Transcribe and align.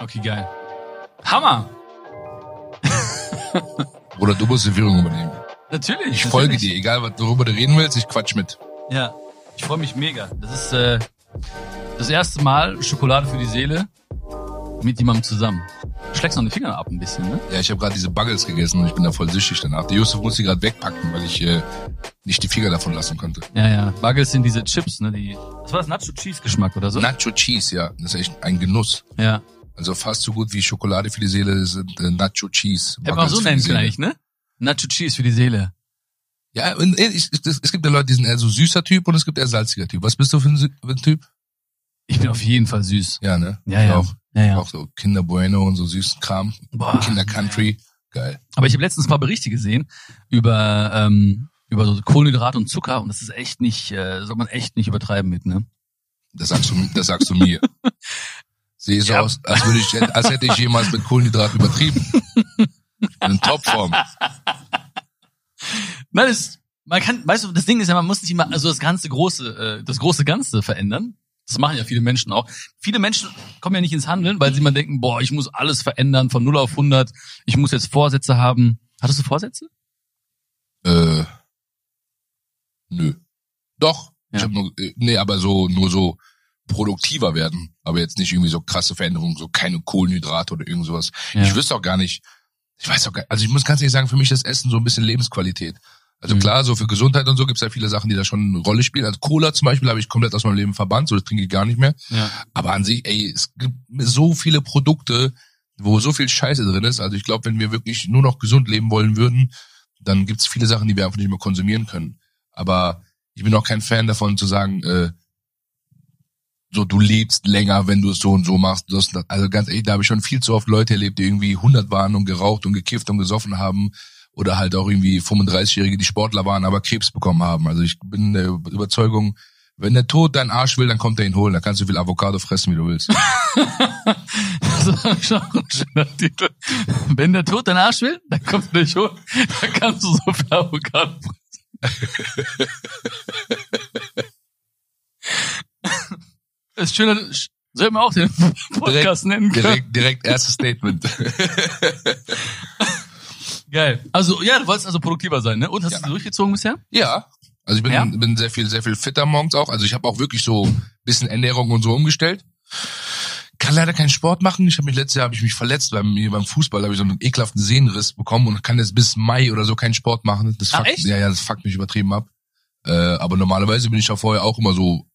Okay, 0.00 0.20
geil. 0.22 0.48
Hammer! 1.24 1.68
Oder 4.18 4.34
du 4.34 4.46
musst 4.46 4.66
die 4.66 4.70
Führung 4.70 5.00
übernehmen. 5.00 5.30
Natürlich. 5.70 6.12
Ich 6.12 6.24
folge 6.26 6.52
natürlich. 6.52 6.72
dir, 6.72 6.76
egal 6.78 7.02
was- 7.02 7.12
worüber 7.18 7.44
du 7.44 7.52
reden 7.52 7.76
willst, 7.76 7.96
ich 7.96 8.06
quatsch 8.06 8.34
mit. 8.34 8.58
Ja, 8.90 9.14
ich 9.56 9.64
freue 9.64 9.78
mich 9.78 9.96
mega. 9.96 10.28
Das 10.40 10.52
ist 10.66 10.72
äh, 10.72 10.98
das 11.98 12.10
erste 12.10 12.42
Mal 12.42 12.82
Schokolade 12.82 13.26
für 13.26 13.38
die 13.38 13.46
Seele 13.46 13.86
mit 14.82 14.98
jemandem 14.98 15.22
zusammen. 15.22 15.62
Du 16.12 16.18
schlägst 16.18 16.36
noch 16.36 16.44
die 16.44 16.50
Finger 16.50 16.76
ab 16.78 16.86
ein 16.90 16.98
bisschen, 16.98 17.28
ne? 17.28 17.40
Ja, 17.50 17.58
ich 17.58 17.70
habe 17.70 17.80
gerade 17.80 17.94
diese 17.94 18.10
Buggles 18.10 18.46
gegessen 18.46 18.80
und 18.80 18.86
ich 18.86 18.92
bin 18.94 19.02
da 19.02 19.10
voll 19.12 19.30
süchtig 19.30 19.60
danach. 19.62 19.86
Der 19.86 19.96
Yusuf 19.96 20.20
muss 20.20 20.36
sie 20.36 20.42
gerade 20.44 20.60
wegpacken, 20.60 21.12
weil 21.12 21.24
ich 21.24 21.40
äh, 21.42 21.62
nicht 22.24 22.42
die 22.42 22.48
Finger 22.48 22.70
davon 22.70 22.92
lassen 22.92 23.16
konnte. 23.16 23.40
Ja, 23.54 23.68
ja. 23.68 23.94
Buggles 24.02 24.30
sind 24.30 24.42
diese 24.42 24.62
Chips, 24.62 25.00
ne? 25.00 25.10
Die, 25.10 25.36
was 25.62 25.72
war 25.72 25.80
das? 25.80 25.88
Nacho 25.88 26.12
Cheese 26.12 26.42
Geschmack 26.42 26.76
oder 26.76 26.90
so? 26.90 27.00
Nacho 27.00 27.30
Cheese, 27.30 27.74
ja, 27.76 27.90
das 27.98 28.14
ist 28.14 28.20
echt 28.20 28.44
ein 28.44 28.58
Genuss. 28.60 29.04
ja. 29.18 29.40
Also 29.74 29.94
fast 29.94 30.22
so 30.22 30.32
gut 30.32 30.52
wie 30.52 30.62
Schokolade 30.62 31.10
für 31.10 31.20
die 31.20 31.26
Seele 31.28 31.66
sind 31.66 31.98
äh, 32.00 32.10
Nacho 32.10 32.48
Cheese. 32.48 33.00
Man 33.02 33.18
auch 33.18 33.28
so 33.28 33.40
nennen 33.40 33.60
eigentlich, 33.72 33.98
ne? 33.98 34.14
Nacho 34.58 34.86
Cheese 34.86 35.16
für 35.16 35.22
die 35.22 35.32
Seele. 35.32 35.72
Ja, 36.52 36.76
und 36.76 36.96
äh, 36.98 37.08
ich, 37.08 37.28
es 37.32 37.60
es 37.62 37.72
gibt 37.72 37.84
ja 37.84 37.90
Leute, 37.90 38.06
die 38.06 38.14
sind 38.14 38.24
eher 38.24 38.38
so 38.38 38.48
süßer 38.48 38.84
Typ 38.84 39.08
und 39.08 39.16
es 39.16 39.24
gibt 39.24 39.38
eher 39.38 39.48
salziger 39.48 39.88
Typ. 39.88 40.02
Was 40.02 40.14
bist 40.14 40.32
du 40.32 40.38
für 40.38 40.48
ein, 40.48 40.56
für 40.58 40.70
ein 40.88 40.96
Typ? 40.96 41.26
Ich 42.06 42.20
bin 42.20 42.28
auf 42.28 42.42
jeden 42.42 42.66
Fall 42.66 42.84
süß. 42.84 43.18
Ja, 43.22 43.38
ne? 43.38 43.58
Ja, 43.66 43.82
Ich 43.82 43.88
ja. 43.88 43.96
Auch, 43.96 44.14
Ja, 44.34 44.44
ja. 44.44 44.56
auch 44.58 44.68
so 44.68 44.86
Kinder 44.94 45.22
Bueno 45.22 45.64
und 45.66 45.74
so 45.74 45.86
süßen 45.86 46.20
Kram. 46.20 46.54
Boah, 46.70 47.00
Kinder 47.00 47.24
Country. 47.24 47.78
Geil. 48.10 48.40
Aber 48.54 48.66
ich 48.68 48.74
habe 48.74 48.82
letztens 48.82 49.08
mal 49.08 49.16
Berichte 49.16 49.50
gesehen 49.50 49.88
über 50.28 50.92
ähm, 50.94 51.48
über 51.68 51.84
so 51.86 52.00
Kohlenhydrate 52.00 52.58
und 52.58 52.68
Zucker 52.68 53.02
und 53.02 53.08
das 53.08 53.22
ist 53.22 53.30
echt 53.30 53.60
nicht, 53.60 53.90
äh, 53.90 54.24
soll 54.24 54.36
man 54.36 54.46
echt 54.46 54.76
nicht 54.76 54.86
übertreiben 54.86 55.28
mit, 55.28 55.46
ne? 55.46 55.66
Das 56.32 56.48
sagst 56.48 56.70
du, 56.70 56.74
das 56.94 57.06
sagst 57.06 57.30
du 57.30 57.34
mir. 57.34 57.60
Sehe 58.84 59.00
so 59.00 59.14
Ja. 59.14 59.20
aus, 59.20 59.40
als 59.44 59.64
würde 59.64 59.78
ich, 59.78 60.14
als 60.14 60.28
hätte 60.28 60.44
ich 60.44 60.56
jemals 60.58 60.92
mit 60.92 61.02
Kohlenhydraten 61.04 61.58
übertrieben. 61.58 62.04
In 63.26 63.40
Topform. 63.40 63.92
Nein, 66.10 66.28
das, 66.28 66.58
man 66.84 67.00
kann, 67.00 67.26
weißt 67.26 67.44
du, 67.44 67.52
das 67.52 67.64
Ding 67.64 67.80
ist 67.80 67.88
ja, 67.88 67.94
man 67.94 68.04
muss 68.06 68.20
nicht 68.20 68.30
immer 68.30 68.52
also 68.52 68.68
das 68.68 68.78
ganze 68.78 69.08
große, 69.08 69.78
äh, 69.80 69.84
das 69.84 69.98
große 69.98 70.26
Ganze 70.26 70.62
verändern. 70.62 71.16
Das 71.46 71.58
machen 71.58 71.78
ja 71.78 71.84
viele 71.84 72.02
Menschen 72.02 72.30
auch. 72.32 72.46
Viele 72.78 72.98
Menschen 72.98 73.30
kommen 73.60 73.74
ja 73.74 73.80
nicht 73.80 73.92
ins 73.94 74.06
Handeln, 74.06 74.38
weil 74.38 74.52
sie 74.52 74.60
immer 74.60 74.70
denken, 74.72 75.00
boah, 75.00 75.20
ich 75.22 75.30
muss 75.32 75.48
alles 75.48 75.80
verändern 75.82 76.28
von 76.28 76.44
0 76.44 76.58
auf 76.58 76.72
100. 76.72 77.10
Ich 77.46 77.56
muss 77.56 77.70
jetzt 77.70 77.90
Vorsätze 77.90 78.36
haben. 78.36 78.80
Hattest 79.00 79.18
du 79.18 79.22
Vorsätze? 79.22 79.66
Äh, 80.84 81.24
nö. 82.90 83.14
Doch. 83.78 84.12
Ich 84.30 84.40
Ja. 84.40 84.46
hab 84.46 84.52
nur, 84.52 84.72
äh, 84.78 84.92
nee, 84.96 85.16
aber 85.16 85.38
so, 85.38 85.68
nur 85.68 85.90
so 85.90 86.18
produktiver 86.68 87.34
werden. 87.34 87.74
Aber 87.82 87.98
jetzt 87.98 88.18
nicht 88.18 88.32
irgendwie 88.32 88.50
so 88.50 88.60
krasse 88.60 88.94
Veränderungen, 88.94 89.36
so 89.36 89.48
keine 89.48 89.80
Kohlenhydrate 89.80 90.54
oder 90.54 90.66
irgend 90.66 90.86
sowas. 90.86 91.10
Ja. 91.34 91.42
Ich 91.42 91.54
wüsste 91.54 91.74
auch 91.74 91.82
gar 91.82 91.96
nicht, 91.96 92.22
ich 92.78 92.88
weiß 92.88 93.06
auch 93.08 93.12
gar 93.12 93.24
also 93.28 93.44
ich 93.44 93.50
muss 93.50 93.64
ganz 93.64 93.80
ehrlich 93.80 93.92
sagen, 93.92 94.08
für 94.08 94.16
mich 94.16 94.30
ist 94.30 94.46
Essen 94.46 94.70
so 94.70 94.76
ein 94.78 94.84
bisschen 94.84 95.04
Lebensqualität. 95.04 95.76
Also 96.20 96.34
Mhm. 96.36 96.40
klar, 96.40 96.64
so 96.64 96.74
für 96.74 96.86
Gesundheit 96.86 97.28
und 97.28 97.36
so 97.36 97.44
gibt's 97.46 97.60
ja 97.60 97.68
viele 97.68 97.88
Sachen, 97.88 98.08
die 98.08 98.16
da 98.16 98.24
schon 98.24 98.40
eine 98.40 98.58
Rolle 98.58 98.82
spielen. 98.82 99.04
Also 99.04 99.18
Cola 99.18 99.52
zum 99.52 99.66
Beispiel 99.66 99.88
habe 99.90 100.00
ich 100.00 100.08
komplett 100.08 100.34
aus 100.34 100.44
meinem 100.44 100.56
Leben 100.56 100.74
verbannt, 100.74 101.08
so 101.08 101.16
das 101.16 101.24
trinke 101.24 101.42
ich 101.42 101.50
gar 101.50 101.64
nicht 101.66 101.78
mehr. 101.78 101.94
Ja. 102.08 102.30
Aber 102.54 102.72
an 102.72 102.84
sich, 102.84 103.06
ey, 103.06 103.30
es 103.34 103.52
gibt 103.58 103.74
so 103.98 104.32
viele 104.32 104.62
Produkte, 104.62 105.34
wo 105.76 106.00
so 106.00 106.12
viel 106.12 106.28
Scheiße 106.28 106.64
drin 106.64 106.84
ist. 106.84 107.00
Also 107.00 107.16
ich 107.16 107.24
glaube, 107.24 107.44
wenn 107.46 107.58
wir 107.58 107.72
wirklich 107.72 108.08
nur 108.08 108.22
noch 108.22 108.38
gesund 108.38 108.68
leben 108.68 108.90
wollen 108.90 109.16
würden, 109.16 109.52
dann 110.00 110.24
gibt's 110.24 110.46
viele 110.46 110.66
Sachen, 110.66 110.88
die 110.88 110.96
wir 110.96 111.04
einfach 111.04 111.18
nicht 111.18 111.28
mehr 111.28 111.38
konsumieren 111.38 111.86
können. 111.86 112.20
Aber 112.52 113.02
ich 113.34 113.42
bin 113.42 113.52
auch 113.54 113.64
kein 113.64 113.80
Fan 113.80 114.06
davon 114.06 114.36
zu 114.38 114.46
sagen, 114.46 114.82
äh, 114.84 115.10
so 116.74 116.84
du 116.84 116.98
lebst 116.98 117.46
länger, 117.46 117.86
wenn 117.86 118.02
du 118.02 118.10
es 118.10 118.18
so 118.18 118.32
und 118.32 118.44
so 118.44 118.58
machst. 118.58 118.86
Also 119.28 119.48
ganz 119.48 119.68
ehrlich, 119.68 119.84
da 119.84 119.92
habe 119.92 120.02
ich 120.02 120.06
schon 120.06 120.20
viel 120.20 120.40
zu 120.40 120.54
oft 120.54 120.68
Leute 120.68 120.94
erlebt, 120.94 121.18
die 121.18 121.24
irgendwie 121.24 121.56
100 121.56 121.90
waren 121.90 122.14
und 122.14 122.24
geraucht 122.24 122.66
und 122.66 122.72
gekifft 122.72 123.10
und 123.10 123.18
gesoffen 123.18 123.58
haben. 123.58 123.90
Oder 124.32 124.58
halt 124.58 124.74
auch 124.74 124.88
irgendwie 124.88 125.20
35-Jährige, 125.20 125.96
die 125.96 126.04
Sportler 126.04 126.44
waren, 126.44 126.64
aber 126.64 126.80
Krebs 126.80 127.12
bekommen 127.12 127.44
haben. 127.44 127.68
Also 127.68 127.82
ich 127.82 127.98
bin 128.04 128.32
der 128.32 128.46
Überzeugung, 128.46 129.38
wenn 129.76 129.94
der 129.94 130.06
Tod 130.06 130.36
deinen 130.36 130.50
Arsch 130.50 130.78
will, 130.78 130.88
dann 130.88 130.98
kommt 130.98 131.20
er 131.20 131.26
ihn 131.26 131.34
holen. 131.34 131.52
Da 131.52 131.60
kannst 131.60 131.80
du 131.80 131.86
viel 131.86 131.98
Avocado 131.98 132.38
fressen, 132.38 132.72
wie 132.72 132.76
du 132.76 132.86
willst. 132.86 133.12
Das 134.84 135.04
ist 135.04 135.28
schon 135.28 135.40
ein 135.40 135.64
schöner 135.70 136.16
Titel. 136.18 136.50
Wenn 137.08 137.32
der 137.32 137.42
Tod 137.42 137.66
deinen 137.66 137.78
Arsch 137.78 138.02
will, 138.02 138.20
dann 138.28 138.44
kommt 138.44 138.68
er 138.74 138.84
dich 138.84 138.94
holen. 138.94 139.16
Dann 139.62 139.72
kannst 139.72 140.02
du 140.02 140.12
so 140.12 140.32
viel 140.32 140.52
Avocado 140.52 141.14
fressen. 141.22 141.40
Das 145.84 146.16
ist 146.76 146.94
schön, 146.96 147.32
soll 147.72 147.90
man 147.90 148.02
auch 148.02 148.12
den 148.14 148.30
Podcast 148.78 149.24
nennen 149.26 149.50
können. 149.52 149.62
Direkt, 149.64 149.96
direkt 149.96 150.26
erstes 150.26 150.54
Statement. 150.54 151.04
Geil. 153.70 154.04
Also, 154.12 154.42
ja, 154.42 154.58
du 154.60 154.66
wolltest 154.66 154.86
also 154.86 155.00
produktiver 155.00 155.40
sein, 155.42 155.58
ne? 155.58 155.70
Und 155.70 155.84
hast 155.84 155.92
Ja. 155.92 155.98
du 156.00 156.10
durchgezogen 156.10 156.52
bisher? 156.52 156.76
Ja. 156.90 157.26
Also 157.64 157.78
ich 157.78 157.82
bin, 157.82 157.92
Ja? 157.92 158.04
bin 158.04 158.36
sehr 158.36 158.50
viel, 158.50 158.68
sehr 158.68 158.82
viel 158.82 158.94
fitter 158.94 159.26
morgens 159.26 159.54
auch. 159.54 159.68
Also 159.68 159.84
ich 159.84 159.94
habe 159.94 160.06
auch 160.06 160.18
wirklich 160.18 160.42
so 160.44 160.66
ein 160.66 160.82
bisschen 161.04 161.28
Ernährung 161.28 161.70
und 161.70 161.82
so 161.82 161.94
umgestellt. 161.94 162.44
Kann 163.58 163.74
leider 163.74 163.92
keinen 163.94 164.10
Sport 164.10 164.42
machen. 164.42 164.68
Ich 164.68 164.76
habe 164.76 164.84
mich 164.86 164.94
letztes 164.96 165.14
Jahr 165.14 165.24
habe 165.24 165.34
ich 165.34 165.42
mich 165.42 165.54
verletzt 165.54 165.90
beim, 165.92 166.14
beim 166.30 166.44
Fußball, 166.44 166.82
habe 166.82 166.92
ich 166.92 166.98
so 166.98 167.04
einen 167.04 167.16
ekelhaften 167.20 167.60
Sehnenriss 167.62 168.12
bekommen 168.12 168.46
und 168.48 168.62
kann 168.62 168.78
jetzt 168.78 168.94
bis 168.94 169.16
Mai 169.16 169.50
oder 169.50 169.64
so 169.64 169.74
keinen 169.74 169.94
Sport 169.94 170.24
machen. 170.24 170.54
Das 170.58 170.74
Ah, 170.74 170.78
fuckt, 170.78 170.90
echt? 170.90 171.04
ja, 171.06 171.16
ja, 171.16 171.28
das 171.28 171.40
fuckt 171.40 171.64
mich 171.64 171.74
übertrieben 171.74 172.12
ab. 172.12 172.28
Äh, 172.84 172.92
aber 172.92 173.36
normalerweise 173.38 173.88
bin 173.88 173.98
ich 173.98 174.08
ja 174.08 174.16
vorher 174.16 174.42
auch 174.44 174.58
immer 174.58 174.74
so 174.74 175.06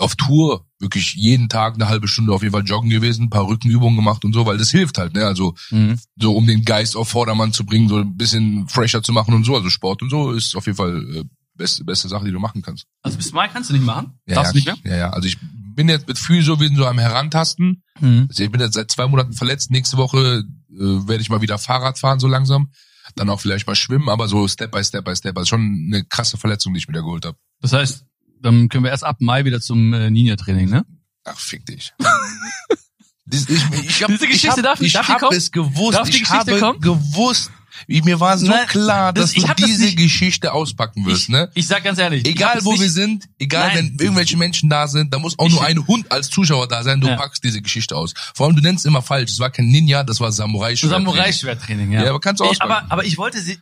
auf 0.00 0.16
Tour, 0.16 0.66
wirklich 0.78 1.14
jeden 1.14 1.48
Tag 1.48 1.74
eine 1.74 1.88
halbe 1.88 2.08
Stunde 2.08 2.32
auf 2.32 2.42
jeden 2.42 2.52
Fall 2.52 2.64
joggen 2.64 2.90
gewesen, 2.90 3.24
ein 3.24 3.30
paar 3.30 3.46
Rückenübungen 3.46 3.96
gemacht 3.96 4.24
und 4.24 4.32
so, 4.32 4.46
weil 4.46 4.58
das 4.58 4.70
hilft 4.70 4.98
halt, 4.98 5.14
ne? 5.14 5.26
Also 5.26 5.54
Mhm. 5.70 5.98
so 6.20 6.34
um 6.36 6.46
den 6.46 6.64
Geist 6.64 6.96
auf 6.96 7.08
Vordermann 7.08 7.52
zu 7.52 7.64
bringen, 7.66 7.88
so 7.88 7.98
ein 7.98 8.16
bisschen 8.16 8.66
fresher 8.68 9.02
zu 9.02 9.12
machen 9.12 9.34
und 9.34 9.44
so. 9.44 9.54
Also 9.56 9.68
Sport 9.68 10.02
und 10.02 10.10
so 10.10 10.32
ist 10.32 10.56
auf 10.56 10.66
jeden 10.66 10.76
Fall 10.76 11.16
äh, 11.16 11.24
beste, 11.54 11.84
beste 11.84 12.08
Sache, 12.08 12.24
die 12.24 12.32
du 12.32 12.38
machen 12.40 12.62
kannst. 12.62 12.86
Also 13.02 13.18
bis 13.18 13.32
Mai 13.32 13.48
kannst 13.48 13.68
du 13.70 13.74
nicht 13.74 13.84
machen? 13.84 14.14
Ja, 14.26 14.36
Darfst 14.36 14.54
ja, 14.54 14.60
du 14.62 14.70
nicht 14.72 14.84
mehr? 14.84 14.92
Ja, 14.94 14.98
ja. 14.98 15.10
Also 15.10 15.28
ich 15.28 15.36
bin 15.74 15.88
jetzt 15.88 16.08
mit 16.08 16.18
Physio, 16.18 16.58
wir 16.58 16.66
sind 16.68 16.76
so 16.76 16.86
am 16.86 16.98
Herantasten. 16.98 17.82
Mhm. 18.00 18.26
Also 18.28 18.42
ich 18.42 18.50
bin 18.50 18.60
jetzt 18.60 18.74
seit 18.74 18.90
zwei 18.90 19.06
Monaten 19.06 19.34
verletzt. 19.34 19.70
Nächste 19.70 19.96
Woche 19.98 20.44
äh, 20.70 20.78
werde 20.78 21.20
ich 21.20 21.28
mal 21.30 21.42
wieder 21.42 21.58
Fahrrad 21.58 21.98
fahren, 21.98 22.20
so 22.20 22.26
langsam. 22.26 22.70
Dann 23.16 23.28
auch 23.28 23.40
vielleicht 23.40 23.66
mal 23.66 23.74
schwimmen, 23.74 24.08
aber 24.08 24.28
so 24.28 24.46
Step 24.48 24.70
by 24.72 24.84
Step 24.84 25.04
by 25.04 25.16
Step. 25.16 25.36
Also 25.36 25.48
schon 25.48 25.88
eine 25.92 26.04
krasse 26.04 26.36
Verletzung, 26.38 26.72
die 26.74 26.78
ich 26.78 26.88
wieder 26.88 27.00
geholt 27.02 27.24
habe. 27.26 27.36
Das 27.60 27.72
heißt, 27.72 28.04
dann 28.42 28.68
können 28.68 28.84
wir 28.84 28.90
erst 28.90 29.04
ab 29.04 29.16
Mai 29.20 29.44
wieder 29.44 29.60
zum 29.60 29.92
äh, 29.92 30.10
Ninja-Training, 30.10 30.68
ne? 30.68 30.84
Ach, 31.24 31.38
fick 31.38 31.66
dich. 31.66 31.92
Dies- 33.26 33.48
ich, 33.48 33.62
ich 33.88 34.02
hab, 34.02 34.08
Diese 34.08 34.26
Geschichte 34.26 34.46
ich 34.48 34.50
hab, 34.50 34.62
darf- 34.62 34.80
ich 34.80 34.92
darf 34.92 35.06
die 35.06 35.12
hab 35.12 35.32
es 35.32 35.52
gewusst. 35.52 35.96
Darf 35.98 36.10
die 36.10 36.22
ich 36.22 36.28
habe 36.30 36.58
kommen? 36.58 36.80
gewusst. 36.80 37.50
Ich, 37.86 38.02
mir 38.04 38.18
war 38.20 38.36
so 38.36 38.46
Nein, 38.46 38.66
klar, 38.66 39.12
das- 39.12 39.26
dass 39.26 39.36
ich 39.36 39.42
du 39.44 39.48
das 39.54 39.56
diese 39.56 39.94
Geschichte 39.94 40.52
auspacken 40.52 41.06
wirst, 41.06 41.22
ich, 41.24 41.28
ne? 41.28 41.50
ich 41.54 41.66
sag 41.66 41.84
ganz 41.84 41.98
ehrlich. 41.98 42.26
Egal 42.26 42.58
wo 42.62 42.72
nicht, 42.72 42.82
wir 42.82 42.90
sind, 42.90 43.26
egal 43.38 43.68
Nein. 43.68 43.76
wenn 43.98 44.04
irgendwelche 44.04 44.36
Menschen 44.36 44.68
da 44.68 44.86
sind, 44.88 45.14
da 45.14 45.18
muss 45.18 45.38
auch 45.38 45.46
Ich- 45.46 45.52
nur 45.52 45.64
ein 45.64 45.86
Hund 45.86 46.10
als 46.10 46.28
Zuschauer 46.28 46.66
da 46.68 46.82
sein, 46.82 47.00
du 47.00 47.06
Ja. 47.06 47.16
packst 47.16 47.42
diese 47.44 47.62
Geschichte 47.62 47.96
aus. 47.96 48.12
Vor 48.34 48.46
allem, 48.46 48.56
du 48.56 48.62
nennst 48.62 48.84
immer 48.84 49.00
falsch, 49.02 49.30
es 49.30 49.38
war 49.38 49.50
kein 49.50 49.66
Ninja, 49.68 50.02
das 50.02 50.18
war 50.20 50.32
samurai 50.32 50.72
-Schwert. 50.72 50.88
Samurai-Schwerttraining, 50.90 51.92
ja. 51.92 52.02
Ja, 52.04 52.10
aber 52.10 52.20
kannst 52.20 52.40
du 52.40 52.44
ich, 52.44 52.50
auspacken. 52.50 52.72
aber, 52.72 52.92
aber 52.92 53.04
ich 53.04 53.16
wollte 53.16 53.40
sie, 53.40 53.58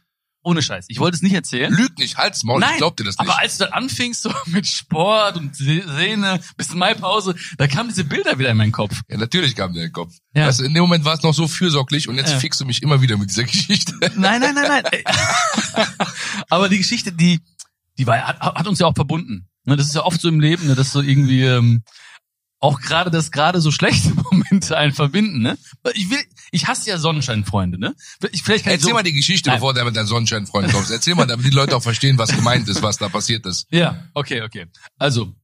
ohne 0.49 0.63
Scheiß, 0.63 0.87
ich 0.89 0.99
wollte 0.99 1.17
es 1.17 1.23
nicht 1.23 1.35
erzählen. 1.35 1.73
Lüg 1.73 1.99
nicht, 1.99 2.17
halt's 2.17 2.43
Maul, 2.45 2.63
ich 2.63 2.77
glaub 2.79 2.97
dir 2.97 3.05
das 3.05 3.19
nicht. 3.19 3.29
aber 3.29 3.39
als 3.39 3.59
du 3.59 3.65
dann 3.65 3.73
anfingst 3.75 4.23
so 4.23 4.33
mit 4.47 4.67
Sport 4.67 5.37
und 5.37 5.55
Se- 5.55 5.85
Sehne 5.97 6.41
bis 6.57 6.73
Maipause, 6.75 7.35
da 7.59 7.67
kamen 7.67 7.91
diese 7.91 8.05
Bilder 8.05 8.39
wieder 8.39 8.51
in 8.51 8.57
meinen 8.57 8.73
Kopf. 8.73 9.01
ja, 9.09 9.17
natürlich 9.19 9.55
kam 9.55 9.73
dir 9.73 9.81
in 9.81 9.87
den 9.89 9.93
Kopf. 9.93 10.15
Ja. 10.35 10.47
Weißt 10.47 10.61
in 10.63 10.73
dem 10.75 10.83
Moment 10.83 11.05
war 11.05 11.15
es 11.15 11.23
noch 11.23 11.35
so 11.35 11.47
fürsorglich 11.49 12.09
und 12.09 12.17
jetzt 12.17 12.31
Ja. 12.33 12.39
fickst 12.39 12.61
du 12.61 12.65
mich 12.65 12.83
immer 12.83 13.01
wieder 13.03 13.17
mit 13.17 13.29
dieser 13.31 13.45
Geschichte. 13.53 13.93
Nein, 14.17 14.41
nein, 14.41 14.55
nein, 14.55 14.69
nein. 14.69 14.85
Ey. 14.91 15.05
aber 16.49 16.69
die 16.69 16.79
Geschichte, 16.79 17.13
die, 17.13 17.41
die 17.99 18.07
war, 18.07 18.19
hat, 18.27 18.41
hat 18.41 18.67
uns 18.67 18.79
ja 18.79 18.87
auch 18.87 18.95
verbunden. 18.95 19.49
Ne, 19.65 19.77
Das 19.77 19.87
ist 19.87 19.95
ja 19.95 20.03
oft 20.05 20.21
so 20.21 20.29
im 20.29 20.41
Leben, 20.41 20.67
ne, 20.67 20.75
dass 20.75 20.93
so 20.93 21.01
irgendwie 21.03 21.43
ähm, 21.43 21.83
auch 22.61 22.81
gerade 22.81 23.11
das 23.11 23.31
gerade 23.31 23.61
so 23.61 23.71
schlechte 23.71 24.13
Momente 24.31 24.77
einen 24.77 24.93
verbinden. 24.93 25.41
Ne? 25.43 25.59
Ich 25.95 26.11
will, 26.11 26.19
ich 26.51 26.67
hasse 26.67 26.91
ja 26.91 26.99
Sonnenscheinfreunde. 26.99 27.79
Ne? 27.79 27.95
Ich, 28.33 28.43
vielleicht 28.43 28.65
kann 28.65 28.73
ich 28.73 28.81
Erzähl 28.81 28.91
so, 28.91 28.95
mal 28.95 29.03
die 29.03 29.13
Geschichte, 29.13 29.51
Nein. 29.51 29.59
bevor 29.59 29.75
du 29.75 29.85
mit 29.85 29.97
deinem 29.97 30.07
Sonnenscheinfreund 30.07 30.73
kommst. 30.73 30.91
Erzähl 30.91 31.15
mal, 31.15 31.27
damit 31.27 31.47
die 31.47 31.51
Leute 31.51 31.77
auch 31.77 31.83
verstehen, 31.83 32.19
was 32.19 32.35
gemeint 32.35 32.69
ist, 32.69 32.83
was 32.83 32.99
da 32.99 33.09
passiert 33.09 33.47
ist. 33.47 33.67
Ja, 33.71 34.05
okay, 34.15 34.43
okay. 34.43 34.67
Also, 34.99 35.35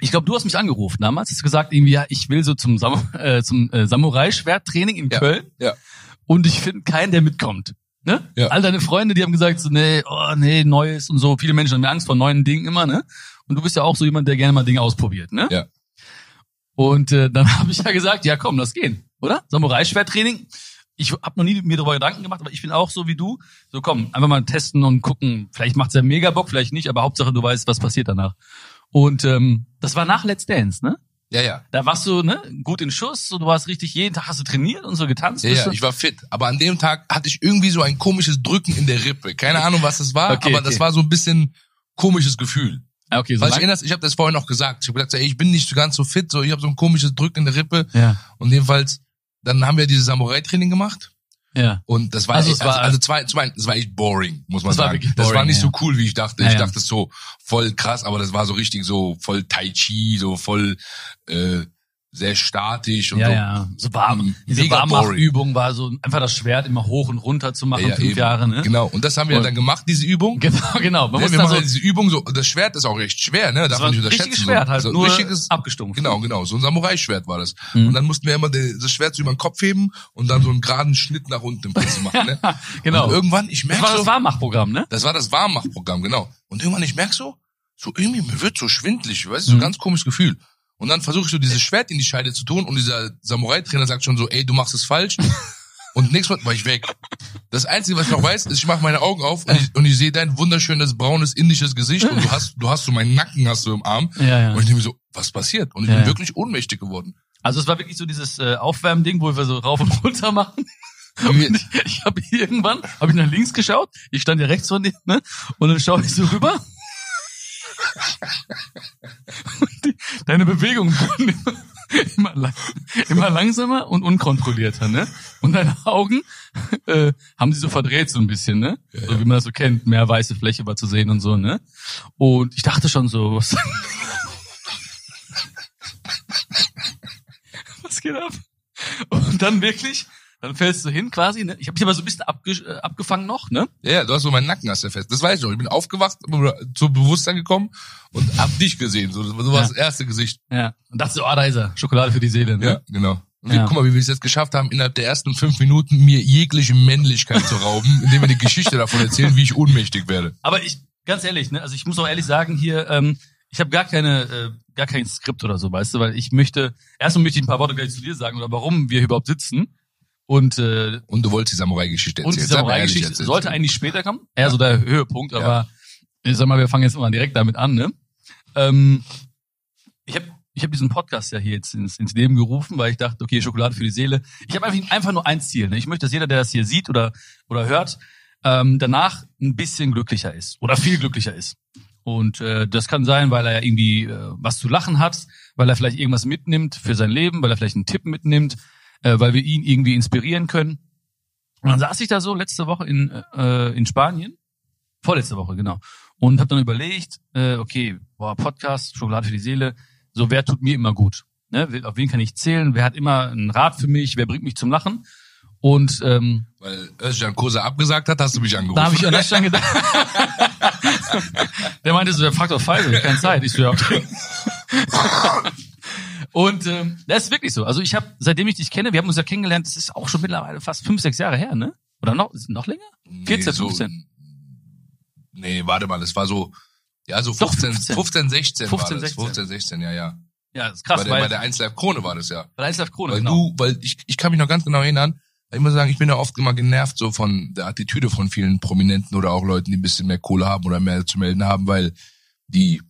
ich 0.00 0.10
glaube, 0.10 0.26
du 0.26 0.34
hast 0.34 0.44
mich 0.44 0.56
angerufen 0.56 0.98
damals, 1.00 1.30
hast 1.30 1.42
gesagt, 1.42 1.72
irgendwie, 1.72 1.92
ja, 1.92 2.06
ich 2.08 2.28
will 2.28 2.42
so 2.42 2.54
zum, 2.54 2.78
Sam 2.78 3.08
äh, 3.18 3.42
zum 3.42 3.70
äh, 3.70 3.86
Samurai-Schwerttraining 3.86 4.96
in 4.96 5.10
Ja, 5.10 5.18
Köln 5.18 5.44
ja. 5.58 5.74
und 6.26 6.46
ich 6.46 6.60
finde 6.60 6.82
keinen, 6.82 7.12
der 7.12 7.22
mitkommt. 7.22 7.74
Ne? 8.04 8.28
Ja. 8.34 8.48
All 8.48 8.62
deine 8.62 8.80
Freunde, 8.80 9.14
die 9.14 9.22
haben 9.22 9.30
gesagt, 9.30 9.60
so, 9.60 9.68
nee, 9.68 10.02
oh, 10.04 10.34
nee, 10.36 10.64
Neues 10.64 11.08
und 11.08 11.18
so. 11.18 11.36
Viele 11.38 11.52
Menschen 11.52 11.74
haben 11.74 11.84
Angst 11.84 12.06
vor 12.06 12.16
neuen 12.16 12.42
Dingen 12.42 12.66
immer, 12.66 12.84
ne? 12.84 13.04
Und 13.46 13.54
du 13.54 13.62
bist 13.62 13.76
ja 13.76 13.84
auch 13.84 13.94
so 13.94 14.04
jemand, 14.04 14.26
der 14.26 14.36
gerne 14.36 14.52
mal 14.52 14.64
Dinge 14.64 14.80
ausprobiert, 14.80 15.30
ne? 15.30 15.46
Ja. 15.52 15.66
Und 16.74 17.12
äh, 17.12 17.30
dann 17.30 17.58
habe 17.58 17.70
ich 17.70 17.78
ja 17.78 17.92
gesagt, 17.92 18.24
ja 18.24 18.36
komm, 18.36 18.58
lass 18.58 18.74
gehen, 18.74 19.04
oder? 19.20 19.44
Samurai-Schwerttraining. 19.48 20.46
Ich 20.96 21.12
habe 21.12 21.32
noch 21.36 21.44
nie 21.44 21.60
mir 21.62 21.76
darüber 21.76 21.94
Gedanken 21.94 22.22
gemacht, 22.22 22.40
aber 22.40 22.52
ich 22.52 22.62
bin 22.62 22.70
auch 22.70 22.90
so 22.90 23.06
wie 23.06 23.16
du. 23.16 23.38
So 23.70 23.80
komm, 23.80 24.10
einfach 24.12 24.28
mal 24.28 24.44
testen 24.44 24.84
und 24.84 25.00
gucken. 25.00 25.48
Vielleicht 25.52 25.74
macht's 25.76 25.94
ja 25.94 26.02
mega 26.02 26.30
Bock, 26.30 26.48
vielleicht 26.48 26.72
nicht, 26.72 26.88
aber 26.88 27.02
Hauptsache 27.02 27.32
du 27.32 27.42
weißt, 27.42 27.66
was 27.66 27.80
passiert 27.80 28.08
danach. 28.08 28.34
Und 28.90 29.24
ähm, 29.24 29.66
das 29.80 29.96
war 29.96 30.04
nach 30.04 30.24
Let's 30.24 30.46
Dance, 30.46 30.84
ne? 30.84 30.98
Ja, 31.32 31.40
ja. 31.40 31.64
Da 31.70 31.86
warst 31.86 32.06
du 32.06 32.22
ne, 32.22 32.42
gut 32.62 32.82
in 32.82 32.90
Schuss, 32.90 33.26
so, 33.26 33.38
du 33.38 33.46
warst 33.46 33.66
richtig, 33.66 33.94
jeden 33.94 34.14
Tag 34.14 34.28
hast 34.28 34.38
du 34.38 34.44
trainiert 34.44 34.84
und 34.84 34.96
so 34.96 35.06
getanzt. 35.06 35.44
Ja, 35.44 35.50
ja, 35.50 35.72
ich 35.72 35.80
war 35.80 35.94
fit. 35.94 36.20
Aber 36.28 36.46
an 36.46 36.58
dem 36.58 36.78
Tag 36.78 37.06
hatte 37.10 37.26
ich 37.26 37.38
irgendwie 37.40 37.70
so 37.70 37.80
ein 37.80 37.98
komisches 37.98 38.42
Drücken 38.42 38.76
in 38.76 38.86
der 38.86 39.02
Rippe. 39.02 39.34
Keine 39.34 39.62
Ahnung, 39.64 39.82
was 39.82 39.98
das 39.98 40.14
war, 40.14 40.32
Okay, 40.32 40.48
aber 40.48 40.58
okay. 40.58 40.68
das 40.68 40.78
war 40.78 40.92
so 40.92 41.00
ein 41.00 41.08
bisschen 41.08 41.54
komisches 41.96 42.36
Gefühl. 42.36 42.82
Ah, 43.12 43.18
okay, 43.20 43.36
so 43.36 43.42
Weil 43.42 43.50
ich 43.50 43.56
erinnerst, 43.56 43.82
ich 43.82 43.92
habe 43.92 44.00
das 44.00 44.14
vorhin 44.14 44.34
noch 44.34 44.46
gesagt. 44.46 44.82
Ich 44.84 44.88
habe 44.88 44.98
gesagt, 44.98 45.14
ey, 45.14 45.26
ich 45.26 45.36
bin 45.36 45.50
nicht 45.50 45.74
ganz 45.74 45.96
so 45.96 46.04
fit, 46.04 46.30
so 46.32 46.42
ich 46.42 46.50
habe 46.50 46.60
so 46.60 46.68
ein 46.68 46.76
komisches 46.76 47.14
Drücken 47.14 47.40
in 47.40 47.44
der 47.46 47.54
Rippe. 47.54 47.86
ja, 47.92 48.16
Und 48.38 48.50
jedenfalls, 48.50 49.00
dann 49.42 49.64
haben 49.66 49.76
wir 49.78 49.86
dieses 49.86 50.06
Samurai-Training 50.06 50.70
gemacht. 50.70 51.10
ja. 51.54 51.82
Und 51.86 52.14
das 52.14 52.28
war 52.28 52.36
Also 52.36 52.50
echt, 52.50 52.60
es 52.60 52.64
war- 52.66 52.74
also, 52.76 52.80
also 52.80 52.98
zwei, 52.98 53.24
zwei, 53.24 53.50
das 53.50 53.66
war 53.66 53.76
echt 53.76 53.94
boring, 53.94 54.44
muss 54.48 54.62
man 54.62 54.70
Das 54.70 54.78
war 54.78 54.84
sagen. 54.86 54.94
wirklich 54.98 55.14
das 55.14 55.26
war 55.26 55.32
boring, 55.34 55.48
nicht 55.48 55.56
ja. 55.56 55.62
so 55.62 55.70
cool, 55.80 55.96
wie 55.98 56.04
ich 56.06 56.14
dachte. 56.14 56.42
Ja, 56.42 56.50
ich 56.50 56.56
dachte 56.56 56.80
so 56.80 57.10
voll 57.44 57.72
krass, 57.72 58.04
aber 58.04 58.18
das 58.18 58.32
war 58.32 58.46
so 58.46 58.54
richtig 58.54 58.84
so 58.84 59.16
voll 59.20 59.42
Tai 59.44 59.68
Chi, 59.70 60.16
so 60.18 60.36
voll 60.36 60.76
äh, 61.28 61.60
sehr 62.14 62.34
statisch 62.34 63.14
und 63.14 63.20
Ja, 63.20 63.26
so. 63.26 63.32
ja, 63.32 63.68
so 63.78 63.94
warm. 63.94 64.34
Diese 64.46 64.60
Mega 64.62 64.80
Warmachübung 64.80 65.54
war 65.54 65.72
so 65.72 65.90
einfach 66.02 66.20
das 66.20 66.36
Schwert 66.36 66.66
immer 66.66 66.84
hoch 66.84 67.08
und 67.08 67.16
runter 67.16 67.54
zu 67.54 67.64
machen, 67.64 67.88
Ja, 67.88 67.96
fünf 67.96 68.10
eben. 68.10 68.18
Jahre, 68.18 68.46
ne? 68.46 68.60
Genau. 68.60 68.86
Und 68.86 69.02
das 69.02 69.16
haben 69.16 69.30
wir 69.30 69.38
Und- 69.38 69.44
dann 69.44 69.54
gemacht, 69.54 69.84
diese 69.88 70.04
Übung. 70.04 70.38
Genau, 70.40 70.58
genau. 70.78 71.08
Man 71.08 71.14
Ja, 71.14 71.26
muss 71.26 71.32
wir 71.32 71.38
machen 71.38 71.48
so, 71.48 71.54
ja 71.54 71.60
diese 71.62 71.78
Übung 71.78 72.10
so, 72.10 72.20
das 72.20 72.46
Schwert 72.46 72.76
ist 72.76 72.84
auch 72.84 72.98
recht 72.98 73.18
schwer, 73.18 73.50
ne? 73.52 73.60
das 73.60 73.70
Darf 73.70 73.78
war 73.80 73.86
man 73.86 73.90
nicht 73.94 74.04
unterschätzen. 74.04 74.24
richtiges 74.30 74.44
Schwert 74.44 74.68
halt, 74.68 74.82
so, 74.82 74.92
nur 74.92 75.06
richtiges, 75.06 75.48
abgestumpft. 75.50 75.96
Genau, 75.96 76.20
genau. 76.20 76.44
So 76.44 76.56
ein 76.56 76.60
Samurai-Schwert 76.60 77.26
war 77.26 77.38
das. 77.38 77.54
Mhm. 77.72 77.86
Und 77.88 77.94
dann 77.94 78.04
mussten 78.04 78.26
wir 78.26 78.34
immer 78.34 78.50
de- 78.50 78.74
das 78.78 78.92
Schwert 78.92 79.14
so 79.14 79.22
über 79.22 79.32
den 79.32 79.38
Kopf 79.38 79.62
heben 79.62 79.88
und 80.12 80.28
dann 80.28 80.42
so 80.42 80.50
einen 80.50 80.60
geraden 80.60 80.94
Schnitt 80.94 81.30
nach 81.30 81.40
unten 81.40 81.68
im 81.68 81.72
Prinzip 81.72 82.02
machen, 82.02 82.26
ne? 82.26 82.38
genau. 82.82 83.06
Und 83.06 83.12
irgendwann, 83.14 83.48
ich 83.48 83.62
Das 83.62 83.68
merke 83.68 83.82
war 83.84 83.90
so, 83.92 83.96
das 83.98 84.06
Warmachprogramm, 84.06 84.70
ne? 84.70 84.84
Das 84.90 85.02
war 85.04 85.14
das 85.14 85.32
Warmmachprogramm, 85.32 86.02
genau. 86.02 86.28
Und 86.48 86.60
irgendwann, 86.62 86.82
ich 86.82 86.94
merk 86.94 87.14
so, 87.14 87.36
so 87.74 87.90
irgendwie, 87.96 88.20
mir 88.20 88.42
wird 88.42 88.58
so 88.58 88.68
schwindlig, 88.68 89.28
weißt 89.30 89.46
du, 89.46 89.50
so 89.52 89.56
Mhm. 89.56 89.58
ein 89.60 89.62
ganz 89.62 89.78
komisches 89.78 90.04
Gefühl. 90.04 90.36
Und 90.82 90.88
dann 90.88 91.00
versuche 91.00 91.26
ich 91.26 91.30
so 91.30 91.38
dieses 91.38 91.62
Schwert 91.62 91.92
in 91.92 91.98
die 91.98 92.04
Scheide 92.04 92.32
zu 92.32 92.44
tun 92.44 92.64
und 92.64 92.74
dieser 92.74 93.12
Samurai-Trainer 93.20 93.86
sagt 93.86 94.02
schon 94.02 94.16
so, 94.16 94.28
ey, 94.28 94.44
du 94.44 94.52
machst 94.52 94.74
es 94.74 94.84
falsch. 94.84 95.16
Und 95.94 96.10
nächstes 96.10 96.38
Mal 96.38 96.44
war 96.44 96.54
ich 96.54 96.64
weg. 96.64 96.86
Das 97.50 97.66
Einzige, 97.66 97.98
was 97.98 98.06
ich 98.06 98.12
noch 98.12 98.22
weiß, 98.22 98.46
ist, 98.46 98.58
ich 98.58 98.66
mache 98.66 98.82
meine 98.82 99.02
Augen 99.02 99.22
auf 99.22 99.44
und 99.44 99.60
ich, 99.60 99.74
und 99.74 99.84
ich 99.84 99.98
sehe 99.98 100.10
dein 100.10 100.38
wunderschönes, 100.38 100.96
braunes, 100.96 101.34
indisches 101.34 101.74
Gesicht 101.74 102.06
und 102.06 102.24
du 102.24 102.30
hast, 102.32 102.54
du 102.56 102.70
hast 102.70 102.86
so 102.86 102.92
meinen 102.92 103.14
Nacken 103.14 103.46
hast 103.46 103.66
du 103.66 103.74
im 103.74 103.84
Arm. 103.84 104.10
Ja, 104.18 104.40
ja. 104.40 104.52
Und 104.52 104.60
ich 104.60 104.64
denke 104.64 104.76
mir 104.76 104.80
so, 104.80 104.98
was 105.12 105.30
passiert? 105.30 105.74
Und 105.74 105.84
ich 105.84 105.90
Ja, 105.90 105.96
bin 105.96 106.06
wirklich 106.06 106.34
ohnmächtig 106.34 106.80
geworden. 106.80 107.14
Also 107.42 107.60
es 107.60 107.66
war 107.66 107.78
wirklich 107.78 107.98
so 107.98 108.06
dieses 108.06 108.38
äh, 108.38 108.56
Aufwärmding, 108.56 109.20
wo 109.20 109.36
wir 109.36 109.44
so 109.44 109.58
rauf 109.58 109.80
und 109.80 109.92
runter 110.02 110.32
machen. 110.32 110.64
Und 111.28 111.40
ich, 111.56 111.84
ich 111.84 112.04
habe 112.06 112.22
irgendwann, 112.30 112.80
habe 112.98 113.12
ich 113.12 113.16
nach 113.16 113.30
links 113.30 113.52
geschaut, 113.52 113.90
ich 114.10 114.22
stand 114.22 114.40
ja 114.40 114.46
rechts 114.46 114.68
von 114.68 114.82
dir, 114.82 114.94
ne? 115.04 115.20
Und 115.58 115.68
dann 115.68 115.78
schaue 115.78 116.00
ich 116.00 116.12
so 116.14 116.24
rüber. 116.24 116.58
Die, 119.84 119.96
deine 120.26 120.46
Bewegungen 120.46 120.92
wurden 120.92 121.34
immer, 122.16 122.34
lang, 122.34 122.54
immer 123.08 123.30
langsamer 123.30 123.88
und 123.88 124.02
unkontrollierter, 124.02 124.88
ne? 124.88 125.06
Und 125.40 125.52
deine 125.52 125.76
Augen 125.84 126.22
äh, 126.86 127.12
haben 127.38 127.52
sie 127.52 127.60
so 127.60 127.68
verdreht 127.68 128.10
so 128.10 128.18
ein 128.18 128.26
bisschen, 128.26 128.58
ne? 128.58 128.78
So 128.92 129.20
wie 129.20 129.24
man 129.24 129.36
das 129.36 129.44
so 129.44 129.50
kennt, 129.50 129.86
mehr 129.86 130.08
weiße 130.08 130.34
Fläche 130.34 130.66
war 130.66 130.76
zu 130.76 130.86
sehen 130.86 131.10
und 131.10 131.20
so, 131.20 131.36
ne? 131.36 131.60
Und 132.16 132.54
ich 132.54 132.62
dachte 132.62 132.88
schon 132.88 133.08
so, 133.08 133.36
was, 133.36 133.54
was 137.82 138.00
geht 138.00 138.16
ab? 138.16 138.32
Und 139.10 139.42
dann 139.42 139.60
wirklich, 139.60 140.06
dann 140.42 140.56
fällst 140.56 140.84
du 140.84 140.90
hin 140.90 141.10
quasi, 141.12 141.44
ne? 141.44 141.56
Ich 141.60 141.68
habe 141.68 141.76
dich 141.76 141.84
aber 141.84 141.94
so 141.94 142.02
ein 142.02 142.04
bisschen 142.04 142.22
abge 142.22 142.50
äh, 142.50 142.80
abgefangen 142.80 143.26
noch, 143.26 143.50
ne? 143.50 143.68
Ja, 143.82 144.04
du 144.04 144.12
hast 144.12 144.22
so 144.22 144.30
meinen 144.32 144.46
Nacken 144.48 144.68
hast 144.68 144.82
du 144.82 144.90
fest. 144.90 145.10
Das 145.10 145.22
weiß 145.22 145.38
ich 145.38 145.44
noch. 145.44 145.52
Ich 145.52 145.56
bin 145.58 145.68
aufgewacht, 145.68 146.18
zu 146.74 146.92
Bewusstsein 146.92 147.36
gekommen 147.36 147.70
und 148.12 148.28
hab 148.38 148.58
dich 148.58 148.76
gesehen. 148.76 149.12
So, 149.12 149.22
das 149.22 149.36
war 149.36 149.54
Ja. 149.54 149.60
das 149.60 149.72
erste 149.72 150.04
Gesicht. 150.04 150.40
Ja. 150.50 150.74
Und 150.90 151.00
dachte 151.00 151.14
so, 151.14 151.24
ah, 151.24 151.36
da 151.36 151.44
ist 151.44 151.54
er. 151.56 151.72
Schokolade 151.76 152.10
für 152.10 152.20
die 152.20 152.28
Seele, 152.28 152.58
ne? 152.58 152.66
Ja, 152.66 152.80
genau. 152.88 153.22
Und 153.40 153.52
Ja. 153.54 153.66
guck 153.66 153.76
mal, 153.76 153.84
wie 153.84 153.92
wir 153.94 154.00
es 154.00 154.08
jetzt 154.08 154.20
geschafft 154.20 154.54
haben, 154.54 154.70
innerhalb 154.72 154.94
der 154.96 155.06
ersten 155.06 155.32
fünf 155.34 155.58
Minuten 155.60 156.04
mir 156.04 156.20
jegliche 156.20 156.74
Männlichkeit 156.74 157.46
zu 157.46 157.54
rauben, 157.56 158.02
indem 158.04 158.20
wir 158.22 158.28
die 158.28 158.38
Geschichte 158.38 158.76
davon 158.76 159.00
erzählen, 159.00 159.34
wie 159.36 159.42
ich 159.44 159.54
ohnmächtig 159.56 160.08
werde. 160.08 160.34
Aber 160.42 160.62
ich, 160.62 160.78
ganz 161.06 161.22
ehrlich, 161.24 161.50
ne, 161.52 161.62
also 161.62 161.74
ich 161.74 161.86
muss 161.86 161.98
auch 162.00 162.06
ehrlich 162.08 162.24
sagen, 162.26 162.56
hier, 162.56 162.90
ähm, 162.90 163.16
ich 163.48 163.60
habe 163.60 163.70
gar 163.70 163.84
keine, 163.84 164.22
äh, 164.22 164.50
gar 164.74 164.86
kein 164.86 165.04
Skript 165.06 165.44
oder 165.44 165.58
so, 165.58 165.70
weißt 165.70 165.94
du, 165.94 166.00
weil 166.00 166.16
ich 166.16 166.32
möchte, 166.32 166.74
erstmal 166.98 167.22
möchte 167.24 167.38
ich 167.38 167.44
ein 167.44 167.48
paar 167.48 167.58
Worte 167.58 167.74
gleich 167.76 167.90
zu 167.92 168.00
dir 168.00 168.14
sagen 168.16 168.38
oder 168.38 168.50
warum 168.50 168.90
wir 168.90 168.98
hier 168.98 169.04
überhaupt 169.04 169.26
sitzen. 169.26 169.74
Und, 170.26 170.58
äh, 170.58 171.00
Und 171.06 171.24
du 171.24 171.30
wolltest 171.30 171.52
die 171.52 171.56
Samurai-Geschichte 171.56 172.22
und 172.22 172.36
erzählen. 172.36 172.48
die 172.48 172.54
mal 172.54 172.78
ehrlich 172.78 172.92
Samurai-Geschichte 172.92 173.24
sollte 173.24 173.50
eigentlich 173.50 173.72
später 173.72 174.02
kommen. 174.02 174.20
Eher 174.34 174.50
so 174.50 174.56
der 174.56 174.80
Höhepunkt, 174.80 175.34
aber 175.34 175.68
ich 176.22 176.36
sag 176.36 176.46
mal, 176.46 176.58
wir 176.58 176.68
fangen 176.68 176.84
jetzt 176.84 176.96
mal 176.96 177.10
direkt 177.10 177.36
damit 177.36 177.56
an, 177.56 177.74
ne? 177.74 177.92
Ähm, 178.54 179.04
ich 180.04 180.14
habe 180.14 180.26
ich 180.54 180.62
hab 180.62 180.70
diesen 180.70 180.88
Podcast 180.88 181.32
ja 181.32 181.38
hier 181.38 181.52
jetzt 181.52 181.74
ins, 181.74 181.98
ins 181.98 182.12
Leben 182.12 182.36
gerufen, 182.36 182.76
weil 182.76 182.90
ich 182.90 182.98
dachte, 182.98 183.24
okay, 183.24 183.40
Schokolade 183.40 183.74
für 183.74 183.84
die 183.84 183.90
Seele. 183.90 184.22
Ich 184.48 184.54
habe 184.54 184.66
einfach, 184.66 184.90
einfach 184.90 185.12
nur 185.12 185.26
ein 185.26 185.40
Ziel. 185.40 185.68
Ne? 185.68 185.78
Ich 185.78 185.86
möchte, 185.86 186.04
dass 186.06 186.12
jeder, 186.12 186.26
der 186.26 186.38
das 186.38 186.50
hier 186.50 186.66
sieht 186.66 186.90
oder, 186.90 187.12
oder 187.48 187.66
hört, 187.66 187.98
ähm, 188.44 188.78
danach 188.78 189.24
ein 189.40 189.56
bisschen 189.56 189.92
glücklicher 189.92 190.34
ist 190.34 190.58
oder 190.60 190.76
viel 190.76 190.98
glücklicher 190.98 191.34
ist. 191.34 191.56
Und 192.04 192.40
äh, 192.40 192.66
das 192.66 192.88
kann 192.88 193.04
sein, 193.04 193.30
weil 193.30 193.46
er 193.46 193.62
irgendwie 193.62 194.04
äh, 194.04 194.30
was 194.32 194.58
zu 194.58 194.68
lachen 194.68 194.98
hat, 194.98 195.26
weil 195.56 195.68
er 195.68 195.76
vielleicht 195.76 195.98
irgendwas 195.98 196.24
mitnimmt 196.24 196.74
für 196.74 196.94
sein 196.94 197.10
Leben, 197.10 197.42
weil 197.42 197.50
er 197.50 197.56
vielleicht 197.56 197.76
einen 197.76 197.86
Tipp 197.86 198.04
mitnimmt, 198.04 198.56
äh, 199.02 199.18
weil 199.18 199.34
wir 199.34 199.42
ihn 199.42 199.62
irgendwie 199.62 199.94
inspirieren 199.94 200.46
können. 200.46 200.78
Und 201.60 201.70
dann 201.70 201.78
saß 201.78 202.00
ich 202.00 202.08
da 202.08 202.20
so 202.20 202.34
letzte 202.34 202.66
Woche 202.66 202.86
in, 202.86 203.10
äh, 203.34 203.68
in 203.70 203.86
Spanien, 203.86 204.36
vorletzte 205.02 205.36
Woche, 205.36 205.56
genau, 205.56 205.78
und 206.18 206.40
habe 206.40 206.48
dann 206.48 206.60
überlegt, 206.60 207.18
äh, 207.34 207.56
okay, 207.56 207.98
boah, 208.16 208.36
Podcast, 208.36 208.96
Schokolade 208.96 209.26
für 209.26 209.32
die 209.32 209.38
Seele, 209.38 209.74
so 210.12 210.30
wer 210.30 210.44
tut 210.44 210.62
mir 210.62 210.74
immer 210.74 210.92
gut? 210.92 211.24
Ne? 211.50 211.82
Auf 211.84 211.96
wen 211.96 212.08
kann 212.08 212.20
ich 212.20 212.34
zählen? 212.34 212.74
Wer 212.74 212.84
hat 212.84 212.96
immer 212.96 213.30
einen 213.30 213.50
Rat 213.50 213.76
für 213.76 213.86
mich? 213.86 214.16
Wer 214.16 214.26
bringt 214.26 214.42
mich 214.42 214.56
zum 214.56 214.70
Lachen? 214.70 215.04
Und 215.60 216.00
ähm, 216.04 216.46
Weil 216.58 216.90
Özcan 217.00 217.36
Kosa 217.36 217.62
abgesagt 217.62 218.08
hat, 218.08 218.20
hast 218.20 218.36
du 218.36 218.40
mich 218.40 218.56
angerufen. 218.56 218.76
da 218.76 218.86
habe 218.86 218.96
ich 218.96 219.06
an 219.06 219.22
Stelle 219.22 219.42
gedacht. 219.42 219.62
der 221.84 221.92
meinte 221.92 222.12
so, 222.12 222.22
der 222.22 222.32
fragt 222.32 222.52
auf 222.52 222.62
Pfizer, 222.62 222.90
keine 223.00 223.18
Zeit. 223.18 223.44
Ich 223.44 223.52
so, 223.52 223.62
ja. 223.62 223.72
Und 226.32 226.66
ähm, 226.66 226.98
das 227.06 227.24
ist 227.24 227.30
wirklich 227.30 227.52
so. 227.52 227.64
Also 227.64 227.80
ich 227.80 227.94
habe, 227.94 228.06
seitdem 228.18 228.48
ich 228.48 228.54
dich 228.54 228.70
kenne, 228.70 228.92
wir 228.92 228.98
haben 228.98 229.08
uns 229.08 229.16
ja 229.16 229.22
kennengelernt, 229.22 229.66
das 229.66 229.76
ist 229.76 229.94
auch 229.94 230.08
schon 230.08 230.22
mittlerweile 230.22 230.60
fast 230.60 230.84
fünf, 230.84 231.00
sechs 231.00 231.18
Jahre 231.18 231.36
her, 231.36 231.54
ne? 231.54 231.74
Oder 232.00 232.14
noch, 232.14 232.32
noch 232.48 232.66
länger? 232.66 232.84
14, 233.26 233.52
15. 233.52 234.06
Nee, 235.32 235.62
warte 235.66 235.86
mal, 235.86 236.00
das 236.00 236.16
war 236.16 236.26
so, 236.26 236.52
ja, 237.06 237.22
so 237.22 237.32
Doch, 237.32 237.50
15, 237.50 237.72
15. 237.72 237.94
15, 237.94 238.28
16 238.30 238.68
15, 238.68 238.96
war 238.96 239.00
das. 239.00 239.10
16. 239.10 239.24
15, 239.24 239.46
16, 239.46 239.80
ja, 239.80 239.92
ja. 239.92 240.18
Ja, 240.54 240.68
das 240.68 240.78
ist 240.78 240.84
krass, 240.84 241.00
bei, 241.00 241.04
der, 241.04 241.12
weil, 241.12 241.22
bei 241.22 241.28
der 241.28 241.40
1 241.40 241.58
Live 241.58 241.74
Krone 241.76 242.02
war 242.02 242.14
das 242.14 242.28
ja. 242.28 242.42
bei 242.56 242.62
der 242.62 242.66
Einzelhaft 242.66 242.92
Krone, 242.92 243.12
Weil 243.12 243.20
genau. 243.20 243.50
du, 243.50 243.54
weil 243.56 243.78
ich, 243.80 243.96
ich 244.06 244.16
kann 244.16 244.32
mich 244.32 244.38
noch 244.38 244.48
ganz 244.48 244.64
genau 244.64 244.82
erinnern, 244.82 245.18
ich 245.54 245.60
muss 245.60 245.74
sagen, 245.74 245.90
ich 245.90 245.98
bin 245.98 246.08
ja 246.08 246.16
oft 246.16 246.38
immer 246.38 246.54
genervt 246.54 246.96
so 246.96 247.12
von 247.12 247.52
der 247.54 247.66
Attitüde 247.66 248.08
von 248.08 248.30
vielen 248.30 248.58
Prominenten 248.58 249.16
oder 249.16 249.32
auch 249.32 249.44
Leuten, 249.44 249.70
die 249.70 249.76
ein 249.76 249.82
bisschen 249.82 250.06
mehr 250.06 250.18
Kohle 250.18 250.46
haben 250.46 250.64
oder 250.64 250.80
mehr 250.80 251.04
zu 251.04 251.18
melden 251.18 251.44
haben, 251.44 251.66
weil 251.66 251.92
die 252.46 252.80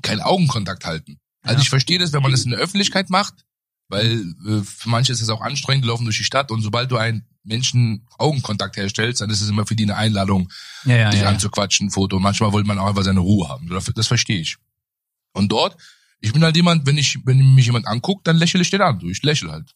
keinen 0.00 0.22
Augenkontakt 0.22 0.86
halten. 0.86 1.20
Also 1.42 1.56
Ja. 1.56 1.62
ich 1.62 1.68
verstehe 1.70 1.98
das, 1.98 2.12
wenn 2.12 2.22
man 2.22 2.30
das 2.30 2.44
in 2.44 2.50
der 2.50 2.60
Öffentlichkeit 2.60 3.10
macht, 3.10 3.44
weil 3.88 4.22
äh, 4.46 4.62
für 4.62 4.88
manche 4.88 5.12
ist 5.12 5.20
es 5.20 5.28
auch 5.28 5.40
anstrengend, 5.42 5.84
laufen 5.84 6.04
durch 6.04 6.18
die 6.18 6.24
Stadt 6.24 6.50
und 6.50 6.62
sobald 6.62 6.90
du 6.90 6.96
einen 6.96 7.26
Menschen 7.44 8.06
Augenkontakt 8.18 8.76
herstellst, 8.76 9.20
dann 9.20 9.30
ist 9.30 9.40
es 9.40 9.48
immer 9.48 9.66
für 9.66 9.74
die 9.74 9.82
eine 9.82 9.96
Einladung, 9.96 10.50
ja, 10.84 10.96
ja, 10.96 11.10
dich 11.10 11.20
ja, 11.20 11.28
anzuquatschen, 11.28 11.88
ein 11.88 11.90
Foto. 11.90 12.16
Und 12.16 12.22
manchmal 12.22 12.52
wollte 12.52 12.68
man 12.68 12.78
auch 12.78 12.86
einfach 12.86 13.02
seine 13.02 13.20
Ruhe 13.20 13.48
haben. 13.48 13.68
Das, 13.68 14.06
verstehe 14.06 14.40
ich. 14.40 14.56
Und 15.32 15.50
dort, 15.50 15.76
ich 16.20 16.32
bin 16.32 16.44
halt 16.44 16.54
jemand, 16.54 16.86
wenn 16.86 16.96
ich, 16.98 17.18
wenn 17.24 17.54
mich 17.54 17.66
jemand 17.66 17.86
anguckt, 17.88 18.26
dann 18.28 18.36
lächle 18.36 18.62
ich 18.62 18.70
den 18.70 18.80
an. 18.80 19.00
Ich 19.10 19.22
lächle 19.24 19.50
halt. 19.50 19.74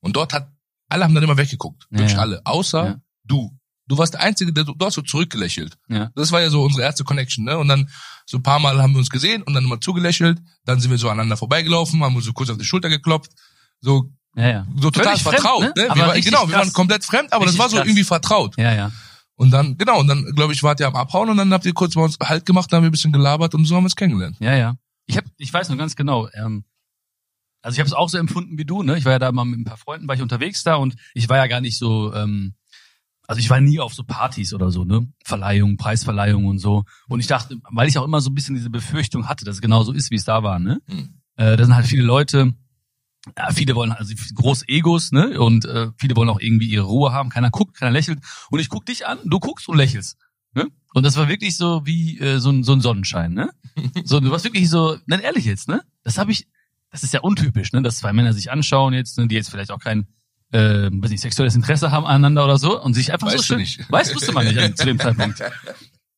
Und 0.00 0.16
dort 0.16 0.34
hat, 0.34 0.52
alle 0.90 1.04
haben 1.04 1.14
dann 1.14 1.24
immer 1.24 1.38
weggeguckt. 1.38 1.86
Wirklich 1.90 2.18
alle. 2.18 2.42
Außer 2.44 3.00
du. 3.24 3.57
Du 3.88 3.96
warst 3.98 4.14
der 4.14 4.20
Einzige, 4.20 4.52
der, 4.52 4.64
du 4.64 4.74
hast 4.84 4.94
so 4.94 5.02
zurückgelächelt. 5.02 5.78
Ja. 5.88 6.10
Das 6.14 6.30
war 6.30 6.40
ja 6.40 6.50
so 6.50 6.62
unsere 6.62 6.82
erste 6.82 7.04
Connection, 7.04 7.44
ne? 7.44 7.56
Und 7.58 7.68
dann 7.68 7.88
so 8.26 8.36
ein 8.38 8.42
paar 8.42 8.58
Mal 8.58 8.80
haben 8.82 8.92
wir 8.92 8.98
uns 8.98 9.10
gesehen 9.10 9.42
und 9.42 9.54
dann 9.54 9.64
immer 9.64 9.80
zugelächelt. 9.80 10.38
Dann 10.64 10.80
sind 10.80 10.90
wir 10.90 10.98
so 10.98 11.08
aneinander 11.08 11.36
vorbeigelaufen, 11.38 12.02
haben 12.04 12.14
uns 12.14 12.26
so 12.26 12.32
kurz 12.32 12.50
auf 12.50 12.58
die 12.58 12.64
Schulter 12.64 12.90
geklopft. 12.90 13.32
So, 13.80 14.12
ja, 14.36 14.48
ja. 14.48 14.66
so 14.76 14.90
total 14.90 15.16
Völlig 15.16 15.22
fremd, 15.22 15.40
vertraut, 15.40 15.62
ne? 15.62 15.72
ne? 15.76 15.90
Aber 15.90 15.96
Wir 16.00 16.14
richtig 16.14 16.24
genau, 16.26 16.46
wir 16.46 16.54
krass. 16.54 16.66
waren 16.66 16.72
komplett 16.74 17.04
fremd, 17.04 17.32
aber 17.32 17.46
das 17.46 17.54
Richtig 17.54 17.60
war 17.60 17.68
so 17.70 17.76
krass. 17.76 17.86
irgendwie 17.86 18.04
vertraut. 18.04 18.56
Ja, 18.58 18.74
ja. 18.74 18.92
Und 19.36 19.52
dann, 19.52 19.78
genau, 19.78 20.00
und 20.00 20.08
dann, 20.08 20.24
glaube 20.34 20.52
ich, 20.52 20.62
wart 20.62 20.80
ihr 20.80 20.86
am 20.86 20.96
Abhauen 20.96 21.30
und 21.30 21.36
dann 21.36 21.52
habt 21.52 21.64
ihr 21.64 21.72
kurz 21.72 21.94
bei 21.94 22.02
uns 22.02 22.18
Halt 22.20 22.44
gemacht, 22.44 22.70
dann 22.70 22.78
haben 22.78 22.84
wir 22.84 22.88
ein 22.90 22.92
bisschen 22.92 23.12
gelabert 23.12 23.54
und 23.54 23.64
so 23.64 23.74
haben 23.76 23.84
wir 23.84 23.86
uns 23.86 23.96
kennengelernt. 23.96 24.36
Ja, 24.40 24.54
ja. 24.54 24.76
Ich 25.06 25.16
hab, 25.16 25.24
ich 25.38 25.52
weiß 25.52 25.68
noch 25.70 25.78
ganz 25.78 25.96
genau. 25.96 26.28
Ähm, 26.34 26.64
also 27.62 27.74
ich 27.74 27.80
habe 27.80 27.86
es 27.86 27.94
auch 27.94 28.08
so 28.08 28.18
empfunden 28.18 28.58
wie 28.58 28.64
du. 28.64 28.82
Ne, 28.82 28.98
ich 28.98 29.04
war 29.04 29.12
ja 29.12 29.18
da 29.18 29.32
mal 29.32 29.44
mit 29.44 29.60
ein 29.60 29.64
paar 29.64 29.76
Freunden, 29.76 30.06
war 30.08 30.14
ich 30.14 30.22
unterwegs 30.22 30.64
da 30.64 30.74
und 30.74 30.96
ich 31.14 31.28
war 31.28 31.38
ja 31.38 31.46
gar 31.46 31.60
nicht 31.60 31.78
so. 31.78 32.12
Ähm, 32.14 32.54
also 33.28 33.40
ich 33.40 33.50
war 33.50 33.60
nie 33.60 33.78
auf 33.78 33.92
so 33.92 34.04
Partys 34.04 34.54
oder 34.54 34.70
so, 34.70 34.84
ne? 34.84 35.06
Verleihungen, 35.22 35.76
Preisverleihungen 35.76 36.48
und 36.48 36.58
so. 36.58 36.84
Und 37.08 37.20
ich 37.20 37.26
dachte, 37.26 37.58
weil 37.70 37.86
ich 37.86 37.98
auch 37.98 38.04
immer 38.04 38.22
so 38.22 38.30
ein 38.30 38.34
bisschen 38.34 38.54
diese 38.54 38.70
Befürchtung 38.70 39.28
hatte, 39.28 39.44
dass 39.44 39.56
es 39.56 39.60
genau 39.60 39.82
so 39.82 39.92
ist, 39.92 40.10
wie 40.10 40.16
es 40.16 40.24
da 40.24 40.42
war, 40.42 40.58
ne? 40.58 40.80
Hm. 40.86 41.20
Äh, 41.36 41.56
da 41.58 41.64
sind 41.64 41.74
halt 41.74 41.86
viele 41.86 42.02
Leute, 42.02 42.54
ja, 43.36 43.50
viele 43.52 43.74
wollen 43.74 43.92
also 43.92 44.14
groß 44.34 44.64
Egos, 44.68 45.12
ne? 45.12 45.38
Und 45.38 45.66
äh, 45.66 45.90
viele 45.98 46.16
wollen 46.16 46.30
auch 46.30 46.40
irgendwie 46.40 46.68
ihre 46.68 46.86
Ruhe 46.86 47.12
haben. 47.12 47.28
Keiner 47.28 47.50
guckt, 47.50 47.76
keiner 47.76 47.92
lächelt. 47.92 48.18
Und 48.50 48.60
ich 48.60 48.70
guck 48.70 48.86
dich 48.86 49.06
an, 49.06 49.18
du 49.26 49.38
guckst 49.38 49.68
und 49.68 49.76
lächelst. 49.76 50.16
Ne? 50.54 50.68
Und 50.94 51.04
das 51.04 51.16
war 51.16 51.28
wirklich 51.28 51.58
so 51.58 51.84
wie 51.84 52.18
äh, 52.18 52.38
so, 52.38 52.50
ein, 52.50 52.64
so 52.64 52.72
ein 52.72 52.80
Sonnenschein, 52.80 53.34
ne? 53.34 53.50
So, 54.04 54.20
du 54.20 54.30
warst 54.30 54.44
wirklich 54.44 54.70
so, 54.70 54.96
nein, 55.06 55.20
ehrlich 55.20 55.44
jetzt, 55.44 55.68
ne? 55.68 55.82
Das 56.02 56.16
habe 56.16 56.32
ich 56.32 56.48
das 56.90 57.02
ist 57.02 57.12
ja 57.12 57.20
untypisch, 57.20 57.72
ne, 57.72 57.82
dass 57.82 57.98
zwei 57.98 58.12
Männer 58.12 58.32
sich 58.32 58.50
anschauen 58.50 58.94
jetzt, 58.94 59.18
ne, 59.18 59.28
die 59.28 59.34
jetzt 59.34 59.50
vielleicht 59.50 59.70
auch 59.70 59.78
kein 59.78 60.06
äh, 60.52 60.88
weiß 60.90 61.10
nicht, 61.10 61.20
sexuelles 61.20 61.54
Interesse 61.54 61.90
haben 61.90 62.06
aneinander 62.06 62.44
oder 62.44 62.58
so 62.58 62.80
und 62.82 62.94
sich 62.94 63.12
einfach 63.12 63.26
Weißt 63.26 63.36
so 63.38 63.42
du 63.42 63.46
schön. 63.46 63.58
nicht. 63.58 63.90
Weißt 63.90 64.14
wusste 64.14 64.32
man 64.32 64.46
nicht 64.46 64.76
zu 64.78 64.86
dem 64.86 64.98
Zeitpunkt. 64.98 65.40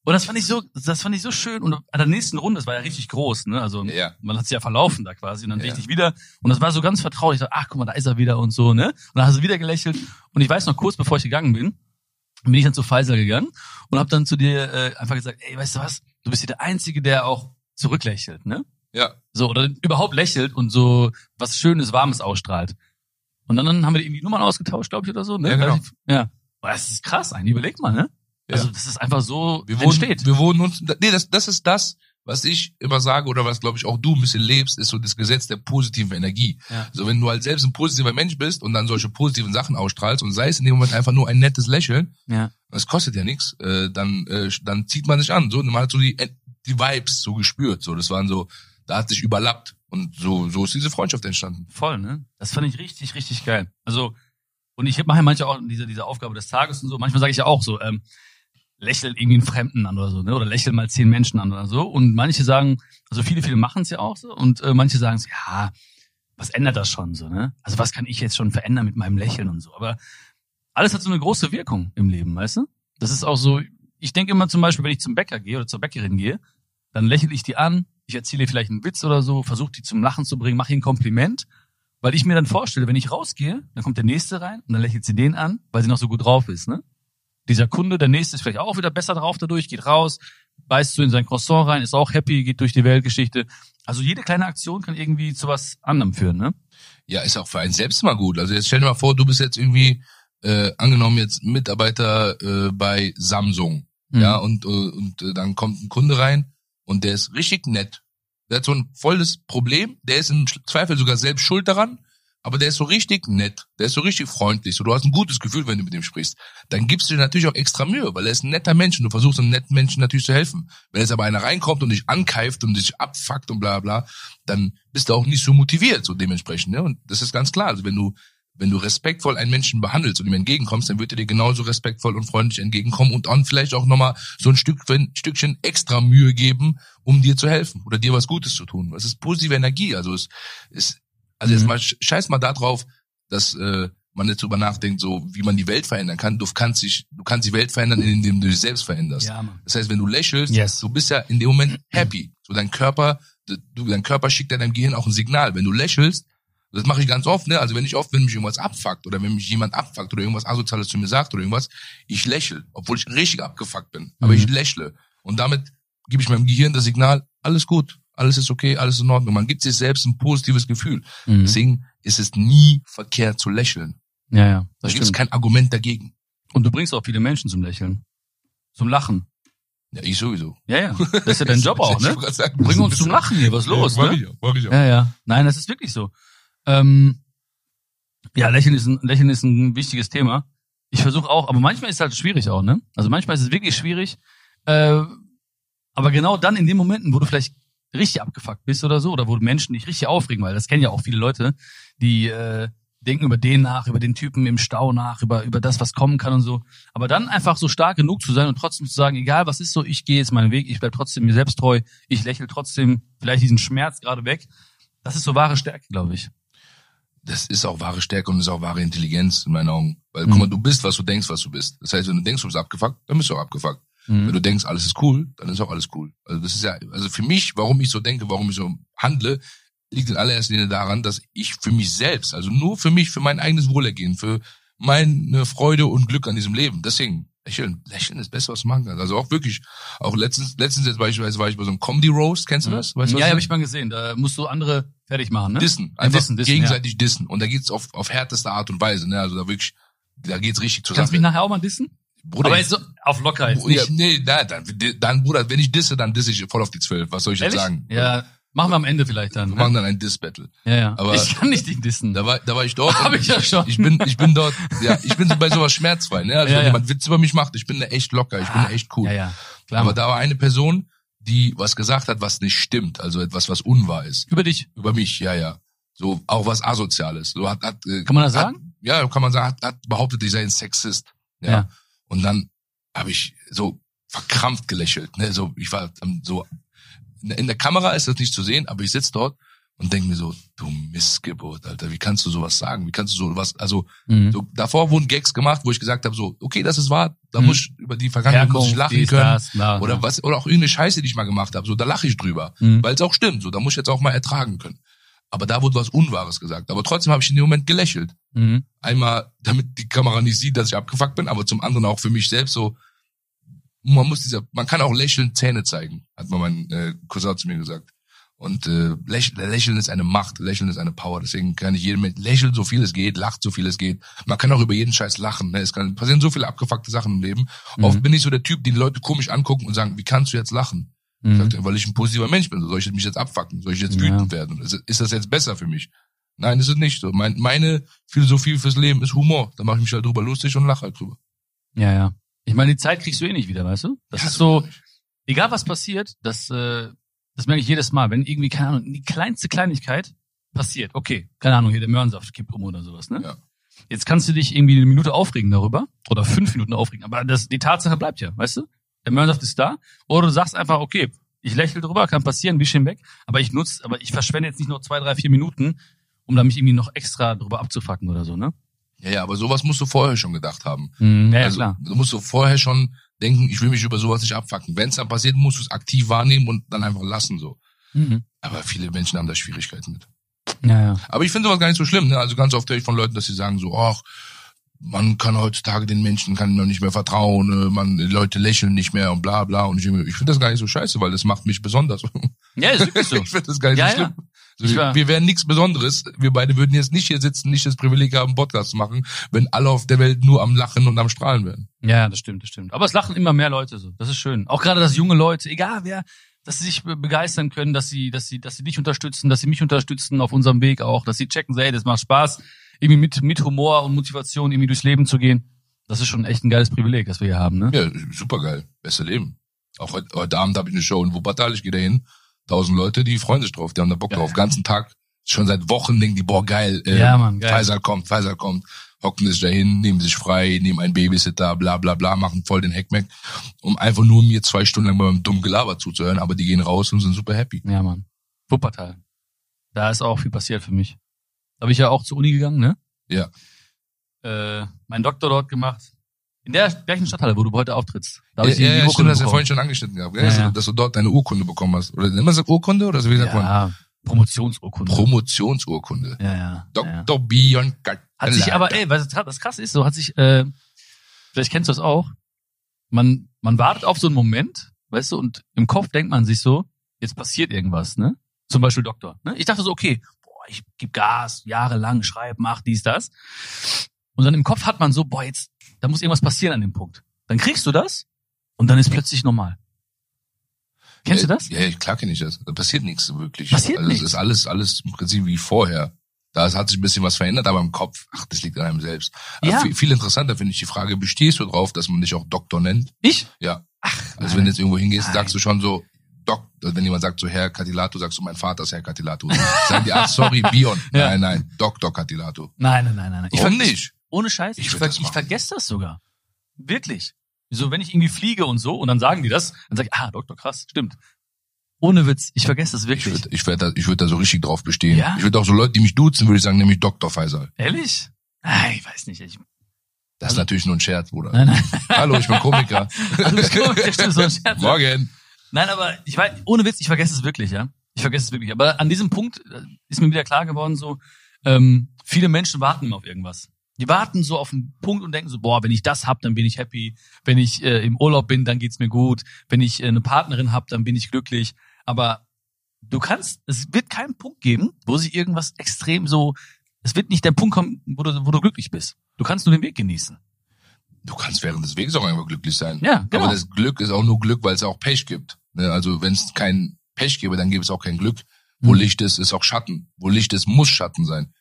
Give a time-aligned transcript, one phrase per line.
[0.03, 1.63] Und das fand ich so, das fand ich so schön.
[1.63, 3.61] Und an der nächsten Runde, das war ja richtig groß, ne?
[3.61, 4.13] Also Ja.
[4.21, 5.65] man hat sich ja verlaufen da quasi und dann Ja.
[5.65, 6.15] sehe ich dich wieder.
[6.43, 7.37] Und das war so ganz vertraulich.
[7.37, 8.89] Ich dachte, ach guck mal, da ist er wieder und so, ne?
[8.89, 9.97] Und dann hast du wieder gelächelt.
[10.33, 11.75] Und ich weiß noch, kurz bevor ich gegangen bin,
[12.45, 13.49] bin ich dann zu Pfizer gegangen
[13.91, 16.01] und habe dann zu dir äh, einfach gesagt, ey, weißt du was?
[16.25, 18.65] Du bist hier der Einzige, der auch zurücklächelt, ne?
[18.93, 19.15] Ja.
[19.33, 22.75] So, oder überhaupt lächelt und so was Schönes, Warmes ausstrahlt.
[23.51, 25.49] Und dann, haben wir die Nummern ausgetauscht, glaube ich, oder so, ne?
[25.51, 25.79] Ja, genau.
[26.07, 26.31] Ja.
[26.61, 28.09] Boah, Das ist krass eigentlich, überleg mal, ne?
[28.49, 28.57] Ja.
[28.57, 30.25] Also das ist einfach so Wir wohnen, entsteht.
[30.25, 33.77] wir wohnen uns, nee, das, das ist das, was ich immer sage oder was, glaube
[33.77, 36.61] ich, auch du ein bisschen lebst, ist so das Gesetz der positiven Energie.
[36.69, 36.87] Ja.
[36.93, 40.23] So, wenn du halt selbst ein positiver Mensch bist und dann solche positiven Sachen ausstrahlst
[40.23, 42.53] und sei es in dem Moment einfach nur ein nettes Lächeln, Ja.
[42.71, 45.51] das kostet ja nichts, äh, dann, äh, dann zieht man sich an.
[45.51, 46.17] So, man hat so die,
[46.67, 47.83] die Vibes so gespürt.
[47.83, 48.47] So, das waren so,
[48.91, 49.77] da hat sich überlappt.
[49.89, 51.67] Und so, so ist diese Freundschaft entstanden.
[51.71, 52.25] Voll, ne?
[52.39, 53.73] Das fand ich richtig, richtig geil.
[53.85, 54.15] Also,
[54.77, 56.99] und ich mache ja manchmal auch diese, diese Aufgabe des Tages und so.
[56.99, 58.03] Manchmal sage ich ja auch so, ähm,
[58.79, 60.35] lächel irgendwie einen Fremden an oder so, ne?
[60.35, 61.83] Oder lächel mal zehn Menschen an oder so.
[61.83, 62.79] Und manche sagen,
[63.11, 64.35] also viele, viele machen es ja auch so.
[64.35, 65.71] Und äh, manche sagen so, ja,
[66.37, 67.55] was ändert das schon so, ne?
[67.63, 69.75] Also was kann ich jetzt schon verändern mit meinem Lächeln und so.
[69.75, 69.97] Aber
[70.75, 72.67] alles hat so eine große Wirkung im Leben, weißt du?
[72.99, 73.61] Das ist auch so,
[73.99, 76.41] ich denke immer zum Beispiel, wenn ich zum Bäcker gehe oder zur Bäckerin gehe,
[76.93, 80.03] dann lächle ich die an, ich erzähle vielleicht einen Witz oder so, versuche die zum
[80.03, 81.47] Lachen zu bringen, mache ihr ein Kompliment,
[82.01, 84.83] weil ich mir dann vorstelle, wenn ich rausgehe, dann kommt der Nächste rein und dann
[84.83, 86.83] lächelt sie den an, weil sie noch so gut drauf ist, ne?
[87.49, 90.19] Dieser Kunde, der Nächste ist vielleicht auch wieder besser drauf dadurch, geht raus,
[90.67, 93.47] beißt so in sein Croissant rein, ist auch happy, geht durch die Weltgeschichte.
[93.87, 96.53] Also jede kleine Aktion kann irgendwie zu was anderem führen, ne?
[97.07, 98.39] Ja, ist auch für einen selbst mal gut.
[98.39, 100.03] Also jetzt stell dir mal vor, du bist jetzt irgendwie,
[100.43, 103.87] äh, angenommen jetzt Mitarbeiter äh, bei Samsung.
[104.11, 104.21] Mhm.
[104.21, 106.53] Ja, und, äh, und äh, dann kommt ein Kunde rein
[106.91, 108.03] und der ist richtig nett.
[108.51, 112.01] Der hat so ein volles Problem, der ist im Zweifel sogar selbst schuld daran,
[112.43, 115.13] aber der ist so richtig nett, der ist so richtig freundlich, so du hast ein
[115.13, 116.37] gutes Gefühl, wenn du mit ihm sprichst.
[116.69, 119.05] Dann gibst du dir natürlich auch extra Mühe, weil er ist ein netter Mensch und
[119.05, 120.69] du versuchst einem netten Menschen natürlich zu helfen.
[120.91, 124.05] Wenn jetzt aber einer reinkommt und dich ankeift und dich abfuckt und bla bla,
[124.45, 126.73] dann bist du auch nicht so motiviert, so dementsprechend.
[126.73, 126.83] Ne?
[126.83, 127.69] Und das ist ganz klar.
[127.69, 128.15] Also wenn du
[128.61, 132.15] wenn du respektvoll einen Menschen behandelst und ihm entgegenkommst, dann wird er dir genauso respektvoll
[132.17, 136.35] und freundlich entgegenkommen und dann vielleicht auch nochmal so ein Stück, ein Stückchen extra Mühe
[136.35, 138.93] geben, um dir zu helfen oder dir was Gutes zu tun.
[138.97, 139.97] Es ist positive Energie.
[139.97, 140.29] Also es
[140.71, 140.99] ist,
[141.41, 141.69] also jetzt Mhm.
[141.69, 142.85] mal sch- scheiß mal da drauf,
[143.31, 146.37] dass äh, man jetzt drüber nachdenkt, so wie man die Welt verändern kann.
[146.39, 149.27] Du kannst dich, du kannst die Welt verändern, indem du dich selbst veränderst.
[149.29, 149.43] Ja.
[149.65, 150.81] Das heißt, wenn du lächelst, Yes.
[150.81, 152.31] du bist ja in dem Moment happy.
[152.43, 155.55] So dein Körper, du, dein Körper schickt deinem Gehirn auch ein Signal.
[155.55, 156.27] Wenn du lächelst,
[156.73, 157.59] das mache ich ganz oft, ne?
[157.59, 160.47] Also wenn ich oft, wenn mich irgendwas abfuckt oder wenn mich jemand abfuckt oder irgendwas
[160.47, 161.69] Asoziales zu mir sagt oder irgendwas,
[162.07, 164.13] ich lächle, obwohl ich richtig abgefuckt bin.
[164.21, 164.39] Aber Mhm.
[164.39, 164.95] ich lächle.
[165.23, 165.73] Und damit
[166.09, 169.35] gebe ich meinem Gehirn das Signal, alles gut, alles ist okay, alles ist in Ordnung.
[169.35, 171.03] Man gibt sich selbst ein positives Gefühl.
[171.27, 171.43] Mhm.
[171.43, 174.01] Deswegen ist es nie verkehrt zu lächeln.
[174.31, 176.15] Ja, ja, Da das gibt es kein Argument dagegen.
[176.53, 178.05] Und du bringst auch viele Menschen zum Lächeln.
[178.75, 179.27] Zum Lachen.
[179.93, 180.57] Ja, ich sowieso.
[180.69, 180.97] Ja, ja.
[181.13, 182.17] Das ist ja dein Job auch, ne?
[182.31, 184.17] sagen, Bring uns zum Lachen hier, was los, ja, mach ne?
[184.19, 184.73] ich auch, mach ich auch.
[184.73, 185.13] Ja, ja.
[185.25, 186.11] Nein, das ist wirklich so.
[186.71, 187.23] Ähm,
[188.37, 190.47] ja, Lächeln ist, ein, Lächeln ist ein wichtiges Thema.
[190.91, 192.81] Ich versuche auch, aber manchmal ist es halt schwierig auch, ne?
[192.97, 194.19] Also manchmal ist es wirklich schwierig.
[194.67, 195.03] Äh,
[195.95, 197.55] aber genau dann in den Momenten, wo du vielleicht
[197.95, 200.91] richtig abgefuckt bist oder so, oder wo Menschen dich richtig aufregen, weil das kennen ja
[200.91, 201.55] auch viele Leute,
[201.99, 202.69] die äh,
[203.01, 206.19] denken über den nach, über den Typen im Stau nach, über, über das, was kommen
[206.19, 206.63] kann und so.
[206.93, 209.73] Aber dann einfach so stark genug zu sein und trotzdem zu sagen, egal was ist
[209.73, 213.03] so, ich gehe jetzt meinen Weg, ich bleib trotzdem mir selbst treu, ich lächle trotzdem
[213.19, 214.47] vielleicht diesen Schmerz gerade weg.
[215.03, 216.29] Das ist so wahre Stärke, glaube ich.
[217.23, 220.03] Das ist auch wahre Stärke und ist auch wahre Intelligenz in meinen Augen.
[220.13, 220.31] Weil, Mhm.
[220.31, 221.77] guck mal, du bist, was du denkst, was du bist.
[221.81, 223.81] Das heißt, wenn du denkst, du bist abgefuckt, dann bist du auch abgefuckt.
[224.07, 224.33] Wenn Mhm.
[224.33, 226.13] du denkst, alles ist cool, dann ist auch alles cool.
[226.25, 229.39] Also das ist ja, also für mich, warum ich so denke, warum ich so handle,
[229.93, 233.21] liegt in allererster Linie daran, dass ich für mich selbst, also nur für mich, für
[233.21, 234.41] mein eigenes Wohlergehen, für
[234.79, 236.81] meine Freude und Glück an diesem Leben.
[236.83, 239.01] Deswegen, lächeln, lächeln ist das Beste, was du machen kannst.
[239.01, 239.61] Also auch wirklich,
[239.99, 242.97] auch letztens, letztens jetzt beispielsweise war ich bei so einem Comedy Roast, kennst du das?
[242.97, 243.91] Weißt du, ja, das habe ich mal gesehen.
[243.91, 245.59] Da musst du andere fertig machen, ne?
[245.59, 245.93] Dissen.
[245.97, 247.27] Einfach dissen, dissen, gegenseitig dissen.
[247.27, 249.09] Und da geht's auf, auf härteste Art und Weise.
[249.09, 249.21] Ne?
[249.21, 249.73] Also da wirklich,
[250.17, 251.89] da geht's richtig zur Kannst du mich nachher auch mal dissen?
[252.25, 254.63] Bruder, Aber jetzt so auf locker jetzt ja, nee, na, dann,
[255.01, 257.11] dann, Bruder, wenn ich disse, dann disse ich voll auf die Zwölf.
[257.11, 257.61] Was soll ich jetzt Ehrlich?
[257.63, 257.87] sagen?
[257.91, 259.49] Ja, machen wir am Ende vielleicht dann.
[259.49, 259.61] Wir Ne?
[259.63, 260.49] machen dann ein Diss-Battle.
[260.67, 260.95] Ja, ja.
[260.99, 262.13] Aber- ich kann nicht dich dissen.
[262.15, 262.95] Da war, da war ich dort.
[263.03, 263.67] Hab ich ja schon.
[263.69, 266.35] Ich bin, ich bin dort, ja, ich bin so bei sowas schmerzfrei, ne?
[266.39, 266.69] Also Ja, wenn ja.
[266.73, 269.07] jemand Witz über mich macht, ich bin da echt locker, ich bin da echt cool.
[269.09, 269.35] Ja, ja.
[269.67, 269.81] Klar.
[269.81, 270.91] Aber da war eine Person,
[271.21, 274.31] die was gesagt hat, was nicht stimmt, also etwas, was unwahr ist.
[274.31, 274.69] Über dich.
[274.75, 275.61] Über mich, ja, ja.
[275.93, 277.33] So, auch was Asoziales.
[277.33, 278.75] So hat, hat, äh, Kann man das hat, sagen?
[278.81, 281.13] Ja, kann man sagen, hat, hat behauptet, ich sei ein Sexist.
[281.41, 281.51] Ja.
[281.51, 281.69] Ja.
[282.09, 282.51] Und dann
[282.97, 285.17] habe ich so verkrampft gelächelt.
[285.19, 285.33] Ne?
[285.33, 286.47] So, ich war so
[287.23, 289.37] in der Kamera ist das nicht zu sehen, aber ich sitz dort
[289.81, 292.87] und denke mir so, du Missgeburt, Alter, wie kannst du sowas sagen?
[292.87, 294.31] Wie kannst du sowas, also Mhm.
[294.31, 297.41] so, davor wurden Gags gemacht, wo ich gesagt habe, so, okay, das ist wahr, da
[297.41, 297.47] Mhm.
[297.47, 299.21] muss ich über die Vergangenheit muss ich lachen können.
[299.23, 300.03] das, bla, Oder bla.
[300.03, 302.55] was, oder auch irgendeine Scheiße, die ich mal gemacht habe, so, da lache ich drüber.
[302.61, 302.83] Mhm.
[302.83, 304.79] Weil es auch stimmt, so, da muss ich jetzt auch mal ertragen können.
[305.33, 306.71] Aber da wurde was Unwahres gesagt.
[306.71, 308.13] Aber trotzdem habe ich in dem Moment gelächelt.
[308.33, 308.65] Mhm.
[308.83, 312.11] Einmal, damit die Kamera nicht sieht, dass ich abgefuckt bin, aber zum anderen auch für
[312.11, 312.77] mich selbst so,
[313.83, 317.49] man muss dieser, man kann auch lächeln Zähne zeigen, hat mal mein äh, Cousin zu
[317.49, 317.91] mir gesagt.
[318.41, 321.21] Und äh, läch, Lächeln ist eine Macht, Lächeln ist eine Power.
[321.21, 324.03] Deswegen kann ich jedem mit lächeln, so viel es geht, lacht so viel es geht.
[324.25, 325.51] Man kann auch über jeden Scheiß lachen.
[325.51, 325.59] Ne?
[325.59, 327.49] Es kann passieren so viele abgefuckte Sachen im Leben.
[327.77, 327.85] Mhm.
[327.85, 330.39] Oft bin ich so der Typ, den Leute komisch angucken und sagen, wie kannst du
[330.39, 330.95] jetzt lachen?
[331.21, 331.37] Mhm.
[331.37, 332.63] Sagt er, weil ich ein positiver Mensch bin.
[332.63, 333.61] Soll ich mich jetzt abfacken?
[333.61, 334.01] Soll ich jetzt Ja.
[334.01, 334.59] wütend werden?
[334.63, 335.91] Ist, das jetzt besser für mich?
[336.39, 337.13] Nein, ist es nicht so.
[337.13, 339.53] Mein, meine Philosophie fürs Leben ist Humor.
[339.59, 341.19] Da mache ich mich halt drüber lustig und lache halt drüber.
[341.77, 342.13] Ja, ja.
[342.47, 343.99] Ich meine, die Zeit kriegst du eh nicht wieder, weißt du?
[344.09, 344.67] Das Ja, ist so,
[345.27, 346.89] egal was passiert, das, äh,
[347.41, 348.11] das merke ich jedes Mal.
[348.11, 350.15] Wenn irgendwie, keine Ahnung, die kleinste Kleinigkeit
[350.53, 353.23] passiert, okay, keine Ahnung, hier der Möhrensaft kippt um oder sowas, ne?
[353.23, 353.37] Ja.
[353.89, 357.49] Jetzt kannst du dich irgendwie eine Minute aufregen darüber oder fünf Minuten aufregen, aber das,
[357.49, 358.69] die Tatsache bleibt ja, weißt du?
[359.07, 362.75] Der Möhrensaft ist da oder du sagst einfach, okay, ich lächle drüber, kann passieren, wisch
[362.75, 365.81] ihn weg, aber ich nutze, aber ich verschwende jetzt nicht noch zwei, drei, vier Minuten,
[366.27, 368.53] um da mich irgendwie noch extra drüber abzufacken oder so, ne?
[368.99, 370.91] Ja, ja, aber sowas musst du vorher schon gedacht haben.
[370.99, 371.79] Mhm, ja, ja, also, klar.
[371.81, 374.77] Du musst so vorher schon denken, ich will mich über sowas nicht abfacken.
[374.77, 377.59] Wenn es dann passiert, musst du es aktiv wahrnehmen und dann einfach lassen so.
[377.93, 378.23] Mhm.
[378.41, 380.09] Aber viele Menschen haben da Schwierigkeiten mit.
[380.65, 381.01] Ja, ja.
[381.09, 382.09] Aber ich finde sowas gar nicht so schlimm.
[382.09, 382.19] Ne?
[382.19, 384.03] Also ganz oft höre ich von Leuten, dass sie sagen so, ach,
[384.83, 388.95] man kann heutzutage den Menschen kann noch nicht mehr vertrauen, äh, man Leute lächeln nicht
[388.95, 389.65] mehr und bla bla.
[389.65, 392.03] Und ich, ich finde das gar nicht so scheiße, weil das macht mich besonders.
[392.57, 393.17] Ja, ist wirklich so.
[393.23, 394.15] ich finde das gar nicht Ja, so schlimm.
[394.17, 394.25] ja.
[394.61, 396.05] Wir, wir wären nichts Besonderes.
[396.19, 399.49] Wir beide würden jetzt nicht hier sitzen, nicht das Privileg haben, Podcast zu machen, wenn
[399.53, 401.69] alle auf der Welt nur am Lachen und am Strahlen wären.
[401.83, 402.73] Ja, das stimmt, das stimmt.
[402.73, 403.91] Aber es lachen immer mehr Leute so.
[403.99, 404.47] Das ist schön.
[404.49, 406.05] Auch gerade, dass junge Leute, egal wer,
[406.45, 409.41] dass sie sich be- begeistern können, dass sie, dass sie, dass sie dich unterstützen, dass
[409.41, 412.43] sie mich unterstützen auf unserem Weg auch, dass sie checken, so, ey, das macht Spaß,
[412.81, 415.51] irgendwie mit, mit Humor und Motivation irgendwie durchs Leben zu gehen.
[415.87, 417.71] Das ist schon echt ein geiles Privileg, das wir hier haben, ne?
[417.75, 418.65] Ja, super geil.
[418.83, 419.39] Beste Leben.
[419.79, 422.07] Auch heute, heute Abend habe ich eine Show in Wuppertal, ich gehe da hin.
[422.51, 424.19] Tausend Leute, die freuen sich drauf, die haben da Bock Geil.
[424.19, 424.33] drauf.
[424.33, 424.93] Ganzen Tag,
[425.25, 427.49] schon seit Wochen denken die, boah, geil, äh, Ja, Mann, geil.
[427.49, 428.65] Faisal kommt, Faisal kommt,
[429.05, 432.73] hocken sich dahin, nehmen sich frei, nehmen einen Babysitter, bla bla bla, machen voll den
[432.73, 433.07] Heckmeck,
[433.63, 436.93] um einfach nur mir zwei Stunden lang beim dummen Gelaber zuzuhören, aber die gehen raus
[436.93, 437.63] und sind super happy.
[437.65, 438.05] Ja, Mann.
[438.49, 438.97] Wuppertal.
[439.73, 440.97] Da ist auch viel passiert für mich.
[441.61, 442.77] Da bin ich ja auch zur Uni gegangen, ne?
[443.09, 443.29] Ja.
[444.25, 445.93] Äh, meinen Doktor dort gemacht.
[446.51, 448.23] In der gleichen Stadthalle, wo du heute auftrittst.
[448.35, 450.15] Da Ja, ich die ja, ja, stimmt, Urkunde hast du ja vorhin schon angeschnitten gehabt,
[450.15, 450.25] gell?
[450.25, 450.51] Ja, Dass du- ja.
[450.51, 451.93] dass du dort deine Urkunde bekommen hast.
[451.95, 453.43] Oder nennt man das Urkunde oder so wie sagt man?
[453.45, 453.73] Ja,
[454.05, 454.93] Promotionsurkunde.
[454.93, 456.17] Promotionsurkunde.
[456.21, 456.67] ja, ja.
[456.75, 457.03] ja.
[457.05, 457.19] Dr.
[457.29, 457.75] Bion
[458.19, 460.45] Hat sich aber, ey, was das krass ist, so hat sich, äh,
[461.33, 462.11] vielleicht kennst du das auch,
[462.89, 466.41] man, man wartet auf so einen Moment, weißt du, und im Kopf denkt man sich
[466.41, 466.65] so,
[467.01, 468.17] jetzt passiert irgendwas, ne?
[468.49, 469.21] Zum Beispiel Doktor.
[469.23, 469.37] Ne?
[469.37, 473.11] Ich dachte so, okay, boah, ich gebe Gas, jahrelang, schreib, mach dies, das.
[474.15, 475.50] Und dann im Kopf hat man so, boah, jetzt,
[475.81, 477.03] da muss irgendwas passieren an dem Punkt.
[477.27, 478.07] Dann kriegst du das
[478.57, 479.57] und dann ist plötzlich normal.
[481.05, 481.49] Kennst du das?
[481.49, 482.39] Ja, ja, klar kenne ich das.
[482.45, 483.51] Da passiert nichts wirklich.
[483.51, 484.03] Passiert also nichts.
[484.05, 485.93] Es ist alles, alles im Prinzip wie vorher.
[486.33, 488.81] Da hat sich ein bisschen was verändert, aber im Kopf, ach, das liegt an einem
[488.81, 489.13] selbst.
[489.41, 489.61] Aber Ja.
[489.61, 492.61] Viel, viel interessanter finde ich die Frage, bestehst du drauf, dass man dich auch Doktor
[492.61, 492.93] nennt?
[493.01, 493.27] Ich?
[493.41, 493.65] Ja.
[493.81, 494.37] Ach, Also nein.
[494.37, 495.15] wenn du jetzt irgendwo hingehst, Nein.
[495.15, 495.83] sagst du schon so,
[496.27, 499.29] Dok, also wenn jemand sagt so Herr Catilato, sagst du, mein Vater ist Herr Catilato.
[499.69, 500.79] Sagen die, ach sorry, Bion.
[500.93, 501.09] Ja.
[501.09, 502.53] Nein, nein, Doktor Catilato.
[502.59, 503.29] Nein, nein, nein, nein.
[503.33, 503.93] Ich Warum ver- nicht?
[504.11, 506.01] Ohne Scheiß, Ich ich, ver ich vergesse das sogar.
[506.57, 507.13] Wirklich.
[507.51, 509.93] So, wenn ich irgendwie fliege und so und dann sagen die das, dann sag ich,
[509.95, 510.95] ah, Doktor, krass, stimmt.
[511.81, 513.15] Ohne Witz, ich vergesse das Ich wirklich.
[513.15, 514.99] würde ich würd da, ich würd da so richtig drauf bestehen.
[514.99, 515.15] Ja?
[515.17, 517.51] Ich würde auch so Leute, die mich duzen, würde ich sagen, nämlich Doktor Faisal.
[517.57, 518.09] Ehrlich?
[518.43, 519.21] Nein, ich weiß nicht.
[519.21, 519.35] Ich,
[520.19, 521.33] Das ist Also- natürlich nur ein Scherz, Bruder.
[521.33, 521.65] nein, nein.
[521.89, 522.89] Hallo, ich bin Komiker.
[523.19, 524.61] Also, du bist das stimmt, so ein Scherz.
[524.61, 525.11] Morgen.
[525.53, 527.69] Nein, aber ich weiß, ohne Witz, ich vergesse es wirklich, ja.
[527.95, 528.53] Ich vergesse es wirklich.
[528.53, 530.99] Aber an diesem Punkt äh, ist mir wieder klar geworden, so,
[531.45, 533.49] ähm, viele Menschen warten immer auf irgendwas.
[533.81, 536.35] Die warten so auf einen Punkt und denken so, boah, wenn ich das hab, dann
[536.35, 536.95] bin ich happy.
[537.25, 539.23] Wenn ich äh, im Urlaub bin, dann geht's mir gut.
[539.49, 541.55] Wenn ich äh, eine Partnerin hab, dann bin ich glücklich.
[541.87, 542.27] Aber
[542.83, 546.35] du kannst, es wird keinen Punkt geben, wo sich irgendwas extrem so,
[546.83, 548.97] es wird nicht der Punkt kommen, wo du, wo du glücklich bist.
[549.17, 550.19] Du kannst nur den Weg genießen.
[551.05, 552.79] Du kannst während des Weges auch einfach glücklich sein.
[552.83, 553.25] Ja, genau.
[553.25, 555.39] Aber das Glück ist auch nur Glück, weil es auch Pech gibt.
[555.55, 558.21] Ne, Also wenn es kein Pech gäbe, dann gäbe es auch kein Glück.
[558.61, 558.79] Wo Mhm.
[558.81, 559.91] Licht ist, ist auch Schatten.
[559.97, 561.33] Wo Licht ist, muss Schatten sein.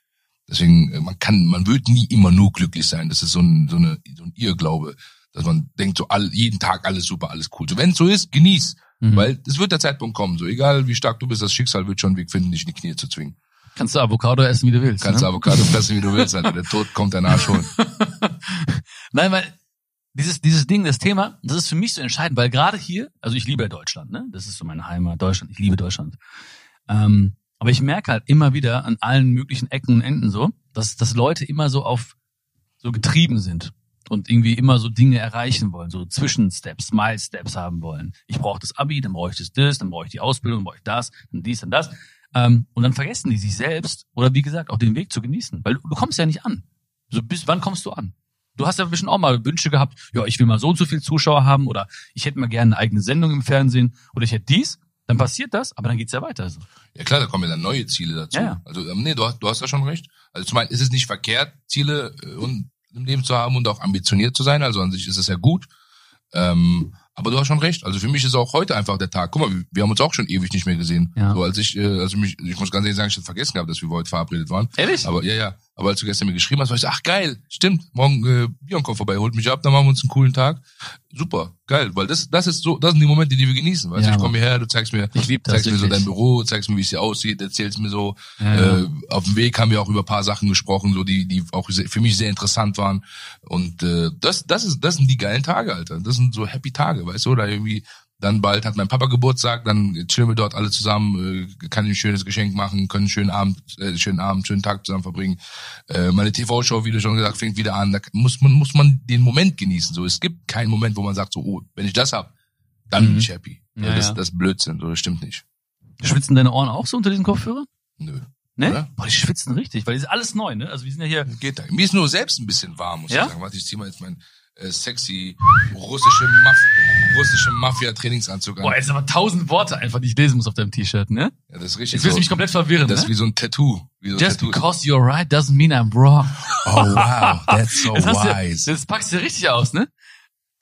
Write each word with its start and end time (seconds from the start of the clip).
Deswegen, 0.50 0.92
äh, 0.94 1.00
man 1.00 1.18
kann, 1.20 1.46
man 1.46 1.68
wird 1.68 1.88
nie 1.88 2.06
immer 2.06 2.32
nur 2.32 2.52
glücklich 2.52 2.88
sein. 2.88 3.10
Das 3.10 3.22
ist 3.22 3.32
so 3.32 3.40
ein, 3.40 3.68
so 3.70 3.78
eine, 3.78 4.00
so 4.18 4.24
ein 4.24 4.34
Irrglaube, 4.36 4.96
dass 5.34 5.46
man 5.46 5.70
denkt 5.78 5.98
so 5.98 6.08
all, 6.08 6.34
jeden 6.34 6.60
Tag 6.60 6.86
alles 6.86 7.06
super, 7.06 7.30
alles 7.30 7.50
cool. 7.60 7.68
So, 7.70 7.78
wenn 7.78 7.92
es 7.92 7.98
so 7.98 8.08
ist, 8.08 8.32
genieß. 8.32 8.76
Mhm. 9.00 9.16
Weil 9.16 9.42
es 9.48 9.60
wird 9.60 9.72
der 9.72 9.80
Zeitpunkt 9.80 10.16
kommen. 10.16 10.38
So, 10.38 10.46
egal 10.46 10.88
wie 10.88 10.96
stark 10.96 11.20
du 11.20 11.28
bist, 11.28 11.42
das 11.42 11.54
Schicksal 11.54 11.88
wird 11.88 12.02
schon 12.02 12.10
einen 12.10 12.18
Weg 12.18 12.32
finden, 12.32 12.52
dich 12.52 12.62
in 12.62 12.68
die 12.68 12.74
Knie 12.74 12.96
zu 12.96 13.08
zwingen. 13.08 13.38
Kannst 13.76 13.96
du 13.96 14.00
Avocado 14.00 14.44
essen, 14.44 14.68
wie 14.68 14.72
du 14.72 14.82
willst. 14.82 15.04
Kannst 15.04 15.22
ne? 15.22 15.28
du 15.28 15.30
Avocado 15.30 15.64
fressen, 15.64 15.96
wie 15.96 16.02
du 16.02 16.12
willst, 16.12 16.36
Alter. 16.36 16.52
Der 16.52 16.64
Tod 16.64 16.94
kommt 16.94 17.14
danach 17.14 17.40
schon. 17.40 17.64
Nein, 19.14 19.32
weil 19.32 19.54
dieses, 20.14 20.42
dieses 20.42 20.68
Ding, 20.68 20.84
das 20.84 20.98
Thema, 20.98 21.40
das 21.44 21.58
ist 21.58 21.70
für 21.70 21.76
mich 21.76 21.94
so 21.94 22.02
entscheidend, 22.02 22.38
weil 22.38 22.50
gerade 22.50 22.78
hier, 22.78 23.10
also 23.22 23.38
ich 23.38 23.46
liebe 23.46 23.70
Deutschland, 23.70 24.12
ne? 24.12 24.26
Das 24.32 24.48
ist 24.48 24.58
so 24.58 24.66
meine 24.66 24.88
Heimat, 24.88 25.22
Deutschland. 25.22 25.52
Ich 25.52 25.60
liebe 25.60 25.78
Deutschland. 25.78 26.18
Ähm, 26.90 27.36
Aber 27.60 27.70
ich 27.70 27.82
merke 27.82 28.12
halt 28.12 28.24
immer 28.28 28.54
wieder 28.54 28.86
an 28.86 28.98
allen 29.02 29.30
möglichen 29.30 29.70
Ecken 29.70 29.96
und 29.96 30.02
Enden 30.02 30.30
so, 30.30 30.50
dass, 30.74 30.96
dass 30.96 31.16
Leute 31.16 31.46
immer 31.46 31.70
so 31.70 31.84
auf 31.84 32.16
so 32.78 32.92
getrieben 32.92 33.40
sind 33.40 33.74
und 34.10 34.30
irgendwie 34.30 34.54
immer 34.54 34.80
so 34.80 34.90
Dinge 34.90 35.20
erreichen 35.20 35.72
wollen, 35.74 35.90
so 35.90 36.06
Zwischensteps, 36.06 36.94
Milesteps 36.94 37.58
haben 37.58 37.82
wollen. 37.82 38.14
Ich 38.28 38.40
brauche 38.40 38.60
das 38.60 38.76
Abi, 38.78 39.02
dann 39.02 39.14
brauche 39.14 39.32
ich 39.32 39.38
das, 39.38 39.52
das, 39.52 39.78
dann 39.78 39.90
brauche 39.90 40.06
ich 40.06 40.12
die 40.12 40.22
Ausbildung, 40.22 40.60
dann 40.60 40.66
brauche 40.66 40.78
ich 40.78 40.84
das, 40.84 41.12
dann 41.32 41.44
dies, 41.44 41.60
dann 41.60 41.72
das. 41.72 41.90
Ähm, 42.34 42.68
und 42.74 42.84
dann 42.84 42.94
vergessen 42.94 43.30
die 43.30 43.38
sich 43.38 43.56
selbst 43.56 44.08
oder 44.16 44.34
wie 44.34 44.42
gesagt 44.42 44.70
auch 44.70 44.78
den 44.78 44.96
Weg 44.96 45.12
zu 45.12 45.22
genießen, 45.22 45.62
weil 45.64 45.76
du, 45.76 45.82
du 45.82 45.96
kommst 45.96 46.18
ja 46.18 46.26
nicht 46.26 46.46
an. 46.46 46.64
So 47.10 47.22
bis 47.22 47.48
wann 47.48 47.60
kommst 47.60 47.86
du 47.86 47.92
an? 47.92 48.14
Du 48.56 48.68
hast 48.68 48.78
ja 48.78 48.86
bestimmt 48.86 49.10
auch 49.10 49.18
mal 49.18 49.44
Wünsche 49.46 49.70
gehabt, 49.70 50.12
ja, 50.14 50.26
ich 50.26 50.38
will 50.40 50.46
mal 50.46 50.60
so 50.60 50.70
und 50.70 50.78
so 50.78 50.86
viel 50.86 51.02
Zuschauer 51.02 51.46
haben 51.46 51.68
oder 51.68 51.88
ich 52.14 52.26
hätte 52.26 52.40
mal 52.40 52.48
gerne 52.48 52.76
eine 52.76 52.78
eigene 52.78 53.02
Sendung 53.02 53.32
im 53.32 53.42
Fernsehen 53.42 53.96
oder 54.14 54.24
ich 54.24 54.32
hätte 54.32 54.46
dies. 54.46 54.80
Dann 55.10 55.18
passiert 55.18 55.56
das, 55.56 55.76
aber 55.76 55.88
dann 55.90 55.98
geht's 55.98 56.12
ja 56.12 56.22
weiter. 56.22 56.44
Also. 56.44 56.60
Ja 56.94 57.04
klar, 57.04 57.20
da 57.20 57.26
kommen 57.26 57.46
ja 57.46 57.50
dann 57.50 57.62
neue 57.62 57.88
Ziele 57.88 58.14
dazu. 58.16 58.38
Ja, 58.38 58.44
ja. 58.44 58.62
Also 58.64 58.88
ähm, 58.88 59.02
nee, 59.02 59.16
du, 59.16 59.26
hast- 59.26 59.40
du 59.40 59.50
hast 59.50 59.60
ja 59.60 59.68
schon 59.68 59.82
recht. 59.84 60.06
Also 60.34 60.46
zum 60.48 60.60
einen 60.60 60.70
ist 60.70 60.82
es 60.82 60.92
nicht 60.92 61.08
verkehrt, 61.08 61.52
Ziele 61.66 62.14
äh, 62.22 62.36
und 62.36 62.70
im 62.94 63.06
Leben 63.06 63.24
zu 63.24 63.36
haben 63.36 63.56
und 63.56 63.68
auch 63.68 63.80
ambitioniert 63.82 64.38
zu 64.38 64.44
sein. 64.44 64.62
Also 64.62 64.82
an 64.82 64.92
sich 64.92 65.08
ist 65.08 65.18
es 65.18 65.26
ja 65.26 65.36
gut. 65.36 65.66
Ähm, 66.32 66.94
aber 67.20 67.32
du 67.32 67.38
hast 67.38 67.48
schon 67.48 67.60
recht. 67.60 67.86
Also 67.86 68.00
für 68.00 68.08
mich 68.08 68.24
ist 68.24 68.34
auch 68.34 68.54
heute 68.54 68.76
einfach 68.76 68.98
der 68.98 69.10
Tag. 69.10 69.32
Guck 69.32 69.42
mal, 69.42 69.66
wir, 69.72 69.84
haben 69.84 69.92
uns 69.92 70.00
auch 70.00 70.14
schon 70.14 70.26
ewig 70.28 70.54
nicht 70.54 70.66
mehr 70.66 70.78
gesehen. 70.78 71.14
Ja. 71.18 71.34
So 71.34 71.44
als 71.44 71.58
ich, 71.58 71.76
äh, 71.78 71.86
also 71.86 72.18
mich, 72.18 72.38
ich 72.40 72.58
muss 72.58 72.72
ganz 72.72 72.86
ehrlich 72.86 72.96
sagen, 72.96 73.10
ich 73.10 73.16
hatte 73.16 73.26
vergessen 73.26 73.54
gehabt, 73.54 73.70
dass 73.70 73.82
wir 73.82 73.90
heute 73.90 74.10
verabredet 74.10 74.50
waren. 74.50 74.70
Ehrlich? 74.78 75.06
Aber 75.06 75.22
ja, 75.24 75.34
ja. 75.34 75.56
Aber 75.76 75.90
als 75.90 76.00
du 76.02 76.06
gestern 76.06 76.28
mir 76.28 76.34
geschrieben 76.34 76.62
hast, 76.62 76.70
war 76.70 76.76
ich 76.76 76.82
so, 76.82 76.88
ach 76.90 77.04
geil, 77.04 77.38
stimmt. 77.48 77.84
Morgen 77.94 78.26
äh, 78.26 78.48
Björn 78.62 78.84
kommt 78.84 78.98
vorbei, 78.98 79.18
holt 79.18 79.34
mich 79.34 79.50
ab, 79.50 79.62
dann 79.64 79.72
machen 79.72 79.86
wir 79.86 79.90
uns 79.92 80.04
einen 80.04 80.10
coolen 80.10 80.34
Tag. 80.34 80.62
Super, 81.12 81.54
geil, 81.66 81.90
weil 81.94 82.06
das, 82.06 82.30
das 82.30 82.48
ist 82.48 82.62
so, 82.62 82.78
das 82.78 82.92
sind 82.92 83.00
die 83.00 83.08
Momente, 83.08 83.36
die 83.36 83.48
wir 83.48 83.54
genießen. 83.54 83.90
Weißt 83.90 84.04
Ja, 84.06 84.12
du, 84.12 84.18
ich 84.18 84.22
komme 84.22 84.38
hierher, 84.38 84.60
du 84.60 84.68
zeigst 84.68 84.92
mir, 84.92 85.10
Ich 85.14 85.28
lieb 85.28 85.44
das 85.46 85.54
zeigst 85.54 85.72
mir 85.72 85.78
so 85.78 85.84
wirklich. 85.84 86.00
dein 86.00 86.06
Büro, 86.06 86.44
zeigst 86.44 86.70
mir, 86.70 86.76
wie 86.76 86.82
es 86.82 86.90
hier 86.90 87.02
aussieht, 87.02 87.42
erzählst 87.42 87.80
mir 87.80 87.90
so. 87.90 88.16
Ja. 88.40 88.80
Äh, 88.82 88.88
auf 89.10 89.24
dem 89.24 89.38
Weg 89.38 89.58
haben 89.58 89.72
wir 89.72 89.82
auch 89.82 89.88
über 89.88 90.02
ein 90.02 90.06
paar 90.06 90.24
Sachen 90.24 90.50
gesprochen, 90.50 90.94
so 90.94 91.06
die, 91.06 91.28
die 91.28 91.44
auch 91.54 91.70
sehr, 91.70 91.88
für 91.88 92.02
mich 92.02 92.18
sehr 92.18 92.30
interessant 92.30 92.78
waren. 92.78 93.06
Und 93.42 93.82
äh, 93.82 94.12
das, 94.20 94.46
das 94.46 94.66
ist, 94.66 94.82
das 94.82 94.98
sind 94.98 95.10
die 95.10 95.18
geilen 95.18 95.44
Tage, 95.44 95.74
Alter. 95.74 96.00
Das 96.02 96.18
sind 96.18 96.34
so 96.34 96.46
happy 96.46 96.72
Tage, 96.72 97.06
weißt 97.10 97.26
du? 97.26 97.32
Oder 97.32 97.48
irgendwie 97.48 97.84
dann 98.22 98.42
bald 98.42 98.66
hat 98.66 98.76
mein 98.76 98.90
Papa 98.90 99.06
Geburtstag, 99.06 99.64
dann 99.64 99.94
chillen 100.10 100.28
wir 100.28 100.36
dort 100.36 100.54
alle 100.54 100.70
zusammen, 100.70 101.48
äh, 101.62 101.68
kann 101.70 101.86
ich 101.86 101.92
ein 101.92 101.96
schönes 101.96 102.26
Geschenk 102.26 102.54
machen, 102.54 102.90
können 102.90 103.04
einen 103.04 103.10
schönen 103.10 103.30
Abend, 103.30 103.62
äh, 103.80 103.96
schönen 103.98 104.20
Abend, 104.20 104.46
schönen 104.46 104.62
Tag 104.62 104.86
zusammen 104.86 105.04
verbringen. 105.04 105.40
Äh, 105.88 106.12
meine 106.12 106.34
TV-Show, 106.34 106.84
wie 106.84 106.92
du 106.92 107.00
schon 107.00 107.16
gesagt, 107.16 107.38
fängt 107.38 107.56
wieder 107.56 107.76
an. 107.76 107.94
Da 107.94 108.00
muss 108.12 108.42
man, 108.42 108.52
muss 108.52 108.74
man 108.74 109.00
den 109.06 109.22
Moment 109.22 109.56
genießen. 109.58 109.96
So, 109.96 110.04
es 110.04 110.20
gibt 110.20 110.50
keinen 110.50 110.70
Moment, 110.70 110.98
wo 110.98 111.02
man 111.02 111.16
sagt, 111.16 111.32
so, 111.32 111.40
oh, 111.42 111.62
wenn 111.76 111.86
ich 111.86 111.94
das 111.94 112.12
hab, 112.12 112.34
dann 112.90 113.06
bin 113.06 113.14
Mhm. 113.14 113.20
ich 113.20 113.30
happy. 113.30 113.62
Ja, 113.78 113.96
das, 113.96 114.08
ja. 114.10 114.14
das 114.16 114.30
ist 114.30 114.38
Blödsinn, 114.38 114.80
so, 114.82 114.90
das 114.90 115.00
stimmt 115.00 115.22
nicht. 115.22 115.46
Schwitzen 116.04 116.36
deine 116.36 116.52
Ohren 116.52 116.68
auch 116.68 116.88
so 116.88 116.98
unter 116.98 117.10
diesen 117.10 117.24
Kopfhörern? 117.24 117.66
Nö. 118.00 118.20
Ne? 118.58 118.72
Oder? 118.72 118.90
Boah, 118.98 119.06
die 119.06 119.12
schwitzen 119.14 119.54
richtig, 119.54 119.88
weil 119.88 119.94
die 119.94 120.00
ist 120.02 120.10
alles 120.10 120.36
neu, 120.36 120.56
ne? 120.56 120.68
Also 120.70 120.84
wir 120.84 120.92
sind 120.92 121.00
ja 121.02 121.08
hier. 121.08 121.24
Geht 121.24 121.60
da. 121.60 121.64
Mir 121.70 121.86
ist 121.86 121.94
nur 121.94 122.10
selbst 122.10 122.40
ein 122.40 122.46
bisschen 122.48 122.78
warm, 122.78 123.04
muss 123.04 123.12
Ja? 123.12 123.24
ich 123.24 123.30
sagen. 123.30 123.42
Warte, 123.42 123.56
ich 123.56 123.66
zieh 123.66 123.78
mal 123.78 123.88
jetzt 123.88 124.02
meinen 124.02 124.22
äh, 124.60 124.72
sexy 124.72 125.36
russische, 125.76 126.28
Maf 126.44 126.58
russische 127.18 127.52
Mafia-Trainingsanzug 127.52 128.58
an. 128.58 128.64
Boah, 128.64 128.76
jetzt 128.76 128.90
aber 128.90 129.06
tausend 129.06 129.50
Worte 129.50 129.78
einfach, 129.78 130.00
die 130.00 130.08
ich 130.08 130.18
lesen 130.18 130.38
muss 130.38 130.48
auf 130.48 130.54
deinem 130.54 130.72
T-Shirt, 130.72 131.10
ne? 131.10 131.32
ja, 131.50 131.58
das 131.58 131.64
ist 131.64 131.80
richtig. 131.80 131.94
Jetzt 131.94 132.04
willst 132.04 132.06
du 132.06 132.12
so, 132.12 132.20
mich 132.20 132.30
komplett 132.30 132.50
verwirren, 132.52 132.88
das 132.88 133.00
ist 133.00 133.04
ne? 133.06 133.10
wie 133.10 133.14
so 133.16 133.26
ein 133.26 133.36
Tattoo. 133.36 133.82
Wie 134.00 134.12
so 134.12 134.18
Just 134.18 134.40
Tattoo. 134.40 134.52
because 134.52 134.86
you're 134.88 135.04
right 135.06 135.32
doesn't 135.32 135.56
mean 135.56 135.72
I'm 135.72 135.92
wrong. 135.94 136.28
Oh 136.66 136.76
wow, 136.76 137.42
that's 137.48 137.82
so 137.84 137.96
Jetzt 137.96 138.06
hast 138.06 138.24
du, 138.24 138.30
wise. 138.30 138.72
jetzt 138.72 138.88
packst 138.88 139.12
du 139.12 139.18
richtig 139.18 139.50
aus, 139.50 139.74
ne? 139.74 139.88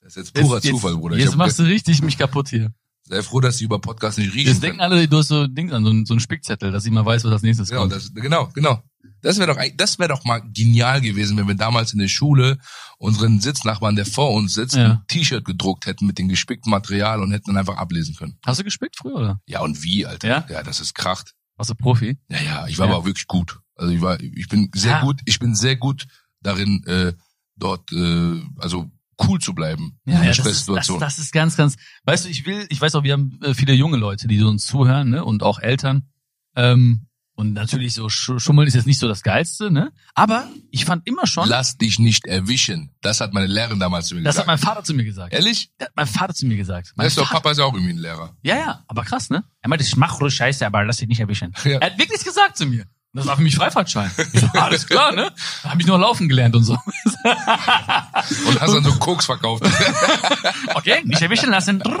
Das 0.00 0.16
ist 0.16 0.16
jetzt 0.16 0.34
purer 0.34 0.56
jetzt, 0.56 0.68
Zufall, 0.68 0.96
Bruder. 0.96 1.16
Jetzt, 1.16 1.26
jetzt 1.26 1.36
machst 1.36 1.58
du 1.58 1.64
richtig 1.64 2.00
mich 2.02 2.16
kaputt 2.16 2.48
hier. 2.48 2.72
sehr 3.04 3.22
froh, 3.22 3.40
dass 3.40 3.58
die 3.58 3.64
über 3.64 3.78
Podcast 3.78 4.18
nicht 4.18 4.34
riechen 4.34 4.48
Jetzt 4.48 4.62
denken 4.62 4.80
alle, 4.80 5.06
du 5.06 5.18
hast 5.18 5.28
so 5.28 5.46
Ding 5.46 5.72
an, 5.72 5.84
so 5.84 5.90
ein, 5.90 6.06
so 6.06 6.14
ein 6.14 6.20
Spickzettel, 6.20 6.72
dass 6.72 6.84
ich 6.86 6.90
mal 6.92 7.04
weiß, 7.04 7.24
was 7.24 7.32
als 7.32 7.42
nächstes 7.42 7.68
Genau, 7.68 7.82
kommt. 7.82 7.92
das, 7.92 8.12
genau, 8.14 8.48
genau. 8.54 8.82
Das 9.22 9.38
wäre 9.38 9.52
doch, 9.54 9.60
das 9.76 9.98
wäre 9.98 10.08
doch 10.08 10.24
mal 10.24 10.40
genial 10.52 11.00
gewesen, 11.00 11.36
wenn 11.36 11.46
wir 11.48 11.54
damals 11.54 11.92
in 11.92 11.98
der 11.98 12.08
Schule 12.08 12.58
unseren 12.98 13.40
Sitznachbarn, 13.40 13.96
der 13.96 14.06
vor 14.06 14.32
uns 14.32 14.54
sitzt, 14.54 14.74
Ja. 14.76 14.92
ein 14.92 15.02
T-Shirt 15.08 15.44
gedruckt 15.44 15.86
hätten 15.86 16.06
mit 16.06 16.18
dem 16.18 16.28
gespickten 16.28 16.70
Material 16.70 17.20
und 17.22 17.30
hätten 17.32 17.46
dann 17.50 17.56
einfach 17.58 17.76
ablesen 17.76 18.14
können. 18.16 18.38
Hast 18.44 18.60
du 18.60 18.64
gespickt 18.64 18.96
früher, 18.96 19.14
oder? 19.16 19.40
Ja, 19.46 19.60
und 19.60 19.82
wie, 19.82 20.06
Alter? 20.06 20.28
Ja? 20.28 20.46
ja 20.50 20.62
das 20.62 20.80
ist 20.80 20.94
kracht. 20.94 21.34
Warst 21.56 21.70
du 21.70 21.74
Profi? 21.74 22.18
Ja, 22.28 22.40
ja, 22.40 22.66
ich 22.68 22.78
war 22.78 22.86
Ja. 22.86 22.92
aber 22.92 23.02
auch 23.02 23.06
wirklich 23.06 23.26
gut. 23.26 23.58
Also 23.74 23.92
ich 23.92 24.00
war, 24.00 24.20
ich 24.20 24.48
bin 24.48 24.70
sehr 24.74 24.92
Ja. 24.92 25.00
gut, 25.02 25.20
ich 25.24 25.38
bin 25.38 25.54
sehr 25.54 25.76
gut 25.76 26.06
darin, 26.40 26.84
äh, 26.86 27.12
dort, 27.56 27.90
äh, 27.92 28.40
also 28.58 28.90
cool 29.26 29.40
zu 29.40 29.52
bleiben 29.54 29.98
in 30.04 30.14
einer 30.14 30.26
das, 30.26 30.38
ist, 30.38 30.38
das, 30.38 30.44
Stresssituation. 30.54 31.00
das 31.00 31.18
ist 31.18 31.32
ganz, 31.32 31.56
ganz. 31.56 31.76
Weißt 32.04 32.24
du, 32.24 32.28
ich 32.28 32.46
will, 32.46 32.66
ich 32.68 32.80
weiß 32.80 32.94
auch, 32.94 33.02
wir 33.02 33.12
haben 33.14 33.40
äh, 33.42 33.54
viele 33.54 33.72
junge 33.72 33.96
Leute, 33.96 34.28
die 34.28 34.38
so 34.38 34.48
uns 34.48 34.64
zuhören, 34.66 35.10
ne, 35.10 35.24
und 35.24 35.42
auch 35.42 35.58
Eltern. 35.58 36.08
Ähm, 36.54 37.07
und 37.38 37.52
natürlich 37.52 37.94
so 37.94 38.06
Sch- 38.06 38.40
Schummeln 38.40 38.66
ist 38.66 38.74
jetzt 38.74 38.86
nicht 38.86 38.98
so 38.98 39.06
das 39.06 39.22
Geilste, 39.22 39.70
ne? 39.70 39.92
Aber 40.16 40.48
ich 40.72 40.84
fand 40.84 41.06
immer 41.06 41.24
schon, 41.26 41.48
Lass 41.48 41.78
dich 41.78 42.00
nicht 42.00 42.26
erwischen. 42.26 42.90
Das 43.00 43.20
hat 43.20 43.32
meine 43.32 43.46
Lehrerin 43.46 43.78
damals 43.78 44.08
zu 44.08 44.16
mir 44.16 44.22
das 44.22 44.36
hat 44.38 44.44
gesagt. 44.44 44.46
mein 44.48 44.58
Vater 44.58 44.82
zu 44.84 44.92
mir 44.92 45.04
gesagt. 45.04 45.32
Ehrlich? 45.32 45.70
Das 45.78 45.86
hat 45.86 45.92
mein 45.96 46.06
Vater 46.08 46.34
zu 46.34 46.46
mir 46.46 46.56
gesagt. 46.56 46.92
Mein 46.96 47.06
Weißt 47.06 47.16
du, 47.16 47.20
Vater, 47.22 47.34
Papa 47.34 47.50
ist 47.52 47.58
ja 47.58 47.64
auch 47.64 47.74
irgendwie 47.74 47.92
ein 47.92 47.98
Lehrer. 47.98 48.34
ja, 48.42 48.56
ja, 48.56 48.84
aber 48.88 49.04
krass, 49.04 49.30
ne? 49.30 49.44
Er 49.62 49.68
meinte, 49.68 49.84
ich 49.84 49.96
mach 49.96 50.20
ruhig 50.20 50.34
Scheiße, 50.34 50.66
aber 50.66 50.84
lass 50.84 50.96
dich 50.96 51.06
nicht 51.08 51.20
erwischen. 51.20 51.54
Ja. 51.64 51.78
Er 51.78 51.92
hat 51.92 51.98
wirklich 51.98 52.24
gesagt 52.24 52.56
zu 52.56 52.66
mir. 52.66 52.86
Das 53.14 53.26
war 53.26 53.36
für 53.36 53.42
mich 53.42 53.54
Freifahrtschein. 53.56 54.10
So, 54.34 54.46
alles 54.54 54.86
klar, 54.86 55.12
ne? 55.12 55.30
Da 55.62 55.70
habe 55.70 55.80
ich 55.80 55.86
nur 55.86 55.98
laufen 55.98 56.28
gelernt 56.28 56.54
und 56.56 56.64
so. 56.64 56.72
Und 56.74 58.60
hast 58.60 58.74
dann 58.74 58.84
so 58.84 58.92
Koks 58.98 59.26
verkauft. 59.26 59.64
Okay, 60.74 61.02
nicht 61.04 61.22
erwischen 61.22 61.50
lassen. 61.50 61.82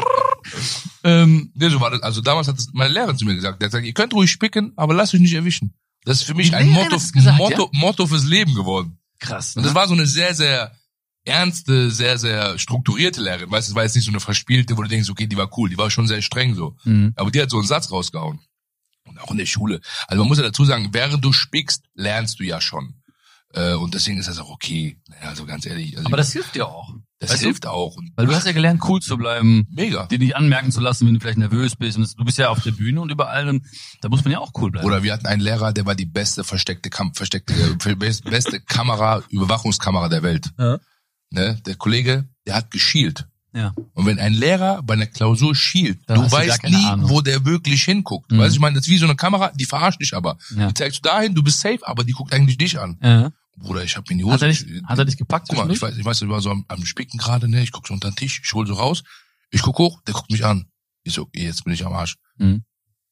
ähm, 1.08 1.50
nee, 1.54 1.68
so 1.68 1.80
war 1.80 1.90
das. 1.90 2.02
Also 2.02 2.20
damals 2.20 2.48
hat 2.48 2.56
das 2.58 2.68
meine 2.72 2.92
Lehrerin 2.92 3.16
zu 3.18 3.24
mir 3.24 3.34
gesagt. 3.34 3.60
Der 3.60 3.66
hat 3.66 3.72
gesagt, 3.72 3.86
ihr 3.86 3.94
könnt 3.94 4.12
ruhig 4.14 4.30
spicken, 4.30 4.72
aber 4.76 4.94
lasst 4.94 5.14
euch 5.14 5.20
nicht 5.20 5.34
erwischen. 5.34 5.74
Das 6.04 6.18
ist 6.18 6.24
für 6.24 6.34
mich 6.34 6.54
ein 6.54 6.68
Motto, 6.70 6.96
gesagt, 6.96 7.36
Motto, 7.38 7.70
Motto 7.74 8.06
fürs 8.06 8.24
Leben 8.24 8.54
geworden. 8.54 8.98
krass. 9.20 9.56
Und 9.56 9.62
Ne? 9.62 9.66
das 9.68 9.74
war 9.74 9.88
so 9.88 9.94
eine 9.94 10.06
sehr, 10.06 10.34
sehr 10.34 10.72
ernste, 11.24 11.90
sehr, 11.90 12.18
sehr 12.18 12.58
strukturierte 12.58 13.20
Lehrerin. 13.22 13.50
Weißt 13.50 13.68
du, 13.68 13.72
es 13.72 13.76
war 13.76 13.82
jetzt 13.82 13.94
nicht 13.96 14.04
so 14.04 14.10
eine 14.10 14.20
verspielte, 14.20 14.76
wo 14.76 14.82
du 14.82 14.88
denkst, 14.88 15.10
okay, 15.10 15.26
die 15.26 15.36
war 15.36 15.50
cool, 15.58 15.68
die 15.68 15.76
war 15.76 15.90
schon 15.90 16.06
sehr 16.06 16.22
streng 16.22 16.54
so. 16.54 16.76
Mhm. 16.84 17.12
Aber 17.16 17.30
die 17.30 17.40
hat 17.42 17.50
so 17.50 17.58
einen 17.58 17.66
Satz 17.66 17.90
rausgehauen. 17.90 18.40
Und 19.04 19.18
auch 19.20 19.30
in 19.30 19.38
der 19.38 19.46
Schule. 19.46 19.80
Also 20.06 20.22
man 20.22 20.28
muss 20.28 20.38
ja 20.38 20.44
dazu 20.44 20.64
sagen, 20.64 20.88
während 20.92 21.24
du 21.24 21.32
spickst, 21.32 21.82
lernst 21.94 22.40
du 22.40 22.44
ja 22.44 22.60
schon. 22.60 22.94
Äh, 23.54 23.72
Und 23.74 23.94
deswegen 23.94 24.18
ist 24.18 24.28
das 24.28 24.38
auch 24.38 24.50
okay. 24.50 24.98
Also 25.22 25.46
ganz 25.46 25.64
ehrlich. 25.66 25.96
Also 25.96 26.06
Aber 26.06 26.16
das 26.18 26.32
hilft 26.32 26.54
dir 26.54 26.66
auch. 26.68 26.94
Das 27.20 27.30
weißt 27.30 27.42
du? 27.42 27.46
hilft 27.46 27.66
auch. 27.66 27.96
Und 27.96 28.12
Weil 28.16 28.26
du 28.26 28.34
hast 28.34 28.46
ja 28.46 28.52
gelernt, 28.52 28.82
cool 28.88 29.00
zu 29.00 29.16
bleiben, 29.16 29.66
mega. 29.70 30.06
dir 30.06 30.18
nicht 30.18 30.36
anmerken 30.36 30.70
zu 30.70 30.80
lassen, 30.80 31.06
wenn 31.06 31.14
du 31.14 31.20
vielleicht 31.20 31.38
nervös 31.38 31.74
bist. 31.76 31.96
Und 31.96 32.04
das, 32.04 32.14
du 32.14 32.24
bist 32.24 32.38
ja 32.38 32.48
auf 32.50 32.62
der 32.62 32.70
Bühne 32.72 33.00
und 33.00 33.10
überall. 33.10 33.48
Und 33.48 33.64
da 34.00 34.08
muss 34.08 34.24
man 34.24 34.32
ja 34.32 34.38
auch 34.38 34.52
cool 34.58 34.70
bleiben. 34.70 34.86
Oder 34.86 35.02
wir 35.02 35.12
hatten 35.12 35.26
einen 35.26 35.40
Lehrer, 35.42 35.72
der 35.72 35.84
war 35.86 35.94
die 35.94 36.06
beste 36.06 36.44
versteckte, 36.44 36.90
Kam 36.90 37.14
versteckte, 37.14 37.52
äh, 37.84 37.94
best- 37.96 38.24
beste 38.24 38.60
Kamera, 38.60 39.22
Überwachungskamera 39.30 40.08
der 40.08 40.22
Welt. 40.22 40.50
Ja. 40.58 40.78
Ne? 41.30 41.60
Der 41.66 41.74
Kollege, 41.74 42.28
der 42.46 42.54
hat 42.54 42.70
geschielt. 42.70 43.26
ja. 43.52 43.74
Und 43.94 44.06
wenn 44.06 44.18
ein 44.20 44.32
Lehrer 44.32 44.82
bei 44.82 44.94
einer 44.94 45.06
Klausur 45.06 45.54
schielt, 45.56 45.98
du 46.08 46.14
du 46.14 46.30
weißt 46.32 46.62
nie, 46.64 46.84
Ahnung. 46.86 47.10
wo 47.10 47.20
der 47.20 47.44
wirklich 47.44 47.82
hinguckt. 47.82 48.30
Mhm. 48.30 48.38
Weißt 48.38 48.50
du, 48.50 48.54
ich 48.54 48.60
meine, 48.60 48.76
das 48.76 48.86
ist 48.86 48.90
wie 48.92 48.98
so 48.98 49.06
eine 49.06 49.16
Kamera, 49.16 49.50
die 49.54 49.64
verarscht 49.64 50.00
dich 50.00 50.14
aber. 50.14 50.38
Ja. 50.56 50.68
Die 50.68 50.74
zeigst 50.74 51.04
du 51.04 51.08
dahin, 51.08 51.34
du 51.34 51.42
bist 51.42 51.60
safe, 51.60 51.80
aber 51.82 52.04
die 52.04 52.12
guckt 52.12 52.32
eigentlich 52.32 52.56
dich 52.58 52.78
an. 52.78 52.96
Ja. 53.02 53.30
Bruder, 53.58 53.82
ich 53.84 53.96
hab 53.96 54.10
in 54.10 54.18
die 54.18 54.24
Hose. 54.24 54.34
Hat 54.34 54.42
er 54.42 54.48
dich, 54.48 54.66
hat 54.84 54.98
er 54.98 55.04
dich 55.04 55.16
gepackt? 55.16 55.48
Guck 55.48 55.58
mal, 55.58 55.70
ich 55.70 55.80
weiß, 55.80 55.96
ich 55.96 56.04
weiß, 56.04 56.22
ich 56.22 56.28
war 56.28 56.40
so 56.40 56.50
am, 56.50 56.64
am 56.68 56.84
Spicken 56.84 57.18
gerade, 57.18 57.48
ne? 57.48 57.62
Ich 57.62 57.72
guck 57.72 57.86
so 57.86 57.94
unter 57.94 58.10
den 58.10 58.16
Tisch, 58.16 58.40
ich 58.44 58.52
hol 58.52 58.66
so 58.66 58.74
raus, 58.74 59.02
ich 59.50 59.62
guck 59.62 59.78
hoch, 59.78 60.00
der 60.06 60.14
guckt 60.14 60.30
mich 60.30 60.44
an. 60.44 60.70
Ich 61.02 61.14
so, 61.14 61.28
jetzt 61.34 61.64
bin 61.64 61.72
ich 61.72 61.84
am 61.84 61.92
Arsch. 61.92 62.16
Mhm. 62.36 62.64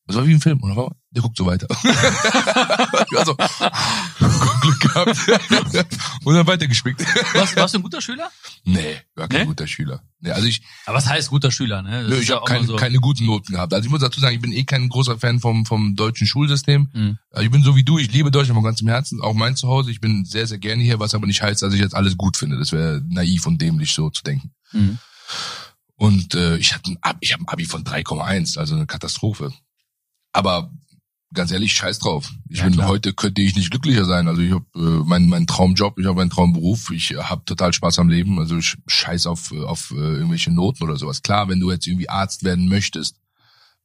Das 0.07 0.16
war 0.16 0.27
wie 0.27 0.33
im 0.33 0.40
Film, 0.40 0.62
oder? 0.62 0.90
Der 1.11 1.23
guckt 1.23 1.37
so 1.37 1.47
weiter. 1.47 1.66
ich 1.71 1.85
war 3.16 3.25
so, 3.25 3.35
Glück 4.61 4.81
gehabt. 4.81 5.19
Und 6.25 6.35
dann 6.35 6.47
weitergespickt. 6.47 7.01
warst, 7.35 7.57
warst 7.57 7.75
du 7.75 7.79
ein 7.79 7.83
guter 7.83 8.01
Schüler? 8.01 8.31
nee, 8.64 8.97
war 9.14 9.27
kein 9.29 9.40
Nee? 9.42 9.47
guter 9.47 9.66
Schüler. 9.66 10.03
Nee, 10.21 10.31
also 10.31 10.47
ich, 10.47 10.62
Aber 10.87 10.97
was 10.99 11.07
heißt 11.07 11.29
guter 11.31 11.51
Schüler, 11.51 11.83
ne? 11.83 12.07
Nö, 12.09 12.19
ich 12.19 12.29
ja 12.29 12.40
habe 12.40 12.64
so. 12.66 12.77
keine 12.77 12.99
guten 12.99 13.27
Noten 13.27 13.53
gehabt. 13.53 13.75
Also 13.75 13.85
ich 13.85 13.90
muss 13.90 14.01
dazu 14.01 14.21
sagen, 14.21 14.35
ich 14.37 14.40
bin 14.40 14.53
eh 14.53 14.64
kein 14.64 14.88
großer 14.88 15.19
Fan 15.19 15.40
vom, 15.40 15.66
vom 15.66 15.97
deutschen 15.97 16.27
Schulsystem. 16.27 16.88
Mhm. 16.92 17.19
Also 17.31 17.45
ich 17.45 17.51
bin 17.51 17.62
so 17.62 17.75
wie 17.77 17.85
du, 17.85 17.99
ich 17.99 18.12
liebe 18.12 18.31
Deutschland 18.31 18.57
von 18.57 18.64
ganzem 18.64 18.88
Herzen, 18.88 19.21
auch 19.21 19.35
mein 19.35 19.57
Zuhause. 19.57 19.90
Ich 19.90 20.01
bin 20.01 20.25
sehr, 20.25 20.47
sehr 20.47 20.59
gerne 20.59 20.83
hier, 20.83 21.01
was 21.01 21.14
aber 21.14 21.27
nicht 21.27 21.42
heißt, 21.42 21.62
dass 21.62 21.75
ich 21.75 21.81
jetzt 21.81 21.95
alles 21.95 22.16
gut 22.16 22.37
finde. 22.37 22.59
Das 22.59 22.73
wäre 22.73 23.03
naiv 23.09 23.47
und 23.47 23.61
dämlich 23.61 23.92
so 23.92 24.11
zu 24.11 24.23
denken. 24.23 24.53
Mhm. 24.73 24.99
Und 25.97 26.35
äh, 26.35 26.57
ich 26.59 26.75
hatte 26.75 26.90
ein 26.92 26.99
Abi, 27.01 27.19
ich 27.23 27.33
habe 27.33 27.42
ein 27.42 27.49
Abi 27.49 27.64
von 27.64 27.83
3,1, 27.83 28.59
also 28.59 28.75
eine 28.75 28.87
Katastrophe. 28.87 29.53
Aber 30.37 30.70
ganz 31.33 31.51
ehrlich, 31.51 31.72
scheiß 31.75 31.99
drauf. 31.99 32.31
Ich 32.49 32.59
Ja, 32.59 32.64
bin 32.64 32.75
klar. 32.75 32.88
heute 32.88 33.12
könnte 33.12 33.42
ich 33.42 33.57
nicht 33.57 33.70
glücklicher 33.70 34.05
sein. 34.05 34.29
Also 34.29 34.40
ich 34.42 34.53
habe 34.53 34.64
äh, 34.75 35.05
meinen 35.05 35.29
mein 35.29 35.46
Traumjob, 35.46 35.99
ich 35.99 36.07
habe 36.07 36.16
meinen 36.16 36.31
Traumberuf, 36.31 36.90
ich 36.90 37.11
habe 37.16 37.44
total 37.44 37.72
Spaß 37.72 37.99
am 37.99 38.09
Leben. 38.09 38.38
Also 38.38 38.57
ich 38.59 38.77
scheiß 38.87 39.27
auf 39.27 39.53
äh, 39.53 39.62
auf 39.62 39.90
äh, 39.90 39.96
irgendwelche 39.96 40.51
Noten 40.51 40.83
oder 40.85 40.96
sowas. 40.96 41.22
Klar, 41.22 41.49
wenn 41.49 41.61
du 41.61 41.70
jetzt 41.70 41.87
irgendwie 41.87 42.09
Arzt 42.09 42.44
werden 42.44 42.68
möchtest, 42.68 43.16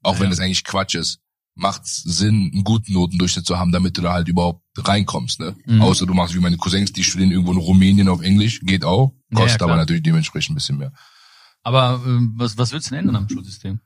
auch 0.04 0.16
Ja, 0.16 0.22
wenn 0.22 0.30
das 0.30 0.40
eigentlich 0.40 0.64
Quatsch 0.64 0.96
ist, 0.96 1.20
macht's 1.56 2.02
Sinn, 2.04 2.52
einen 2.54 2.64
guten 2.64 2.94
Notendurchschnitt 2.94 3.46
zu 3.46 3.60
haben, 3.60 3.72
damit 3.72 3.98
du 3.98 4.02
da 4.02 4.14
halt 4.14 4.28
überhaupt 4.30 4.64
reinkommst. 4.78 5.40
Ne? 5.42 5.56
Mhm. 5.66 5.82
Außer 5.82 6.06
du 6.06 6.14
machst 6.14 6.34
wie 6.34 6.40
meine 6.40 6.58
Cousins, 6.58 6.94
die 6.94 7.04
studieren 7.04 7.32
irgendwo 7.32 7.52
in 7.52 7.58
Rumänien 7.58 8.08
auf 8.08 8.22
Englisch, 8.22 8.62
geht 8.62 8.86
auch, 8.86 9.14
Ja, 9.32 9.40
ja, 9.40 9.44
kostet 9.44 9.62
aber 9.64 9.76
natürlich 9.76 10.04
dementsprechend 10.04 10.54
ein 10.54 10.56
bisschen 10.56 10.78
mehr. 10.78 10.94
Aber 11.64 12.02
ähm, 12.06 12.34
was, 12.38 12.58
was 12.58 12.72
willst 12.72 12.88
du 12.88 12.92
denn 12.92 13.00
ändern 13.00 13.18
am 13.18 13.30
Schulsystem? 13.30 13.82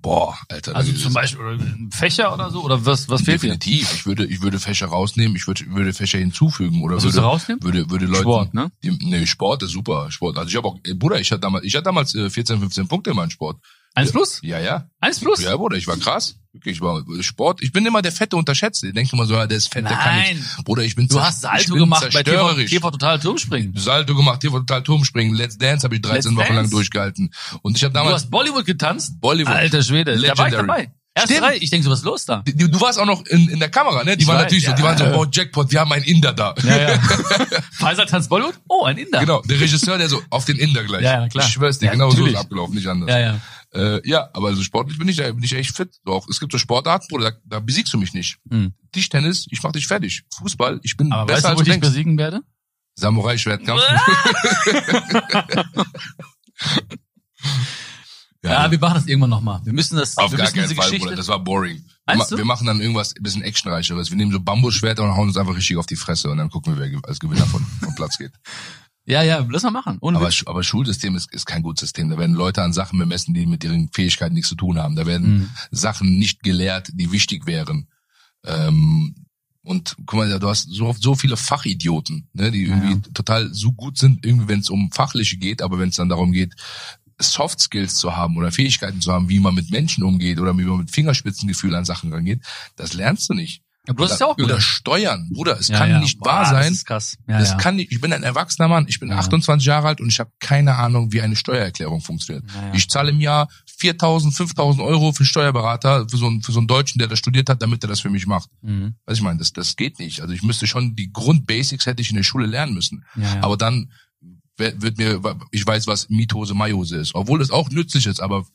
Boah, 0.00 0.36
Alter. 0.48 0.76
Also 0.76 0.92
zum 0.92 1.12
Beispiel 1.12 1.40
oder 1.40 1.58
Fächer 1.90 2.34
oder 2.34 2.50
so? 2.50 2.62
Oder 2.62 2.84
was, 2.84 3.08
was 3.08 3.22
fehlt 3.22 3.42
dir? 3.42 3.56
Definitiv. 3.56 3.92
Ich 3.94 4.06
würde, 4.06 4.26
ich 4.26 4.42
würde 4.42 4.58
Fächer 4.58 4.86
rausnehmen, 4.86 5.36
ich 5.36 5.46
würde, 5.46 5.64
würde 5.68 5.92
Fächer 5.92 6.18
hinzufügen 6.18 6.82
oder 6.82 6.96
Was 6.96 7.04
würde, 7.04 7.20
rausnehmen? 7.20 7.62
würde, 7.62 7.90
würde 7.90 8.06
Leuten. 8.06 8.22
Sport, 8.22 8.54
ne? 8.54 8.70
Die, 8.82 8.90
nee, 8.90 9.24
Sport 9.26 9.62
ist 9.62 9.70
super. 9.70 10.10
Sport. 10.10 10.36
Also 10.36 10.50
ich 10.50 10.56
habe 10.56 10.68
auch, 10.68 10.78
äh, 10.84 10.94
Bruder, 10.94 11.20
ich 11.20 11.30
hatte 11.30 11.40
damals, 11.40 11.64
ich 11.64 11.74
hatte 11.74 11.84
damals 11.84 12.14
äh, 12.14 12.28
14, 12.28 12.58
15 12.58 12.88
Punkte 12.88 13.10
in 13.10 13.16
meinem 13.16 13.30
Sport. 13.30 13.60
Eins 13.94 14.10
plus? 14.12 14.40
Ja, 14.42 14.58
ja. 14.58 14.88
Eins 15.00 15.20
plus? 15.20 15.40
Ja, 15.42 15.56
Bruder, 15.56 15.76
ich 15.76 15.86
war 15.86 15.96
krass. 15.96 16.36
Ich 16.64 16.80
war 16.80 17.02
Sport. 17.20 17.62
Ich 17.62 17.72
bin 17.72 17.84
immer 17.84 18.00
der 18.00 18.12
Fette 18.12 18.36
unterschätzt. 18.36 18.84
Ich 18.84 18.92
denke 18.94 19.14
immer 19.16 19.26
so, 19.26 19.34
ja, 19.34 19.46
der 19.46 19.56
ist 19.58 19.72
fett, 19.72 19.84
der 19.88 19.96
kann 19.96 20.16
Nein. 20.16 20.36
nicht. 20.36 20.64
Bruder, 20.64 20.82
ich 20.82 20.94
bin 20.94 21.08
Du 21.08 21.20
hast 21.20 21.40
Salto 21.40 21.74
gemacht 21.74 22.08
bei 22.12 22.22
TV. 22.22 22.54
TV 22.54 22.90
Total 22.92 23.18
Turmspringen. 23.18 23.72
Salto 23.76 24.14
gemacht, 24.14 24.40
TV 24.40 24.58
total 24.60 24.82
Turmspringen, 24.84 25.34
Let's 25.34 25.58
Dance 25.58 25.82
habe 25.84 25.96
ich 25.96 26.02
13 26.02 26.16
Let's 26.16 26.36
Wochen 26.36 26.54
lang 26.54 26.56
Dance? 26.64 26.70
durchgehalten. 26.70 27.32
Und 27.62 27.76
ich 27.76 27.82
habe 27.82 27.92
Du 27.92 27.98
damals 27.98 28.14
hast 28.22 28.30
Bollywood 28.30 28.66
getanzt? 28.66 29.20
Bollywood. 29.20 29.52
Alter 29.54 29.82
Schwede, 29.82 30.12
da 30.16 30.38
war 30.38 30.46
ich 30.46 30.52
Legendary. 30.52 30.66
dabei. 30.84 30.92
Erste 31.16 31.34
Stimmt. 31.34 31.62
Ich 31.62 31.70
denke 31.70 31.84
so, 31.84 31.90
was 31.92 32.00
ist 32.00 32.04
los 32.04 32.24
da? 32.24 32.42
Du, 32.44 32.68
du 32.68 32.80
warst 32.80 32.98
auch 32.98 33.06
noch 33.06 33.24
in, 33.26 33.48
in 33.48 33.60
der 33.60 33.68
Kamera, 33.70 34.02
ne? 34.02 34.16
Die 34.16 34.22
Ich 34.22 34.28
waren 34.28 34.36
weiß, 34.36 34.42
natürlich 34.44 34.66
so, 34.66 34.72
die 34.72 34.82
ja. 34.82 34.88
waren 34.88 34.98
so, 34.98 35.04
oh 35.16 35.26
Jackpot, 35.30 35.70
wir 35.70 35.78
haben 35.80 35.92
einen 35.92 36.04
Inder 36.04 36.32
da. 36.32 36.54
Ja, 36.64 36.90
ja. 36.90 36.98
Pfizer 37.72 38.06
tanzt 38.06 38.28
Bollywood? 38.28 38.54
Oh, 38.68 38.84
ein 38.84 38.96
Inder. 38.98 39.20
Genau, 39.20 39.40
der 39.42 39.60
Regisseur, 39.60 39.96
der 39.98 40.08
so 40.08 40.20
auf 40.30 40.44
den 40.44 40.56
Inder 40.56 40.82
gleich. 40.82 41.02
Ja, 41.02 41.20
ja, 41.22 41.28
klar. 41.28 41.46
Ich 41.46 41.52
schwör's 41.52 41.78
dir, 41.78 41.86
Ja, 41.86 41.92
genau 41.92 42.06
so 42.10 42.14
ist 42.14 42.18
natürlich. 42.20 42.38
abgelaufen, 42.38 42.74
nicht 42.74 42.86
anders. 42.88 43.08
Ja, 43.10 43.18
ja. 43.20 43.40
Äh, 43.74 44.08
ja, 44.08 44.28
aber 44.32 44.54
so 44.54 44.62
sportlich 44.62 44.98
bin 44.98 45.08
ich, 45.08 45.16
bin 45.16 45.42
ich 45.42 45.52
echt 45.54 45.74
fit. 45.76 45.96
Doch, 46.04 46.28
es 46.28 46.38
gibt 46.40 46.52
so 46.52 46.58
Sportarten, 46.58 47.06
Bruder, 47.08 47.32
da, 47.32 47.38
da 47.44 47.60
besiegst 47.60 47.92
du 47.92 47.98
mich 47.98 48.14
nicht. 48.14 48.38
Hm. 48.50 48.72
Tischtennis, 48.92 49.46
ich 49.50 49.62
mach 49.62 49.72
dich 49.72 49.86
fertig. 49.86 50.22
Fußball, 50.38 50.78
ich 50.82 50.96
bin 50.96 51.10
Aber 51.12 51.32
weißt 51.32 51.42
besser 51.42 51.48
du, 51.50 51.56
wo 51.56 51.58
als 51.60 51.60
ich 51.60 51.64
du 51.66 51.72
dich 51.72 51.80
denkst. 51.80 51.88
besiegen 51.88 52.18
werde? 52.18 52.40
Samurai-Schwertkampf. 52.96 53.82
Ja, 58.42 58.70
wir 58.70 58.78
machen 58.78 58.94
das 58.96 59.06
irgendwann 59.06 59.30
nochmal. 59.30 59.60
Wir 59.64 59.72
müssen 59.72 59.96
das, 59.96 60.18
Auf 60.18 60.30
wir 60.30 60.36
gar 60.38 60.50
keinen 60.50 60.66
Fall, 60.68 60.76
Geschichte. 60.84 60.98
Bruder, 61.06 61.16
das 61.16 61.28
war 61.28 61.42
boring. 61.42 61.76
Wir, 61.78 61.84
Meinst 62.04 62.30
ma- 62.30 62.36
du? 62.36 62.36
wir 62.36 62.44
machen 62.44 62.66
dann 62.66 62.78
irgendwas 62.78 63.16
ein 63.16 63.22
bisschen 63.22 63.40
actionreicheres. 63.40 64.10
Wir 64.10 64.18
nehmen 64.18 64.32
so 64.32 64.38
Bambusschwerter 64.40 65.02
und 65.02 65.16
hauen 65.16 65.28
uns 65.28 65.38
einfach 65.38 65.56
richtig 65.56 65.78
auf 65.78 65.86
die 65.86 65.96
Fresse 65.96 66.28
und 66.28 66.36
dann 66.36 66.50
gucken 66.50 66.76
wir, 66.78 66.90
wer 66.92 67.00
als 67.08 67.18
Gewinner 67.20 67.46
von, 67.46 67.64
vom 67.82 67.94
Platz 67.94 68.18
geht. 68.18 68.32
ja, 69.06 69.22
ja, 69.22 69.46
lass 69.50 69.62
mal 69.62 69.70
machen. 69.70 69.98
Ohne 70.00 70.16
Aber, 70.18 70.30
aber 70.46 70.62
Schulsystem 70.62 71.14
ist, 71.16 71.32
ist 71.32 71.46
kein 71.46 71.62
gutes 71.62 71.80
System. 71.80 72.08
Da 72.10 72.18
werden 72.18 72.34
Leute 72.34 72.62
an 72.62 72.72
Sachen 72.72 72.98
bemessen, 72.98 73.34
die 73.34 73.46
mit 73.46 73.62
ihren 73.64 73.88
Fähigkeiten 73.92 74.34
nichts 74.34 74.48
zu 74.48 74.54
tun 74.54 74.78
haben. 74.78 74.96
Da 74.96 75.06
werden 75.06 75.38
Mhm. 75.38 75.50
Sachen 75.70 76.18
nicht 76.18 76.42
gelehrt, 76.42 76.88
die 76.94 77.12
wichtig 77.12 77.46
wären. 77.46 77.88
Ähm, 78.44 79.14
und 79.62 79.96
guck 80.04 80.18
mal, 80.18 80.38
du 80.38 80.48
hast 80.48 80.68
so 80.70 80.86
oft 80.86 81.02
so 81.02 81.14
viele 81.14 81.36
Fachidioten, 81.38 82.28
ne, 82.34 82.50
die 82.50 82.64
irgendwie 82.64 82.92
Ja. 82.94 83.00
total 83.14 83.52
so 83.54 83.72
gut 83.72 83.96
sind, 83.96 84.24
irgendwie 84.24 84.48
wenn 84.48 84.60
es 84.60 84.68
um 84.68 84.90
fachliche 84.92 85.38
geht, 85.38 85.62
aber 85.62 85.78
wenn 85.78 85.88
es 85.88 85.96
dann 85.96 86.08
darum 86.10 86.32
geht, 86.32 86.54
Soft 87.18 87.60
Skills 87.60 87.94
zu 87.94 88.16
haben 88.16 88.36
oder 88.36 88.50
Fähigkeiten 88.52 89.00
zu 89.00 89.12
haben, 89.12 89.28
wie 89.28 89.38
man 89.38 89.54
mit 89.54 89.70
Menschen 89.70 90.02
umgeht 90.04 90.38
oder 90.40 90.56
wie 90.58 90.64
man 90.64 90.78
mit 90.78 90.90
Fingerspitzengefühl 90.90 91.74
an 91.74 91.84
Sachen 91.84 92.12
rangeht, 92.12 92.40
das 92.76 92.92
lernst 92.92 93.30
du 93.30 93.34
nicht. 93.34 93.62
Aber 93.86 93.96
du 93.98 94.04
hast 94.04 94.12
es 94.12 94.18
ja 94.20 94.26
auch 94.26 94.34
oder 94.34 94.44
gelernt. 94.44 94.62
Steuern, 94.62 95.28
Bruder, 95.32 95.58
es 95.60 95.68
Ja, 95.68 95.78
kann 95.78 95.90
ja. 95.90 96.00
nicht 96.00 96.18
Boah, 96.18 96.26
wahr 96.26 96.46
sein, 96.46 96.62
Das 96.68 96.72
ist 96.72 96.86
krass. 96.86 97.16
Ja, 97.28 97.38
das 97.38 97.50
ja. 97.50 97.56
kann 97.56 97.76
nicht. 97.76 97.92
Ich 97.92 98.00
bin 98.00 98.12
ein 98.14 98.22
erwachsener 98.22 98.66
Mann. 98.68 98.86
Ich 98.88 98.98
bin 98.98 99.10
Ja. 99.10 99.16
28 99.18 99.66
Jahre 99.66 99.88
alt 99.88 100.00
und 100.00 100.08
ich 100.08 100.20
habe 100.20 100.30
keine 100.40 100.76
Ahnung, 100.76 101.12
wie 101.12 101.20
eine 101.20 101.36
Steuererklärung 101.36 102.00
funktioniert. 102.00 102.44
Ja, 102.54 102.68
ja. 102.68 102.74
Ich 102.74 102.88
zahle 102.88 103.10
im 103.10 103.20
Jahr 103.20 103.48
4.000, 103.80 104.34
5.000 104.34 104.82
Euro 104.82 105.12
für 105.12 105.20
einen 105.20 105.26
Steuerberater, 105.26 106.08
für 106.08 106.16
so 106.16 106.26
einen, 106.28 106.42
für 106.42 106.52
so 106.52 106.60
einen 106.60 106.68
Deutschen, 106.68 106.98
der 106.98 107.08
das 107.08 107.18
studiert 107.18 107.48
hat, 107.50 107.60
damit 107.60 107.84
er 107.84 107.88
das 107.88 108.00
für 108.00 108.08
mich 108.10 108.26
macht. 108.26 108.48
Mhm. 108.62 108.94
Was 109.04 109.18
ich 109.18 109.22
meine, 109.22 109.38
das, 109.38 109.52
das 109.52 109.76
geht 109.76 109.98
nicht. 109.98 110.20
Also 110.22 110.32
ich 110.32 110.42
müsste 110.42 110.66
schon 110.66 110.94
die 110.96 111.12
Grundbasics 111.12 111.84
hätte 111.86 112.00
ich 112.00 112.08
in 112.10 112.16
der 112.16 112.22
Schule 112.22 112.46
lernen 112.46 112.72
müssen. 112.72 113.04
Ja, 113.16 113.34
ja. 113.34 113.42
Aber 113.42 113.56
dann 113.58 113.90
wird 114.56 114.98
mir, 114.98 115.20
ich 115.50 115.66
weiß, 115.66 115.88
was 115.88 116.08
Mitose, 116.08 116.54
Meiose 116.54 116.96
ist. 116.96 117.14
Obwohl 117.14 117.42
es 117.42 117.50
auch 117.50 117.70
nützlich 117.70 118.06
ist, 118.06 118.20
aber 118.20 118.46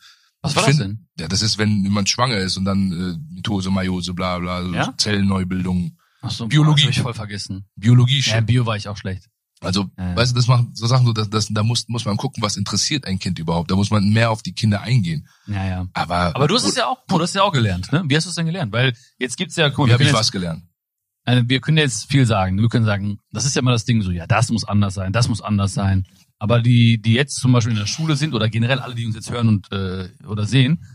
Was 0.41 0.55
war 0.55 0.65
das 0.65 0.77
denn? 0.77 1.07
Ja, 1.19 1.27
das 1.27 1.41
ist, 1.41 1.57
wenn 1.57 1.83
jemand 1.83 2.09
schwanger 2.09 2.37
ist 2.37 2.57
und 2.57 2.65
dann 2.65 2.91
äh, 2.91 3.33
Mitose, 3.35 3.69
Meiose, 3.69 4.13
bla 4.13 4.39
bla, 4.39 4.63
so 4.63 4.73
Ja? 4.73 4.93
Zellenneubildung, 4.97 5.97
Ach 6.21 6.31
so, 6.31 6.47
Biologie. 6.47 6.83
Das 6.83 6.91
hab 6.91 6.97
ich 6.97 7.01
voll 7.01 7.13
vergessen. 7.13 7.65
Biologie, 7.75 8.21
Ja, 8.21 8.41
Bio 8.41 8.65
war 8.65 8.75
ich 8.75 8.87
auch 8.87 8.97
schlecht. 8.97 9.29
Also, 9.61 9.89
Ja, 9.97 10.15
weißt 10.15 10.31
du, 10.31 10.35
das 10.35 10.47
machen 10.47 10.71
so 10.73 10.87
Sachen 10.87 11.05
so, 11.05 11.11
dass, 11.11 11.29
dass, 11.29 11.47
da 11.47 11.63
muss, 11.63 11.87
muss 11.89 12.05
man 12.05 12.15
gucken, 12.15 12.41
was 12.41 12.55
interessiert 12.55 13.05
ein 13.05 13.19
Kind 13.19 13.39
überhaupt. 13.39 13.69
Da 13.69 13.75
muss 13.75 13.91
man 13.91 14.09
mehr 14.09 14.31
auf 14.31 14.41
die 14.41 14.53
Kinder 14.53 14.81
eingehen. 14.81 15.27
Ja, 15.47 15.65
ja. 15.65 15.87
Aber, 15.93 16.33
Aber 16.35 16.47
du 16.47 16.55
hast 16.55 16.63
es 16.63 16.75
ja 16.75 16.87
auch, 16.87 16.97
du 17.07 17.19
hast 17.19 17.29
es 17.31 17.35
ja 17.35 17.43
auch 17.43 17.51
gelernt, 17.51 17.91
ne? 17.91 18.03
Wie 18.07 18.15
hast 18.15 18.25
du 18.25 18.29
es 18.29 18.35
denn 18.35 18.45
gelernt? 18.45 18.71
Weil 18.71 18.93
jetzt 19.17 19.35
gibt's 19.37 19.57
ja, 19.57 19.69
guck 19.69 19.79
mal, 19.79 19.87
wie 19.89 19.93
habe 19.93 20.03
ich 20.03 20.13
was 20.13 20.31
gelernt? 20.31 20.63
äh, 21.25 21.43
wir 21.45 21.59
können 21.59 21.77
jetzt 21.77 22.09
viel 22.09 22.25
sagen. 22.25 22.57
Wir 22.59 22.69
können 22.69 22.85
sagen, 22.85 23.19
das 23.31 23.45
ist 23.45 23.55
ja 23.55 23.61
immer 23.61 23.71
das 23.71 23.83
Ding 23.85 24.01
so, 24.01 24.11
ja, 24.11 24.27
das 24.27 24.49
muss 24.49 24.63
anders 24.63 24.93
sein, 24.93 25.11
das 25.11 25.27
muss 25.27 25.41
anders 25.41 25.73
sein. 25.73 26.05
Aber 26.39 26.61
die, 26.61 27.01
die 27.01 27.13
jetzt 27.13 27.35
zum 27.35 27.51
Beispiel 27.51 27.73
in 27.73 27.79
der 27.79 27.85
Schule 27.85 28.15
sind 28.15 28.33
oder 28.33 28.49
generell 28.49 28.79
alle, 28.79 28.95
die 28.95 29.05
uns 29.05 29.15
jetzt 29.15 29.29
hören 29.29 29.49
und 29.49 29.71
äh, 29.71 30.09
oder 30.25 30.45
sehen, 30.45 30.85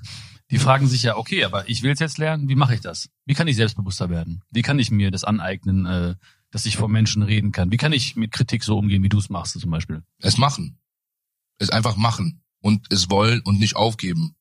die 0.51 0.59
fragen 0.59 0.87
sich 0.87 1.03
ja, 1.03 1.17
okay, 1.17 1.45
aber 1.45 1.69
ich 1.69 1.83
will 1.83 1.93
es 1.93 2.01
jetzt 2.01 2.19
lernen, 2.19 2.49
wie 2.49 2.55
mache 2.55 2.75
ich 2.75 2.81
das? 2.81 3.11
Wie 3.27 3.35
kann 3.35 3.49
ich 3.49 3.57
selbstbewusster 3.57 4.09
werden? 4.09 4.43
Wie 4.51 4.63
kann 4.63 4.79
ich 4.79 4.91
mir 4.91 5.11
das 5.11 5.25
aneignen, 5.25 5.87
äh, 5.87 6.15
dass 6.51 6.67
ich 6.67 6.77
vor 6.77 6.89
Menschen 6.89 7.23
reden 7.23 7.53
kann? 7.53 7.71
Wie 7.71 7.77
kann 7.77 7.93
ich 7.93 8.17
mit 8.17 8.33
Kritik 8.33 8.65
so 8.65 8.79
umgehen, 8.79 9.03
wie 9.03 9.09
du 9.09 9.19
es 9.19 9.29
machst 9.29 9.59
zum 9.59 9.71
Beispiel? 9.71 10.03
Es 10.19 10.39
machen. 10.39 10.79
Es 11.59 11.71
einfach 11.71 11.97
machen. 11.97 12.43
Und 12.61 12.87
es 12.91 13.11
wollen 13.11 13.41
und 13.41 13.59
nicht 13.59 13.77
aufgeben. 13.77 14.37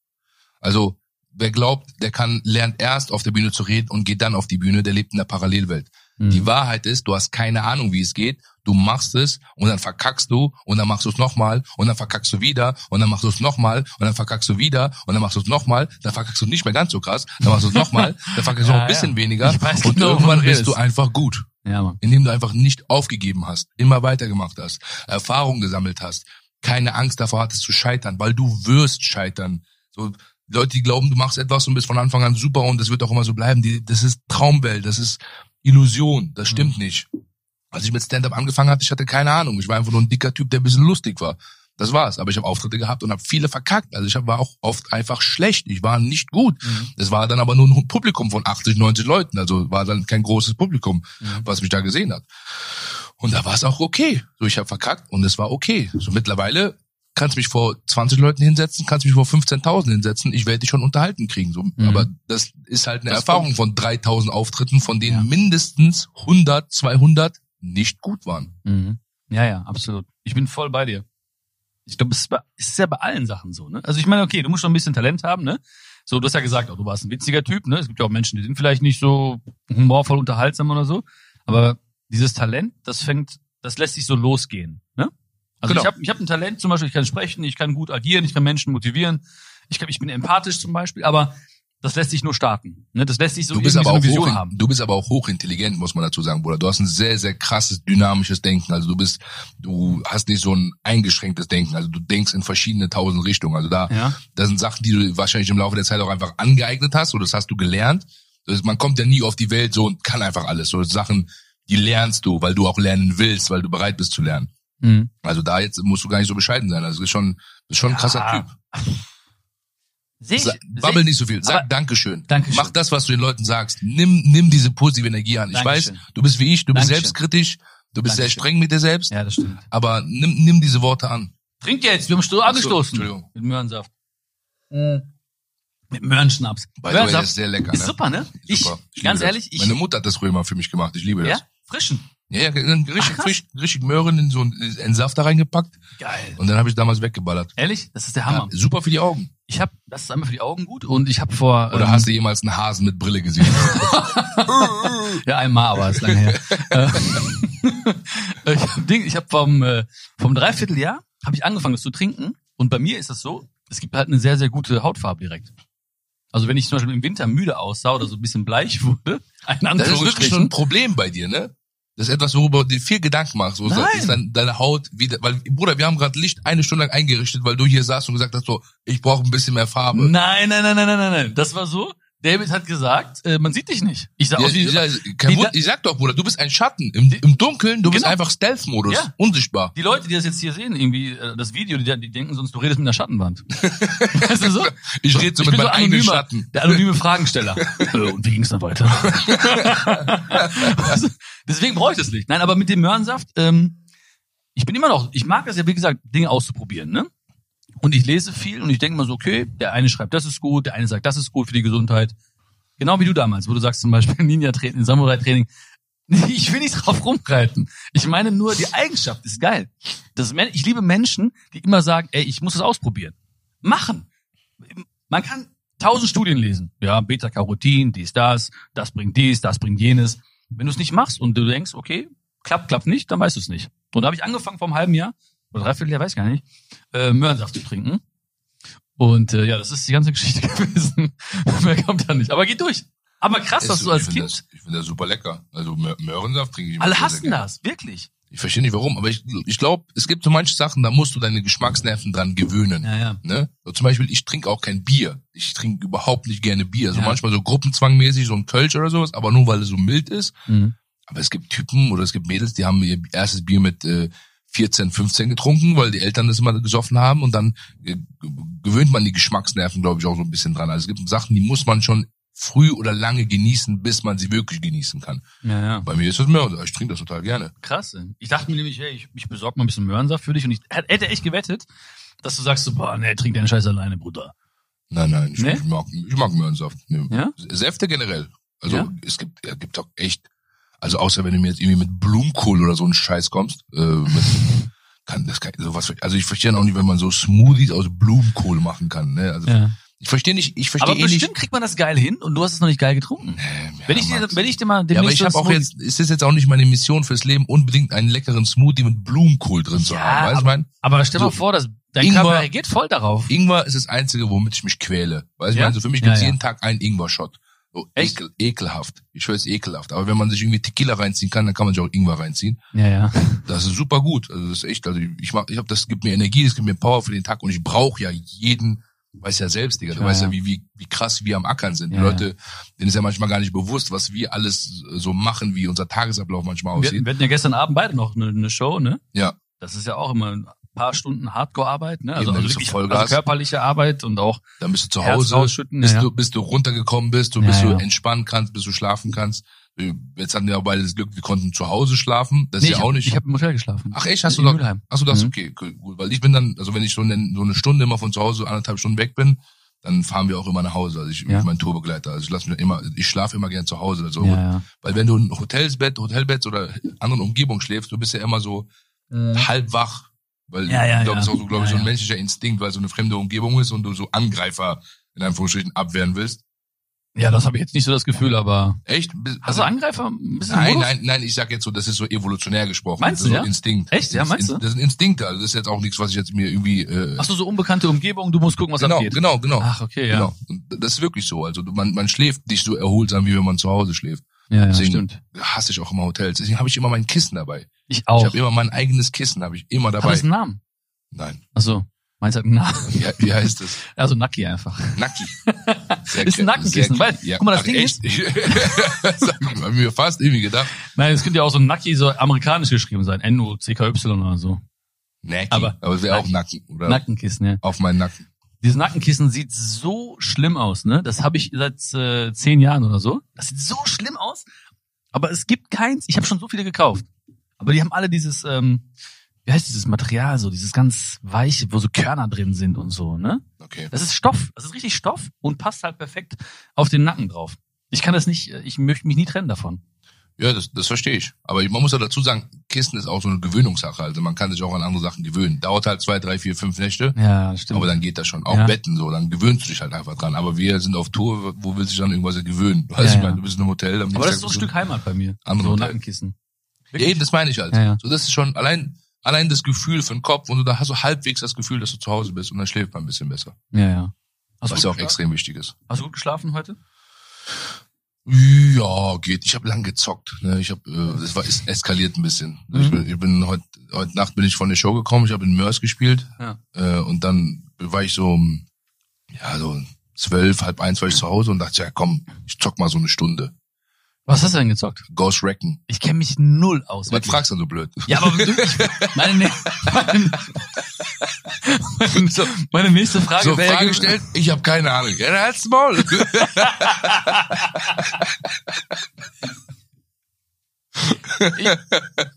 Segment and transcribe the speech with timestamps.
[0.62, 0.98] Also,
[1.32, 4.48] wer glaubt, der kann, lernt erst auf der Bühne zu reden und geht dann auf
[4.48, 5.90] die Bühne, der lebt in der Parallelwelt.
[6.18, 6.30] Mhm.
[6.30, 8.42] Die Wahrheit ist, du hast keine Ahnung, wie es geht.
[8.66, 11.96] Du machst es und dann verkackst du und dann machst du es nochmal und dann
[11.96, 15.14] verkackst du wieder und dann machst du es nochmal und dann verkackst du wieder und
[15.14, 17.64] dann machst du es nochmal, dann verkackst du nicht mehr ganz so krass, dann machst
[17.66, 19.16] du es nochmal, dann verkackst du Ja, noch ein bisschen ja.
[19.18, 21.98] weniger weiß und genau, irgendwann bist du einfach gut, ja, Mann.
[22.02, 26.26] indem du einfach nicht aufgegeben hast, immer weitergemacht hast, Erfahrung gesammelt hast,
[26.62, 29.64] keine Angst davor hattest zu scheitern, weil du wirst scheitern.
[29.92, 30.12] So
[30.48, 33.04] Leute, die glauben, du machst etwas und bist von Anfang an super und das wird
[33.04, 35.20] auch immer so bleiben, die, das ist Traumwelt, das ist
[35.62, 37.08] Illusion, das stimmt nicht.
[37.74, 39.60] Als ich mit Stand-up angefangen hatte, ich hatte keine Ahnung.
[39.60, 41.38] Ich war einfach nur ein dicker Typ, der ein bisschen lustig war.
[41.78, 42.20] Das war's.
[42.20, 43.96] Aber ich habe Auftritte gehabt und habe viele verkackt.
[43.96, 45.66] Also ich war auch oft einfach schlecht.
[45.68, 46.62] Ich war nicht gut.
[46.64, 46.88] Mhm.
[46.98, 49.40] Das war dann aber nur ein Publikum von 80, 90 Leuten.
[49.40, 51.26] Also war dann kein großes Publikum, Mhm.
[51.46, 52.24] was mich da gesehen hat.
[53.18, 54.22] Und da war es auch okay.
[54.40, 55.90] So, ich habe verkackt und es war okay.
[55.94, 56.78] So mittlerweile
[57.16, 60.34] kannst mich vor 20 Leuten hinsetzen, kannst mich vor 15.000 hinsetzen.
[60.34, 61.54] Ich werde dich schon unterhalten kriegen.
[61.54, 61.64] So.
[61.64, 61.88] Mhm.
[61.88, 65.24] Aber das ist halt eine Das Erfahrung von 3000 Auftritten, von denen Ja.
[65.24, 68.60] mindestens 100, 200 nicht gut waren.
[68.64, 69.00] Mhm.
[69.30, 70.06] Ja, ja, absolut.
[70.24, 71.06] Ich bin voll bei dir.
[71.86, 73.82] Ich glaube, es ist, ja bei allen Sachen so, ne?
[73.84, 75.60] Also ich meine, okay, du musst schon ein bisschen Talent haben, ne?
[76.06, 77.78] So, du hast ja gesagt, oh, du warst ein witziger Typ, ne?
[77.78, 81.04] Es gibt ja auch Menschen, die sind vielleicht nicht so humorvoll unterhaltsam oder so.
[81.46, 81.78] Aber
[82.10, 85.10] dieses Talent, das fängt, das lässt sich so losgehen, ne?
[85.60, 85.82] Also Genau.
[85.82, 88.26] ich habe ich hab ein Talent, zum Beispiel, ich kann sprechen, ich kann gut agieren,
[88.26, 89.26] ich kann Menschen motivieren,
[89.70, 91.36] ich, kann, ich bin empathisch zum Beispiel, aber
[91.84, 92.88] das lässt sich nur starten.
[92.94, 93.06] Ne?
[93.06, 94.58] Das lässt sich so Du bist aber so auch eine Vision hoch, haben.
[94.58, 96.58] du bist aber auch hochintelligent, muss man dazu sagen, Bruder.
[96.58, 98.74] Du hast ein sehr, sehr krasses, dynamisches Denken.
[98.74, 99.20] Also du bist,
[99.60, 101.76] du hast nicht so ein eingeschränktes Denken.
[101.76, 103.56] Also du denkst in verschiedene tausend Richtungen.
[103.56, 104.16] Also da, Ja.
[104.36, 107.26] das sind Sachen, die du wahrscheinlich im Laufe der Zeit auch einfach angeeignet hast oder
[107.26, 108.06] das hast du gelernt.
[108.46, 110.70] Das, man kommt ja nie auf die Welt so und kann einfach alles.
[110.70, 111.30] So Sachen,
[111.70, 114.50] die lernst du, weil du auch lernen willst, weil du bereit bist zu lernen.
[114.80, 115.10] Mhm.
[115.22, 116.84] Also da jetzt musst du gar nicht so bescheiden sein.
[116.84, 117.36] Also das ist schon,
[117.68, 118.42] das ist schon ein krasser Ja.
[118.42, 118.52] Typ.
[120.24, 121.44] Seh ich, Sa seh babbel ich- nicht so viel.
[121.44, 122.24] Sag Dankeschön.
[122.28, 122.56] Dankeschön.
[122.56, 123.80] Mach das, was du den Leuten sagst.
[123.82, 125.50] Nimm, nimm diese positive Energie an.
[125.50, 125.96] Ich Dankeschön.
[125.96, 127.04] weiß, du bist wie ich, du bist Dankeschön.
[127.04, 127.58] selbstkritisch,
[127.94, 129.60] du bist sehr streng mit dir selbst, Ja, das stimmt.
[129.70, 131.34] aber nimm, nimm diese Worte an.
[131.60, 132.92] Trink jetzt, wir haben Sto- angestoßen.
[133.00, 133.30] Entschuldigung.
[133.34, 133.92] Mit Möhrensaft.
[134.70, 135.02] Mhm.
[135.90, 136.66] Mit Möhrenschnaps.
[136.66, 137.72] By the way, Möhrensaft ist sehr lecker.
[137.74, 137.86] ist ne?
[137.86, 138.26] super, ne?
[138.48, 138.80] Ich, Super.
[138.96, 139.28] liebe ganz das.
[139.28, 140.96] ehrlich, ich, Meine Mutter hat das früher mal für mich gemacht.
[140.96, 141.40] Ich liebe das.
[141.40, 142.00] ja, frischen.
[142.30, 146.34] Ja, ja, richtig, Ach, frisch, richtig Möhren in so einen Saft da reingepackt Geil.
[146.38, 147.52] und dann habe ich damals weggeballert.
[147.56, 147.92] Ehrlich?
[147.94, 148.48] Das ist der Ja, Hammer.
[148.50, 149.30] super für die Augen.
[149.48, 151.92] Ich habe, das ist einmal für die Augen gut und ich habe vor, Oder ähm,
[151.92, 153.46] hast du jemals einen Hasen mit Brille gesehen?
[155.26, 156.40] ja einmal, aber ist lange her.
[158.46, 159.86] Äh, ich hab Ding, ich habe vom äh,
[160.18, 163.80] vom Dreivierteljahr habe ich angefangen, das zu trinken und bei mir ist das so, es
[163.80, 165.54] gibt halt eine sehr sehr gute Hautfarbe direkt.
[166.34, 169.22] Also wenn ich zum Beispiel im Winter müde aussah oder so ein bisschen bleich wurde,
[169.46, 171.56] ein Das ist wirklich so ein Problem bei dir, ne?
[171.96, 173.58] Das ist etwas, worüber du dir viel Gedanken machst.
[173.58, 173.86] So, Nein.
[173.98, 177.44] ist dein, deine Haut wieder, weil, Bruder, wir haben gerade Licht eine Stunde lang eingerichtet,
[177.44, 180.10] weil du hier saßt und gesagt hast, so, ich brauche ein bisschen mehr Farbe.
[180.10, 181.94] nein, nein, nein, nein, nein, nein, nein, das war so.
[182.24, 184.10] David hat gesagt, äh, man sieht dich nicht.
[184.18, 184.82] Ich sah Ja, aus wie, ja,
[185.18, 186.90] kein die- ich sag doch, Bruder, du bist ein Schatten.
[186.94, 188.12] Im, im Dunkeln, du bist Genau.
[188.14, 188.94] einfach Stealth-Modus.
[188.96, 189.14] Ja.
[189.18, 189.74] Unsichtbar.
[189.78, 192.56] Die Leute, die das jetzt hier sehen, irgendwie äh, das Video, die, die denken sonst,
[192.56, 193.44] du redest mit einer Schattenwand.
[193.52, 194.66] weißt du so?
[195.02, 196.50] Ich rede so Ich mit meinem eigenen anonymer- Schatten.
[196.54, 197.56] Der anonyme Fragensteller.
[197.94, 198.86] Äh, Und wie ging's dann weiter?
[200.90, 201.10] Also,
[201.48, 202.30] Deswegen brauche ich das nicht.
[202.30, 203.84] Nein, aber mit dem Möhrensaft, ähm,
[204.54, 207.06] ich bin immer noch, ich mag das ja, wie gesagt, Dinge auszuprobieren, ne?
[207.84, 210.40] Und ich lese viel und ich denke mal so, okay, der eine schreibt, das ist
[210.40, 212.16] gut, der eine sagt, das ist gut für die Gesundheit.
[212.80, 215.48] Genau wie du damals, wo du sagst zum Beispiel Ninja-Training, Samurai-Training.
[216.28, 217.70] Ich will nicht drauf rumreiten.
[217.92, 219.70] Ich meine nur, die Eigenschaft ist geil.
[220.16, 223.16] Das, ich liebe Menschen, die immer sagen, ey, ich muss es ausprobieren.
[223.62, 224.08] Machen.
[225.10, 225.48] Man kann
[225.80, 226.72] tausend Studien lesen.
[226.82, 230.20] Ja, Beta-Carotin, dies, das, das bringt dies, das bringt jenes.
[230.50, 232.10] Wenn du es nicht machst und du denkst, okay,
[232.44, 233.72] klappt, klappt nicht, dann weißt du es nicht.
[233.94, 235.14] Und da habe ich angefangen vor einem halben Jahr,
[235.54, 236.44] oder dreiviertel Jahr, weiß ich gar nicht,
[236.94, 238.00] äh, Möhrensaft zu trinken.
[238.98, 241.14] Und äh, ja, das ist die ganze Geschichte gewesen.
[241.64, 242.32] Mehr kommt da nicht.
[242.32, 242.86] Aber geht durch.
[243.20, 245.46] Aber krass, dass du als ich finde Kind, das, ich finde das super lecker.
[245.54, 248.10] Also Mö- Möhrensaft trinke ich immer alle hassen das, wirklich.
[248.30, 251.16] Ich verstehe nicht warum, aber ich, ich glaube, es gibt so manche Sachen, da musst
[251.16, 252.84] du deine Geschmacksnerven dran gewöhnen.
[252.84, 253.20] Ja, ja.
[253.22, 253.48] Ne?
[253.64, 255.22] So zum Beispiel, ich trinke auch kein Bier.
[255.34, 256.94] Ich trinke überhaupt nicht gerne Bier.
[256.94, 257.06] So Ja.
[257.06, 260.34] manchmal so gruppenzwangmäßig, so ein Kölsch oder sowas, aber nur weil es so mild ist.
[260.48, 260.74] Mhm.
[261.06, 264.10] Aber es gibt Typen oder es gibt Mädels, die haben ihr erstes Bier mit äh,
[264.54, 267.96] 14, 15 getrunken, weil die Eltern das immer gesoffen haben und dann äh,
[268.64, 270.70] gewöhnt man die Geschmacksnerven, glaube ich, auch so ein bisschen dran.
[270.70, 274.32] Also es gibt Sachen, die muss man schon früh oder lange genießen, bis man sie
[274.32, 275.22] wirklich genießen kann.
[275.44, 275.80] Ja, ja.
[275.82, 277.52] Bei mir ist das mehr, ich trinke das total gerne.
[277.62, 277.96] Krass.
[278.20, 280.52] Ich dachte mir nämlich, hey, ich, ich besorge mal ein bisschen Möhrensaft für dich und
[280.52, 281.64] ich hätte echt gewettet,
[282.22, 284.34] dass du sagst so, boah, nee, trink deinen Scheiß alleine, Bruder.
[284.90, 285.54] Nein, nein, ich, Nee?
[285.54, 286.78] ich mag, ich mag Möhrensaft.
[286.88, 287.08] Nee.
[287.12, 287.32] Ja?
[287.50, 288.30] Säfte generell.
[288.62, 288.88] Also Ja?
[289.06, 290.28] es gibt, ja, gibt auch echt,
[290.84, 293.80] also außer wenn du mir jetzt irgendwie mit Blumenkohl oder so einen Scheiß kommst, äh,
[293.80, 294.24] mit,
[295.06, 298.60] kann das kann, sowas, also ich verstehe auch nicht, wenn man so Smoothies aus Blumenkohl
[298.60, 299.14] machen kann.
[299.14, 299.32] Ne?
[299.32, 299.70] Also Ja.
[300.00, 301.14] ich verstehe nicht, ich verstehe Aber eh nicht.
[301.16, 303.36] bestimmt kriegt man das geil hin und du hast es noch nicht geil getrunken.
[303.38, 306.00] Ja, wenn ich dir, wenn ich dir mal ja, aber ich habe auch jetzt, es
[306.00, 309.80] ist jetzt auch nicht meine Mission fürs Leben, unbedingt einen leckeren Smoothie mit Blumenkohl drin
[309.80, 310.26] zu Ja, haben.
[310.28, 310.66] Weißt du, ich mein?
[310.82, 313.30] aber stell mal so vor, dass dein Ingwer- Körper reagiert voll darauf.
[313.30, 315.26] Ingwer ist das Einzige, womit ich mich quäle.
[315.38, 315.62] Weißt du, Ja?
[315.62, 315.68] ja?
[315.68, 316.28] also für mich Ja, gibt's ja.
[316.28, 317.38] jeden Tag einen Ingwer-Shot.
[317.74, 318.14] So Echt?
[318.22, 319.02] ekel, ekelhaft.
[319.14, 319.94] Ich schwöre, es ekelhaft.
[319.94, 322.60] Aber wenn man sich irgendwie Tequila reinziehen kann, dann kann man sich auch Ingwer reinziehen.
[322.74, 323.12] Ja, ja.
[323.48, 324.30] Das ist super gut.
[324.30, 326.68] Also das ist echt, also ich mach, ich hab, das gibt mir Energie, das gibt
[326.68, 328.84] mir Power für den Tag und ich brauche ja jeden,
[329.14, 329.96] weiß ja selbst, Digga.
[329.96, 331.92] Du Ja, weißt ja, wie, wie, wie krass wir am Ackern sind.
[331.92, 332.36] Die Ja, Leute,
[332.80, 336.46] denen ist ja manchmal gar nicht bewusst, was wir alles so machen, wie unser Tagesablauf
[336.46, 337.06] manchmal Wir, aussieht.
[337.06, 339.00] wir hatten ja gestern Abend beide noch eine, eine Show, ne?
[339.14, 339.34] Ja.
[339.60, 342.14] Das ist ja auch immer ein paar Stunden Hardcore-Arbeit, ne?
[342.16, 343.00] Also, Eben, da also, bist wirklich, Vollgas.
[343.02, 346.04] also körperliche Arbeit und auch Dann bist du zu Hause, rausschütten, bis, ja, ja.
[346.04, 347.72] Du, bis du runtergekommen bist, du, Ja, bis ja.
[347.74, 349.46] du entspannen kannst, bis du schlafen kannst.
[349.76, 352.48] Wir- Jetzt hatten wir auch beide das Glück, wir konnten zu Hause schlafen.
[352.52, 353.08] Das nee, ist ja auch hab, nicht.
[353.08, 353.92] Ich habe im Hotel geschlafen.
[353.96, 354.56] Ach echt, hast du in?
[354.56, 354.82] Mülheim.
[354.90, 355.22] Hast du das?
[355.24, 355.28] Mhm.
[355.30, 355.98] Okay, gut.
[355.98, 358.22] Weil ich bin dann, also wenn ich so eine, so eine Stunde immer von zu
[358.22, 359.38] Hause anderthalb Stunden weg bin,
[359.82, 361.00] dann fahren wir auch immer nach Hause.
[361.00, 361.44] Also ich, Ja.
[361.44, 362.12] mein Tourbegleiter.
[362.12, 364.06] Also ich lasse mich immer, ich schlafe immer gern zu Hause.
[364.06, 364.62] Also, Ja, ja.
[364.82, 368.68] Weil wenn du in Hotelsbett, Hotelbett oder anderen Umgebung schläfst, du bist ja immer so
[369.12, 370.10] halb wach.
[370.48, 371.16] Weil Ja, ja, ich glaube, ja.
[371.16, 373.18] das ist auch so, glaube ich, so ein menschlicher Instinkt, weil es so eine fremde
[373.18, 374.82] Umgebung ist und du so Angreifer
[375.16, 376.42] in Anführungsstrichen abwehren willst.
[377.16, 379.12] Ja, das habe ich jetzt nicht so das Gefühl, aber Echt?
[379.44, 380.08] Hast du Angreifer?
[380.08, 383.02] Ein bisschen Nein, nein, nein, ich sag jetzt so, das ist so evolutionär gesprochen.
[383.02, 383.44] Meinst das ist du, so ja?
[383.48, 383.92] Instinkt.
[383.94, 384.14] Echt?
[384.14, 384.60] Ja, ist meinst In- du?
[384.60, 386.82] Das ist ein Instinkt, also das ist jetzt auch nichts, was ich jetzt mir irgendwie
[386.82, 389.14] äh, Hast du so unbekannte Umgebung, du musst gucken, was genau, abgeht.
[389.14, 389.60] genau, genau.
[389.62, 390.34] Ach, okay, ja.
[390.48, 390.58] Genau.
[390.80, 391.46] Das ist wirklich so.
[391.46, 394.24] Also man, man schläft nicht so erholsam, wie wenn man zu Hause schläft.
[394.50, 395.22] Ja, ja, stimmt.
[395.40, 396.38] hasse ich auch immer Hotels.
[396.38, 397.66] Deswegen habe ich immer mein Kissen dabei.
[397.88, 398.26] Ich Ich auch.
[398.26, 400.12] habe immer mein eigenes Kissen, habe ich immer Hat dabei.
[400.12, 400.62] das einen Namen?
[401.12, 401.42] Nein.
[401.54, 401.86] Achso,
[402.20, 402.76] meins hat einen Namen.
[402.90, 403.78] Wie, wie heißt das?
[403.96, 404.80] Also Naki einfach.
[404.98, 405.24] Nacki.
[406.06, 408.00] Sehr Ist ein Nackenkissen, weil- guck mal, das ach, Ding echt?
[408.04, 410.68] Ich mal, mir fast irgendwie gedacht.
[410.96, 413.22] Nein, es könnte ja auch so Naki so amerikanisch geschrieben sein.
[413.22, 414.60] N-O-C-K-Y oder so.
[415.22, 415.48] Nacki.
[415.52, 416.66] Aber- Aber, es wäre auch Nacken.
[416.70, 417.58] Oder Nackenkissen, ja.
[417.62, 418.28] auf meinen Nacken.
[418.64, 421.04] Dieses Nackenkissen sieht so schlimm aus, ne?
[421.04, 423.22] Das habe ich seit äh, zehn Jahren oder so.
[423.36, 424.46] Das sieht so schlimm aus.
[425.12, 426.06] Aber es gibt keins.
[426.08, 427.06] Ich habe schon so viele gekauft.
[427.58, 428.90] Aber die haben alle dieses, ähm,
[429.46, 433.18] wie heißt dieses Material so, dieses ganz weiche, wo so Körner drin sind und so,
[433.18, 433.42] ne?
[433.60, 433.90] Okay.
[433.92, 436.36] Das ist Stoff, das ist richtig Stoff und passt halt perfekt
[436.76, 437.56] auf den Nacken drauf.
[437.90, 439.82] Ich kann das nicht, ich möchte mich nie trennen davon.
[440.38, 441.32] Ja, das, das verstehe ich.
[441.44, 444.02] Aber man muss ja dazu sagen, Kisten ist auch so eine Gewöhnungssache.
[444.04, 445.60] Also man kann sich auch an andere Sachen gewöhnen.
[445.60, 447.14] Dauert halt zwei, drei, vier, fünf Nächte.
[447.16, 447.78] Ja, stimmt.
[447.78, 448.44] Aber dann geht das schon.
[448.46, 448.66] Auch Ja.
[448.66, 450.34] Betten so, dann gewöhnst du dich halt einfach dran.
[450.36, 452.88] Aber wir sind auf Tour, wo willst du dich dann irgendwas gewöhnen?
[452.88, 453.22] Du, weißt, Ja, ich ja.
[453.22, 454.02] meine, du bist in einem Hotel.
[454.02, 455.38] Am Aber das ist so ein Stück Heimat bei mir.
[455.44, 455.86] Andere so Hotel.
[455.88, 456.36] Nackenkissen.
[456.94, 457.74] Ja, eben, das meine ich halt.
[457.76, 457.98] Ja, ja.
[458.02, 460.90] So, das ist schon allein, allein das Gefühl für den Kopf und du da hast
[460.90, 463.30] du halbwegs das Gefühl, dass du zu Hause bist und dann schläft man ein bisschen
[463.30, 463.56] besser.
[463.72, 464.14] Ja, ja.
[464.62, 465.00] Hast Was ja auch geschlafen?
[465.00, 465.76] extrem wichtig ist.
[465.90, 466.76] Hast du gut geschlafen heute?
[468.26, 469.46] Ja, geht.
[469.46, 470.38] Ich habe lang gezockt.
[470.42, 470.60] Ne?
[470.60, 472.60] Ich habe, äh, es war es eskaliert ein bisschen.
[472.70, 472.82] Mhm.
[472.82, 475.26] Ich bin, ich bin heute, heute Nacht bin ich von der Show gekommen.
[475.26, 476.58] Ich habe in Mörs gespielt Ja.
[476.74, 478.66] äh, und dann war ich so, um,
[479.42, 479.82] ja so
[480.16, 482.98] zwölf, halb eins war ich zu Hause und dachte, ja komm, ich zock mal so
[482.98, 483.54] eine Stunde.
[484.26, 485.04] Was hast du denn gezockt?
[485.14, 485.84] Ghost Reckon.
[485.88, 487.08] Ich kenne mich null aus.
[487.08, 487.32] Was wirklich.
[487.32, 487.92] fragst du denn so blöd?
[488.08, 488.78] Ja, aber du, ich,
[489.16, 489.52] meine, ne-
[489.92, 490.32] meine,
[492.00, 492.30] meine,
[492.72, 495.14] meine nächste Frage So wäre Frage gestellt, ich habe keine Ahnung.
[495.18, 496.02] Ja, halt's Maul.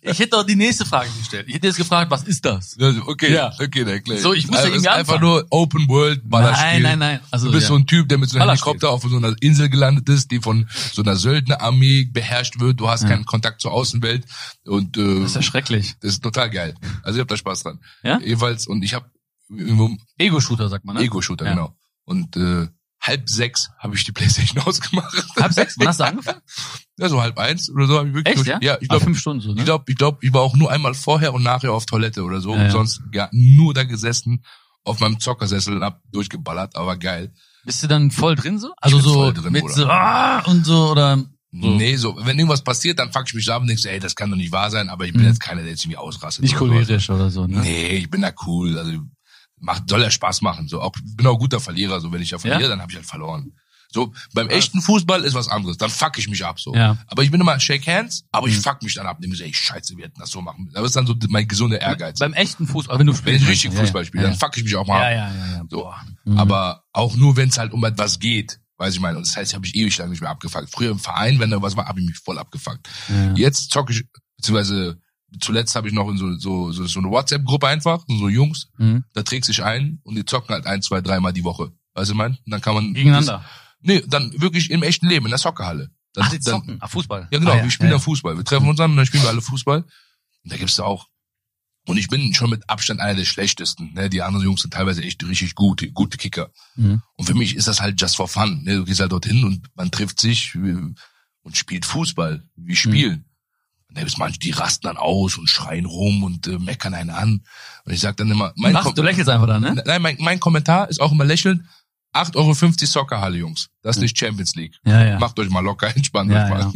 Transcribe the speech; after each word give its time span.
Ich 0.03 0.19
hätte 0.19 0.31
doch 0.31 0.43
die 0.45 0.57
nächste 0.57 0.85
Frage 0.85 1.11
gestellt. 1.19 1.47
Ich 1.49 1.55
hätte 1.55 1.67
jetzt 1.67 1.77
gefragt, 1.77 2.11
was 2.11 2.23
ist 2.25 2.45
das? 2.45 2.77
Okay, 3.07 3.33
Ja. 3.35 3.53
okay, 3.61 3.85
dann 3.85 3.89
erklär 3.95 4.19
So, 4.19 4.33
ich 4.35 4.47
muss 4.47 4.57
ja 4.57 4.63
also, 4.65 4.69
ist 4.75 4.85
irgendwie 4.85 4.89
einfach 4.89 5.15
anfangen. 5.15 5.31
nur 5.31 5.47
Open 5.51 5.89
World 5.89 6.23
Ballerspiel. 6.29 6.67
Nein, 6.67 6.83
nein, 6.83 6.99
nein. 6.99 7.21
Also, 7.31 7.47
Du 7.47 7.53
bist 7.53 7.65
ja. 7.65 7.69
so 7.69 7.75
ein 7.77 7.87
Typ, 7.87 8.09
der 8.09 8.19
mit 8.19 8.31
so 8.31 8.39
einem. 8.39 8.49
Helikopter 8.49 8.91
auf 8.91 9.03
so 9.03 9.17
einer 9.17 9.35
Insel 9.41 9.69
gelandet 9.69 10.09
ist, 10.09 10.31
die 10.31 10.41
von 10.41 10.69
so 10.93 11.03
einer 11.03 11.17
Söldnerarmee 11.17 12.05
beherrscht 12.13 12.59
wird. 12.61 12.81
Du 12.81 12.89
hast 12.89 13.03
Ja. 13.03 13.11
keinen 13.11 13.25
Kontakt 13.27 13.61
zur 13.61 13.73
Außenwelt 13.73 14.25
und 14.65 14.97
äh, 14.97 15.21
Das 15.21 15.31
ist 15.31 15.37
ja 15.37 15.43
schrecklich. 15.43 15.95
das 16.01 16.13
ist 16.13 16.23
total 16.23 16.51
geil. 16.51 16.75
Also 17.03 17.19
ich 17.19 17.21
habe 17.21 17.29
da 17.29 17.37
Spaß 17.37 17.63
dran. 17.65 17.81
Ja? 18.03 18.19
Jeweils 18.21 18.67
und 18.67 18.83
ich 18.83 18.95
habe 18.95 19.11
irgendwo 19.49 19.91
Ego-Shooter, 20.19 20.69
sagt 20.69 20.85
man, 20.85 20.97
ne? 20.97 21.03
Ego-Shooter, 21.03 21.45
Ja. 21.45 21.51
genau. 21.53 21.77
Und 22.05 22.37
äh, 22.37 22.69
halb 23.07 23.29
sechs 23.29 23.71
habe 23.79 23.95
ich 23.95 24.05
die 24.05 24.13
Playstation 24.13 24.63
ausgemacht. 24.67 25.15
Halb 25.41 25.53
sechs? 25.53 25.77
Wann 25.79 25.89
hast 25.89 26.01
du 26.01 26.05
angefangen? 26.05 26.41
Ja, 26.99 27.11
so 27.11 27.21
halb 27.21 27.39
eins 27.39 27.69
oder 27.71 27.87
so 27.87 27.99
habe 27.99 28.09
ich 28.09 28.15
wirklich. 28.15 28.37
Echt, 28.39 28.47
ja? 28.47 28.59
Ja, 28.63 28.79
ich 28.81 28.85
Ah, 28.89 28.95
glaube, 28.95 29.05
fünf 29.05 29.19
Stunden 29.21 29.43
so, 29.43 29.53
ne? 29.53 29.59
ich 29.59 29.67
glaube, 29.67 29.85
ich 29.89 29.97
glaube, 29.97 30.17
ich 30.23 30.33
war 30.33 30.41
auch 30.41 30.57
nur 30.57 30.71
einmal 30.71 30.95
vorher 30.95 31.35
und 31.35 31.43
nachher 31.43 31.73
auf 31.75 31.85
Toilette 31.85 32.23
oder 32.25 32.41
so. 32.41 32.55
Ja, 32.57 32.65
und 32.65 32.71
sonst 32.71 33.03
ja, 33.13 33.29
nur 33.33 33.75
da 33.75 33.85
gesessen 33.85 34.43
auf 34.83 34.99
meinem 35.01 35.21
Zockersessel 35.21 35.77
und 35.77 35.83
hab 35.85 36.01
durchgeballert, 36.11 36.75
aber 36.75 36.97
geil. 36.97 37.35
Bist 37.67 37.83
du 37.83 37.87
dann 37.87 38.11
voll 38.11 38.35
drin 38.35 38.59
so? 38.59 38.73
Also 38.81 38.99
so 38.99 39.31
drin, 39.31 39.53
mit 39.53 39.61
Bruder. 39.63 39.75
so 39.75 39.87
ah, 39.89 40.39
und 40.47 40.65
so 40.65 40.91
oder 40.91 41.19
so. 41.19 41.27
Nee, 41.53 41.97
so, 41.97 42.17
wenn 42.25 42.39
irgendwas 42.39 42.65
passiert, 42.65 42.99
dann 42.99 43.13
fuck 43.13 43.25
ich 43.27 43.35
mich 43.35 43.51
ab 43.53 43.61
und 43.61 43.67
denk 43.69 43.79
so, 43.79 43.91
ey, 43.91 43.99
das 44.01 44.15
kann 44.17 44.31
doch 44.31 44.37
nicht 44.39 44.53
wahr 44.53 44.71
sein, 44.71 44.89
aber 44.89 45.05
ich 45.05 45.13
bin 45.13 45.21
Mhm. 45.21 45.29
jetzt 45.29 45.41
keiner, 45.41 45.61
der 45.61 45.73
jetzt 45.73 45.85
irgendwie 45.85 45.99
ausrastet. 45.99 46.45
nicht 46.45 46.59
oder 46.59 46.73
cholerisch 46.73 47.11
oder 47.11 47.29
so, 47.29 47.47
ne? 47.47 47.61
Nee, 47.61 47.97
ich 47.99 48.09
bin 48.11 48.23
da 48.23 48.33
cool. 48.47 48.79
Also 48.79 48.93
macht, 49.59 49.89
soll 49.89 50.03
ja 50.03 50.11
Spaß 50.11 50.43
machen. 50.43 50.69
So, 50.69 50.81
auch, 50.81 50.93
bin 51.17 51.27
auch 51.27 51.33
ein 51.35 51.39
guter 51.39 51.61
Verlierer. 51.61 52.01
So, 52.01 52.13
wenn 52.13 52.23
ich 52.23 52.31
ja 52.31 52.39
verliere, 52.39 52.63
Ja? 52.63 52.69
dann 52.69 52.81
habe 52.83 52.91
ich 52.93 52.97
halt 52.97 53.07
verloren. 53.07 53.53
So, 53.93 54.13
beim 54.35 54.49
echten 54.49 54.83
Fußball 54.83 55.23
ist 55.25 55.35
was 55.35 55.49
anderes. 55.49 55.79
Dann 55.79 55.89
fuck 55.91 56.19
ich 56.19 56.29
mich 56.29 56.45
ab 56.45 56.59
so. 56.61 56.75
Ja. 56.75 56.99
Aber 57.07 57.23
ich 57.23 57.31
bin 57.31 57.41
immer 57.41 57.59
Shake 57.61 57.87
Hands, 57.87 58.25
aber 58.33 58.49
ich 58.49 58.57
Mhm. 58.57 58.63
fuck 58.63 58.83
mich 58.83 58.95
dann 58.95 59.07
ab. 59.07 59.19
So, 59.23 59.45
ey, 59.45 59.55
scheiße, 59.55 59.97
wir 59.97 60.05
hätten 60.07 60.19
das 60.21 60.31
so 60.31 60.43
machen 60.43 60.65
müssen. 60.65 60.75
Das 60.75 60.85
ist 60.85 60.97
dann 60.97 61.07
so 61.07 61.15
mein 61.29 61.47
gesunder 61.49 61.81
Ehrgeiz. 61.81 62.19
Beim 62.19 62.35
echten 62.35 62.67
Fußball, 62.67 62.99
wenn 62.99 63.07
du 63.07 63.13
wenn 63.13 63.19
spielst. 63.19 63.43
ich 63.45 63.49
richtig 63.49 63.73
Fußball 63.75 64.05
spiele, 64.05 64.25
dann 64.25 64.35
fuck 64.35 64.57
ich 64.57 64.65
mich 64.65 64.75
auch 64.77 64.87
mal 64.87 64.97
ab. 65.03 65.11
ja, 65.13 65.33
ja, 65.35 65.47
ja. 65.53 65.59
So. 65.71 65.79
Boah. 65.79 66.01
Mhm. 66.25 66.39
Aber 66.39 66.85
auch 66.93 67.15
nur, 67.17 67.37
wenn 67.37 67.49
es 67.49 67.59
halt 67.59 67.73
um 67.73 67.83
etwas 67.85 68.19
geht. 68.19 68.59
Weiß 68.79 68.93
ich 68.93 69.01
meine. 69.01 69.17
Und 69.17 69.27
das 69.27 69.35
heißt, 69.37 69.55
habe 69.55 69.65
ich 69.65 69.75
ewig 69.75 69.97
lang 69.97 70.11
nicht 70.11 70.21
mehr 70.21 70.29
abgefuckt. 70.31 70.69
Früher 70.71 70.91
im 70.91 70.99
Verein, 70.99 71.39
wenn 71.39 71.49
da 71.51 71.63
was 71.63 71.77
war, 71.79 71.87
habe 71.87 72.01
ich 72.01 72.07
mich 72.09 72.19
voll 72.19 72.39
abgefuckt. 72.39 72.87
Jetzt 73.37 73.71
zocke 73.71 73.93
ich, 73.95 74.05
beziehungsweise 74.37 75.01
zuletzt 75.41 75.75
habe 75.77 75.89
ich 75.89 75.95
noch 75.95 76.09
in 76.09 76.17
so, 76.17 76.35
so, 76.39 76.73
so, 76.73 76.87
so 76.87 77.01
eine 77.01 77.11
WhatsApp-Gruppe 77.11 77.67
einfach, 77.69 78.05
so 78.09 78.29
Jungs, 78.29 78.69
Mhm. 78.79 79.05
da 79.13 79.23
trägt 79.23 79.45
sich 79.45 79.63
ein 79.63 80.01
und 80.05 80.15
die 80.15 80.25
zocken 80.25 80.55
halt 80.55 80.67
ein, 80.67 80.83
zwei, 80.83 81.01
dreimal 81.01 81.33
die 81.33 81.45
Woche. 81.45 81.73
Weißt 81.95 82.11
du, 82.11 82.13
ich 82.15 82.19
mein? 82.19 82.39
Dann 82.47 82.61
kann 82.61 82.75
man. 82.75 82.95
Gegeneinander. 82.95 83.43
Das, 83.43 83.51
nee, 83.81 84.03
dann 84.07 84.41
wirklich 84.41 84.71
im 84.71 84.83
echten 84.83 85.09
Leben, 85.09 85.27
in 85.27 85.31
der 85.31 85.39
Soccerhalle. 85.39 85.91
Dann, 86.13 86.25
Ach, 86.25 86.31
dann, 86.31 86.43
zocken. 86.43 86.77
Ah, 86.81 86.89
Fußball. 86.89 87.29
ja, 87.31 87.39
genau, 87.39 87.53
ah, 87.53 87.63
wir 87.63 87.71
spielen 87.71 87.91
ja. 87.91 87.97
dann 87.97 88.03
Fußball. 88.03 88.37
Wir 88.37 88.45
treffen 88.45 88.69
uns 88.69 88.81
an 88.81 88.93
und 88.93 88.97
dann 88.97 89.07
spielen 89.07 89.23
wir 89.23 89.31
alle 89.31 89.43
Fußball. 89.43 89.83
Und 89.83 90.53
da 90.53 90.57
gibt's 90.57 90.77
da 90.77 90.85
auch. 90.85 91.09
Und 91.89 91.99
ich 91.99 92.09
bin 92.09 92.35
schon 92.35 92.51
mit 92.51 92.69
Abstand 92.69 93.01
einer 93.01 93.15
der 93.15 93.25
schlechtesten. 93.25 93.93
Ne? 93.95 94.11
Die 94.11 94.21
anderen 94.23 94.45
Jungs 94.45 94.63
sind 94.63 94.73
teilweise 94.75 95.03
echt 95.05 95.23
richtig 95.25 95.55
gute, 95.55 95.93
gute 95.93 96.19
Kicker. 96.19 96.51
Mhm. 96.75 97.01
Und 97.17 97.27
für 97.27 97.35
mich 97.35 97.55
ist 97.55 97.69
das 97.69 97.81
halt 97.81 98.01
just 98.01 98.17
for 98.17 98.27
fun. 98.29 98.63
Ne? 98.65 98.77
Du 98.77 98.85
gehst 98.85 98.99
halt 98.99 99.13
dorthin 99.13 99.45
und 99.45 99.69
man 99.77 99.91
trifft 99.93 100.21
sich 100.21 100.55
äh, 100.57 100.75
und 101.43 101.57
spielt 101.57 101.85
Fußball. 101.87 102.43
Wir 102.57 102.77
spielen. 102.77 103.26
Und 103.89 103.97
da 103.97 104.01
gibt's 104.03 104.19
manche, 104.19 104.39
die 104.39 104.51
rasten 104.51 104.87
dann 104.87 104.97
aus 104.97 105.39
und 105.39 105.49
schreien 105.49 105.87
rum 105.87 106.25
und 106.25 106.47
äh, 106.47 106.59
meckern 106.59 106.95
einen 106.95 107.11
an. 107.11 107.45
Und 107.85 107.93
ich 107.93 108.01
sag 108.01 108.17
dann 108.17 108.31
immer, 108.31 108.53
mein, 108.57 108.73
Lachst, 108.73 108.87
Kom 108.87 108.95
du 108.95 109.03
lächelst 109.03 109.29
einfach 109.31 109.47
dann, 109.47 109.63
ne? 109.63 109.83
Nein, 109.87 110.03
mein, 110.03 110.17
mein 110.21 110.41
Kommentar 110.41 110.89
ist 110.89 111.01
auch 111.01 111.13
immer 111.13 111.25
lächelnd. 111.25 111.63
8,50 112.15 112.37
Euro 112.37 112.55
Soccerhalle, 112.87 113.37
Jungs. 113.37 113.69
Das 113.83 113.97
ist 113.97 114.03
nicht 114.03 114.19
Champions 114.19 114.55
League. 114.55 114.75
Ja, 114.85 115.05
ja. 115.05 115.19
Macht 115.19 115.39
euch 115.39 115.51
mal 115.51 115.61
locker, 115.61 115.89
entspannt 115.97 116.33
Ja, 116.33 116.45
euch 116.45 116.51
mal. 116.51 116.73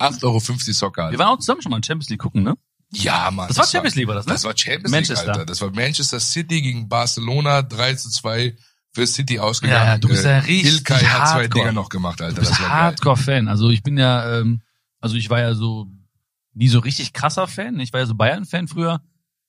8,50 0.00 0.22
Euro 0.24 0.40
Soccerhalle. 0.40 1.12
Wir 1.12 1.18
waren 1.18 1.28
auch 1.28 1.38
zusammen 1.38 1.62
schon 1.62 1.70
mal 1.70 1.78
in 1.78 1.82
Champions 1.82 2.08
League 2.08 2.20
gucken, 2.20 2.42
ne? 2.42 2.54
Ja, 2.92 3.30
Mann. 3.32 3.48
Das 3.48 3.58
war 3.58 3.66
Champions 3.66 3.96
League, 3.96 4.06
war 4.06 4.14
das, 4.14 4.26
ne? 4.26 4.34
Das 4.34 4.44
war 4.44 4.56
Champions 4.56 4.90
Manchester. 4.92 5.24
League, 5.26 5.34
Alter. 5.34 5.46
Das 5.46 5.60
war 5.60 5.70
Manchester 5.72 6.20
City 6.20 6.62
gegen 6.62 6.88
Barcelona 6.88 7.62
3 7.62 7.94
zu 7.94 8.10
2 8.10 8.56
für 8.94 9.06
City 9.06 9.38
ausgegangen. 9.40 9.84
Ja, 9.84 9.92
ja, 9.94 9.98
du 9.98 10.08
bist 10.08 10.24
ja 10.24 10.30
Äh, 10.30 10.38
richtig 10.38 10.72
Ilkay 10.72 11.04
hat 11.04 11.28
zwei. 11.28 11.48
Dinger 11.48 11.72
noch 11.72 11.88
gemacht, 11.88 12.22
Alter. 12.22 12.36
Du 12.36 12.40
bist 12.40 12.52
das. 12.52 12.60
Hardcore-Fan. 12.60 13.48
Also 13.48 13.70
ich 13.70 13.82
bin 13.82 13.98
ja, 13.98 14.38
ähm, 14.38 14.62
also 15.00 15.16
ich 15.16 15.28
war 15.28 15.40
ja 15.40 15.54
so 15.54 15.88
nie 16.56 16.68
so 16.68 16.80
richtig 16.80 17.12
krasser 17.12 17.46
Fan. 17.46 17.78
Ich 17.80 17.92
war 17.92 18.00
ja 18.00 18.06
so 18.06 18.14
Bayern-Fan 18.14 18.68
früher. 18.68 19.02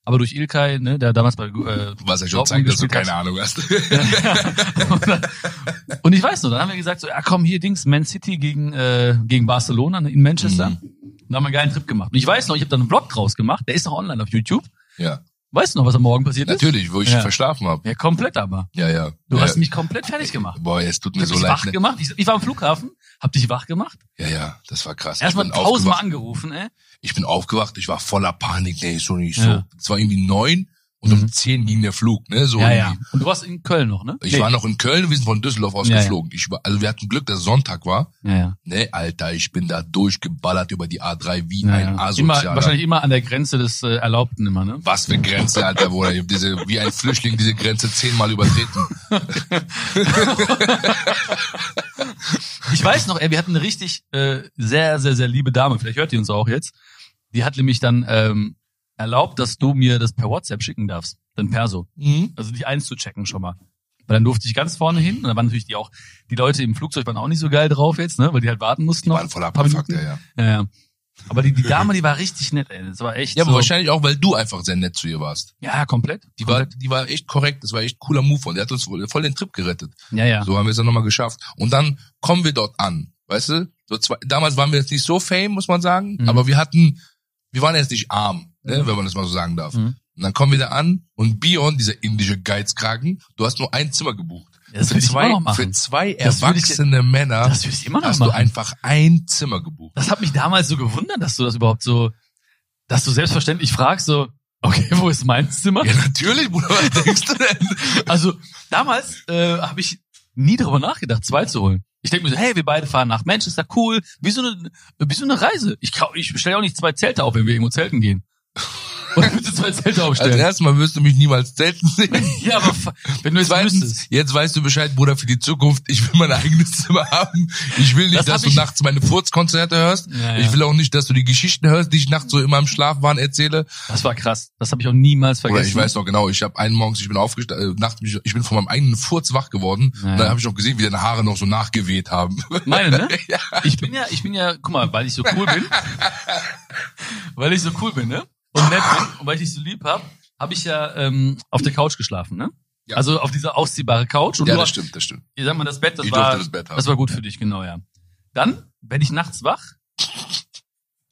Aber 0.03 0.17
durch 0.19 0.33
Ilkay, 0.33 0.79
ne, 0.79 0.97
der 0.97 1.11
damals 1.11 1.35
bei 1.35 1.47
äh, 1.47 1.93
Was 2.05 2.21
ja 2.21 2.27
schon 2.27 2.45
zeigt, 2.45 2.69
dass 2.69 2.77
du 2.77 2.87
keine 2.87 3.11
hat. 3.11 3.25
Ahnung 3.25 3.37
hast. 3.41 3.57
und, 6.01 6.13
ich 6.13 6.23
weiß 6.23 6.43
noch, 6.43 6.51
dann 6.51 6.61
haben 6.61 6.69
wir 6.69 6.77
gesagt, 6.77 7.01
so, 7.01 7.07
ja 7.07 7.21
komm, 7.21 7.43
hier 7.43 7.59
Dings, 7.59 7.85
Man 7.85 8.05
City 8.05 8.37
gegen, 8.37 8.71
äh, 8.71 9.17
gegen 9.25 9.47
Barcelona 9.47 9.99
in 9.99 10.21
Manchester. 10.21 10.69
Mhm. 10.69 10.75
Und 10.75 11.25
da 11.27 11.35
haben 11.35 11.43
wir 11.43 11.47
einen 11.47 11.53
geilen 11.53 11.73
Trip 11.73 11.85
gemacht. 11.85 12.13
Und 12.13 12.17
ich 12.17 12.25
weiß 12.25 12.47
noch, 12.47 12.55
ich 12.55 12.61
habe 12.61 12.69
da 12.69 12.77
einen 12.77 12.87
Vlog 12.87 13.09
draus 13.09 13.35
gemacht, 13.35 13.65
der 13.67 13.75
ist 13.75 13.85
noch 13.85 13.97
online 13.97 14.23
auf 14.23 14.29
YouTube. 14.29 14.63
ja, 14.97 15.19
Weißt 15.51 15.75
du 15.75 15.79
noch, 15.79 15.85
was 15.85 15.95
am 15.95 16.01
Morgen 16.01 16.25
passiert 16.25 16.49
ist? 16.49 16.61
natürlich, 16.61 16.91
wo 16.91 17.01
ich 17.01 17.09
Ja. 17.09 17.21
verschlafen 17.21 17.67
habe. 17.67 17.87
Ja, 17.87 17.95
komplett 17.95 18.35
aber. 18.37 18.67
Ja, 18.73 18.89
ja. 18.89 19.11
Du 19.29 19.37
ja. 19.37 19.43
hast 19.43 19.55
mich 19.57 19.71
komplett 19.71 20.05
fertig 20.05 20.31
gemacht. 20.31 20.61
Boah, 20.61 20.81
es 20.81 20.99
tut 20.99 21.15
Ich 21.15 21.21
mir 21.21 21.27
hab 21.27 21.35
so 21.35 21.41
leid. 21.41 21.51
wach 21.51 21.65
Ne? 21.65 21.71
gemacht. 21.71 21.97
Ich, 21.99 22.11
ich 22.17 22.27
war 22.27 22.35
am 22.35 22.41
Flughafen, 22.41 22.91
hab 23.21 23.31
dich 23.31 23.47
wach 23.49 23.65
gemacht. 23.65 23.97
Ja, 24.17 24.27
ja, 24.27 24.59
das 24.67 24.85
war 24.85 24.93
krass. 24.95 25.21
Erstmal 25.21 25.45
ich 25.45 25.51
tausendmal 25.53 25.99
angerufen, 26.01 26.51
ey. 26.51 26.67
Ich 27.01 27.15
bin 27.15 27.23
aufgewacht, 27.23 27.77
ich 27.77 27.87
war 27.87 27.99
voller 27.99 28.33
Panik, 28.33 28.81
nee, 28.81 28.97
so 28.97 29.15
nicht 29.15 29.37
Ja. 29.37 29.43
so. 29.43 29.63
Es 29.77 29.89
war 29.89 29.97
irgendwie 29.97 30.25
neun 30.27 30.69
und 30.99 31.11
Mhm. 31.11 31.21
um 31.23 31.31
zehn 31.31 31.65
ging 31.65 31.81
der 31.83 31.93
Flug, 31.93 32.27
ne, 32.29 32.47
so 32.47 32.59
Ja, 32.59 32.71
ja. 32.71 32.93
Und 33.11 33.19
du 33.21 33.25
warst 33.27 33.43
in 33.43 33.61
Köln 33.61 33.87
noch, 33.89 34.03
ne? 34.03 34.17
Ich 34.23 34.33
Nee. 34.33 34.39
war 34.39 34.49
noch 34.49 34.65
in 34.65 34.77
Köln, 34.77 35.09
wir 35.09 35.15
sind 35.15 35.25
von 35.25 35.41
Düsseldorf 35.41 35.75
aus 35.75 35.87
Ja, 35.87 35.97
geflogen. 35.97 36.31
Ich 36.33 36.49
war, 36.49 36.59
also 36.63 36.81
wir 36.81 36.89
hatten 36.89 37.07
Glück, 37.07 37.25
dass 37.27 37.41
Sonntag 37.43 37.85
war. 37.85 38.11
Ja, 38.23 38.35
ja. 38.37 38.57
Ne, 38.63 38.89
Alter, 38.91 39.31
ich 39.31 39.51
bin 39.51 39.67
da 39.67 39.83
durchgeballert 39.83 40.71
über 40.71 40.87
die 40.87 41.01
A3 41.01 41.49
wie 41.49 41.61
ja, 41.65 41.73
ein 41.73 41.79
ja. 41.83 41.89
Immer, 41.91 42.01
Asozialer. 42.33 42.55
wahrscheinlich 42.55 42.81
immer 42.83 43.03
an 43.03 43.11
der 43.11 43.21
Grenze 43.21 43.57
des 43.59 43.83
äh, 43.83 43.95
Erlaubten 43.97 44.47
immer, 44.47 44.65
ne? 44.65 44.77
Was 44.79 45.05
für 45.05 45.17
Grenze, 45.19 45.65
Alter, 45.65 45.89
Bruder. 45.89 46.13
Ich 46.13 46.19
hab 46.19 46.27
diese, 46.27 46.57
wie 46.67 46.79
ein 46.79 46.91
Flüchtling 46.91 47.37
diese 47.37 47.53
Grenze 47.53 47.91
zehnmal 47.91 48.31
übertreten. 48.31 48.85
Ich 52.73 52.83
weiß 52.83 53.07
noch, 53.07 53.19
ey, 53.19 53.31
wir 53.31 53.37
hatten 53.37 53.55
eine 53.55 53.63
richtig 53.63 54.03
äh, 54.11 54.39
sehr, 54.57 54.99
sehr, 54.99 55.15
sehr 55.15 55.27
liebe 55.29 55.51
Dame, 55.53 55.79
vielleicht 55.79 55.97
hört 55.97 56.11
die 56.11 56.17
uns 56.17 56.29
auch 56.29 56.49
jetzt. 56.49 56.73
Die 57.33 57.45
hat 57.45 57.55
nämlich 57.55 57.79
dann 57.79 58.05
ähm, 58.09 58.56
erlaubt, 58.97 59.39
dass 59.39 59.57
du 59.57 59.73
mir 59.73 59.99
das 59.99 60.13
per 60.13 60.29
WhatsApp 60.29 60.61
schicken 60.63 60.87
darfst. 60.87 61.17
Dann 61.35 61.49
Perso. 61.49 61.87
Mhm. 61.95 62.33
Also 62.35 62.51
dich 62.51 62.65
einzuchecken 62.67 63.25
schon 63.25 63.41
mal. 63.41 63.55
Weil 64.07 64.15
dann 64.15 64.23
durfte 64.23 64.47
ich 64.47 64.53
ganz 64.53 64.77
vorne 64.77 64.99
hin 64.99 65.17
und 65.17 65.23
da 65.23 65.35
waren 65.35 65.45
natürlich 65.45 65.65
die 65.65 65.75
auch, 65.75 65.91
die 66.31 66.35
Leute 66.35 66.63
im 66.63 66.75
Flugzeug 66.75 67.05
waren 67.07 67.17
auch 67.17 67.27
nicht 67.27 67.39
so 67.39 67.49
geil 67.49 67.67
drauf 67.69 67.97
jetzt, 67.97 68.19
ne? 68.19 68.33
Weil 68.33 68.41
die 68.41 68.47
halt 68.49 68.61
warten 68.61 68.85
mussten 68.85 69.03
Die 69.03 69.09
noch. 69.09 69.17
waren 69.17 69.29
voll 69.29 69.43
ein 69.43 69.51
paar 69.53 69.65
abgefuckt, 69.65 69.89
ja, 69.91 70.01
ja. 70.01 70.19
Ja, 70.37 70.45
ja. 70.45 70.65
Aber 71.29 71.41
die, 71.41 71.51
die 71.51 71.63
Dame, 71.63 71.93
die 71.93 72.03
war 72.03 72.17
richtig 72.17 72.53
nett, 72.53 72.69
ey. 72.69 72.85
Das 72.85 72.99
war 73.01 73.15
echt 73.17 73.35
Ja, 73.35 73.43
aber 73.43 73.51
so. 73.51 73.55
wahrscheinlich 73.55 73.89
auch, 73.89 74.03
weil 74.03 74.15
du 74.15 74.35
einfach 74.35 74.61
sehr 74.63 74.75
nett 74.75 74.95
zu 74.95 75.07
ihr 75.07 75.19
warst. 75.19 75.55
Ja, 75.59 75.85
komplett. 75.85 76.23
Die 76.39 76.47
war, 76.47 76.59
komplett. 76.61 76.81
die 76.81 76.89
war 76.89 77.09
echt 77.09 77.27
korrekt. 77.27 77.63
Das 77.63 77.73
war 77.73 77.81
echt 77.81 77.99
cooler 77.99 78.21
Move 78.21 78.39
von. 78.39 78.55
Der 78.55 78.61
hat 78.63 78.71
uns 78.71 78.83
voll 78.83 79.05
voll 79.09 79.23
den 79.23 79.33
Trip 79.35 79.51
gerettet. 79.51 79.91
Ja, 80.11 80.25
ja. 80.25 80.43
So 80.45 80.57
haben 80.57 80.67
wir 80.67 80.71
es 80.71 80.77
dann 80.77 80.85
nochmal 80.85 81.03
geschafft. 81.03 81.39
Und 81.57 81.73
dann 81.73 81.99
kommen 82.21 82.43
wir 82.43 82.53
dort 82.53 82.79
an. 82.79 83.13
Weißt 83.27 83.49
du? 83.49 83.67
So 83.87 83.97
zwei, 83.97 84.15
damals 84.25 84.55
waren 84.57 84.71
wir 84.71 84.79
jetzt 84.79 84.91
nicht 84.91 85.03
so 85.03 85.19
fame, 85.19 85.51
muss 85.51 85.67
man 85.67 85.81
sagen. 85.81 86.17
Mhm. 86.21 86.29
Aber 86.29 86.45
wir 86.47 86.55
hatten, 86.55 87.01
wir 87.51 87.61
waren 87.63 87.75
jetzt 87.75 87.91
nicht 87.91 88.09
arm. 88.11 88.53
Ne, 88.67 88.85
wenn 88.87 88.95
man 88.95 89.05
das 89.05 89.15
mal 89.15 89.25
so 89.25 89.31
sagen 89.31 89.55
darf. 89.55 89.73
Mhm. 89.73 89.95
Und 90.15 90.23
dann 90.23 90.33
kommen 90.33 90.51
wir 90.51 90.59
da 90.59 90.67
an 90.69 91.07
und 91.15 91.39
Bion, 91.39 91.77
dieser 91.77 92.01
indische 92.03 92.39
Geizkragen, 92.41 93.19
du 93.35 93.45
hast 93.45 93.59
nur 93.59 93.73
ein 93.73 93.93
Zimmer 93.93 94.15
gebucht. 94.15 94.53
Das 94.73 94.91
für, 94.91 94.99
zwei, 94.99 95.33
für 95.53 95.71
zwei 95.71 96.09
ich- 96.11 96.19
erwachsene 96.19 97.01
Männer 97.03 97.51
ich 97.63 97.85
immer 97.85 98.01
noch 98.01 98.07
hast 98.09 98.19
machen. 98.19 98.29
du 98.31 98.35
einfach 98.35 98.73
ein 98.81 99.25
Zimmer 99.27 99.63
gebucht. 99.63 99.93
Das 99.95 100.11
hat 100.11 100.19
mich 100.21 100.33
damals 100.33 100.67
so 100.67 100.75
gewundert, 100.75 101.21
dass 101.21 101.35
du 101.37 101.43
das 101.43 101.55
überhaupt 101.55 101.83
so, 101.83 102.11
dass 102.87 103.03
du 103.05 103.11
selbstverständlich 103.11 103.71
fragst, 103.71 104.05
so, 104.07 104.27
okay, 104.61 104.87
wo 104.91 105.09
ist 105.09 105.23
mein 105.25 105.49
Zimmer? 105.51 105.85
Ja, 105.85 105.93
natürlich, 105.93 106.49
Bruder, 106.49 106.69
was 106.69 107.03
denkst 107.03 107.21
du 107.25 107.33
denn? 107.35 108.03
Also 108.07 108.33
damals 108.69 109.23
äh, 109.27 109.57
habe 109.59 109.79
ich 109.79 109.99
nie 110.35 110.57
darüber 110.57 110.79
nachgedacht, 110.79 111.23
zwei 111.25 111.45
zu 111.45 111.61
holen. 111.61 111.83
Ich 112.01 112.09
denke 112.11 112.25
mir 112.25 112.31
so, 112.31 112.37
hey, 112.37 112.55
wir 112.55 112.63
beide 112.65 112.87
fahren 112.87 113.07
nach 113.07 113.25
Manchester, 113.25 113.65
cool. 113.75 114.01
Wie 114.21 114.31
so 114.31 114.41
eine, 114.41 114.69
wie 114.99 115.13
so 115.13 115.23
eine 115.23 115.39
Reise. 115.41 115.77
Ich, 115.79 115.91
ich 116.15 116.33
bestelle 116.33 116.57
auch 116.57 116.61
nicht 116.61 116.77
zwei 116.77 116.91
Zelte 116.91 117.23
auf, 117.23 117.35
wenn 117.35 117.45
wir 117.45 117.53
irgendwo 117.53 117.69
zelten 117.69 118.01
gehen. 118.01 118.23
Oder 119.15 119.33
willst 119.33 119.47
du 119.47 119.53
zwei 119.53 119.71
Zelte 119.71 119.87
Also 120.01 120.03
aufstellen? 120.03 120.37
erstmal 120.37 120.77
wirst 120.77 120.95
du 120.95 121.01
mich 121.01 121.15
niemals 121.15 121.55
zelten 121.55 121.87
sehen. 121.87 122.13
ja, 122.41 122.57
aber 122.57 122.71
wenn 123.23 123.33
du 123.33 123.39
jetzt 123.39 123.47
Zweitens, 123.47 123.73
wüsstest. 123.81 124.07
jetzt 124.11 124.31
weißt 124.31 124.55
du 124.55 124.61
Bescheid, 124.61 124.95
Bruder, 124.95 125.17
für 125.17 125.25
die 125.25 125.39
Zukunft. 125.39 125.85
Ich 125.87 126.03
will 126.03 126.19
mein 126.19 126.31
eigenes 126.31 126.71
Zimmer 126.83 127.09
haben. 127.09 127.49
Ich 127.79 127.95
will 127.95 128.07
nicht, 128.09 128.19
Das 128.19 128.25
dass 128.27 128.43
du 128.43 128.51
nachts 128.51 128.83
meine 128.83 129.01
Furzkonzerte 129.01 129.75
hörst. 129.75 130.07
Ja, 130.11 130.33
ja. 130.33 130.37
Ich 130.37 130.51
will 130.53 130.61
auch 130.61 130.73
nicht, 130.73 130.93
dass 130.93 131.07
du 131.07 131.13
die 131.15 131.23
Geschichten 131.23 131.67
hörst, 131.67 131.91
die 131.93 131.97
ich 131.97 132.09
nachts 132.09 132.31
so 132.31 132.39
immer 132.39 132.59
im 132.59 132.67
Schlafwahn 132.67 133.17
erzähle. 133.17 133.65
Das 133.87 134.03
war 134.03 134.13
krass. 134.13 134.51
Das 134.59 134.71
habe 134.71 134.83
ich 134.83 134.87
auch 134.87 134.93
niemals 134.93 135.39
Oder 135.43 135.53
vergessen. 135.53 135.69
ich 135.69 135.75
weiß 135.75 135.95
noch 135.95 136.05
genau, 136.05 136.29
ich 136.29 136.43
habe 136.43 136.59
einen 136.59 136.75
morgens, 136.75 137.01
ich 137.01 137.07
bin 137.07 137.17
aufgestanden, 137.17 137.71
äh, 137.71 137.79
nachts, 137.79 137.99
ich 138.01 138.33
bin 138.33 138.43
von 138.43 138.57
meinem 138.57 138.67
eigenen 138.67 138.97
Furz 138.97 139.33
wach 139.33 139.49
geworden. 139.49 139.93
Ja, 140.03 140.11
Und 140.11 140.17
dann 140.19 140.29
habe 140.29 140.39
ich 140.39 140.45
noch 140.45 140.53
gesehen, 140.53 140.77
wie 140.77 140.83
deine 140.83 141.01
Haare 141.01 141.23
noch 141.23 141.37
so 141.37 141.47
nachgeweht 141.47 142.11
haben. 142.11 142.37
Meine, 142.65 142.91
ne? 142.91 143.07
Ich 143.63 143.77
bin 143.77 143.93
ja, 143.95 144.05
ich 144.11 144.21
bin 144.21 144.35
ja, 144.35 144.53
guck 144.61 144.73
mal, 144.73 144.93
weil 144.93 145.07
ich 145.07 145.13
so 145.15 145.23
cool 145.35 145.47
bin, 145.47 145.65
weil 147.35 147.53
ich 147.53 147.63
so 147.63 147.71
cool 147.81 147.91
bin, 147.93 148.09
ne? 148.09 148.23
Und 148.57 148.69
nett 148.69 148.83
bin 148.97 149.19
und 149.19 149.25
weil 149.25 149.35
ich 149.35 149.41
dich 149.41 149.53
so 149.53 149.61
lieb 149.61 149.83
hab, 149.83 150.03
habe 150.39 150.53
ich 150.53 150.63
ja 150.63 150.95
ähm, 150.95 151.37
auf 151.49 151.61
der 151.61 151.73
Couch 151.73 151.97
geschlafen, 151.97 152.37
ne? 152.37 152.49
Ja. 152.87 152.95
Also 152.97 153.19
auf 153.19 153.31
dieser 153.31 153.57
ausziehbare 153.57 154.07
Couch. 154.07 154.39
Und 154.39 154.47
ja, 154.47 154.53
das 154.53 154.63
hast, 154.63 154.69
stimmt, 154.69 154.95
das 154.95 155.03
stimmt. 155.03 155.23
ich 155.35 155.43
sag 155.43 155.57
mal, 155.57 155.65
das 155.65 155.79
Bett, 155.79 155.99
das 155.99 156.05
Ich 156.05 156.11
war, 156.11 156.37
das 156.37 156.49
Bett 156.49 156.69
haben. 156.69 156.77
das 156.77 156.87
war 156.87 156.95
gut 156.95 157.11
für 157.11 157.21
dich, 157.21 157.37
genau, 157.37 157.63
ja. 157.63 157.79
Dann 158.33 158.71
werde 158.81 159.03
ich 159.03 159.11
nachts 159.11 159.43
wach. 159.43 159.61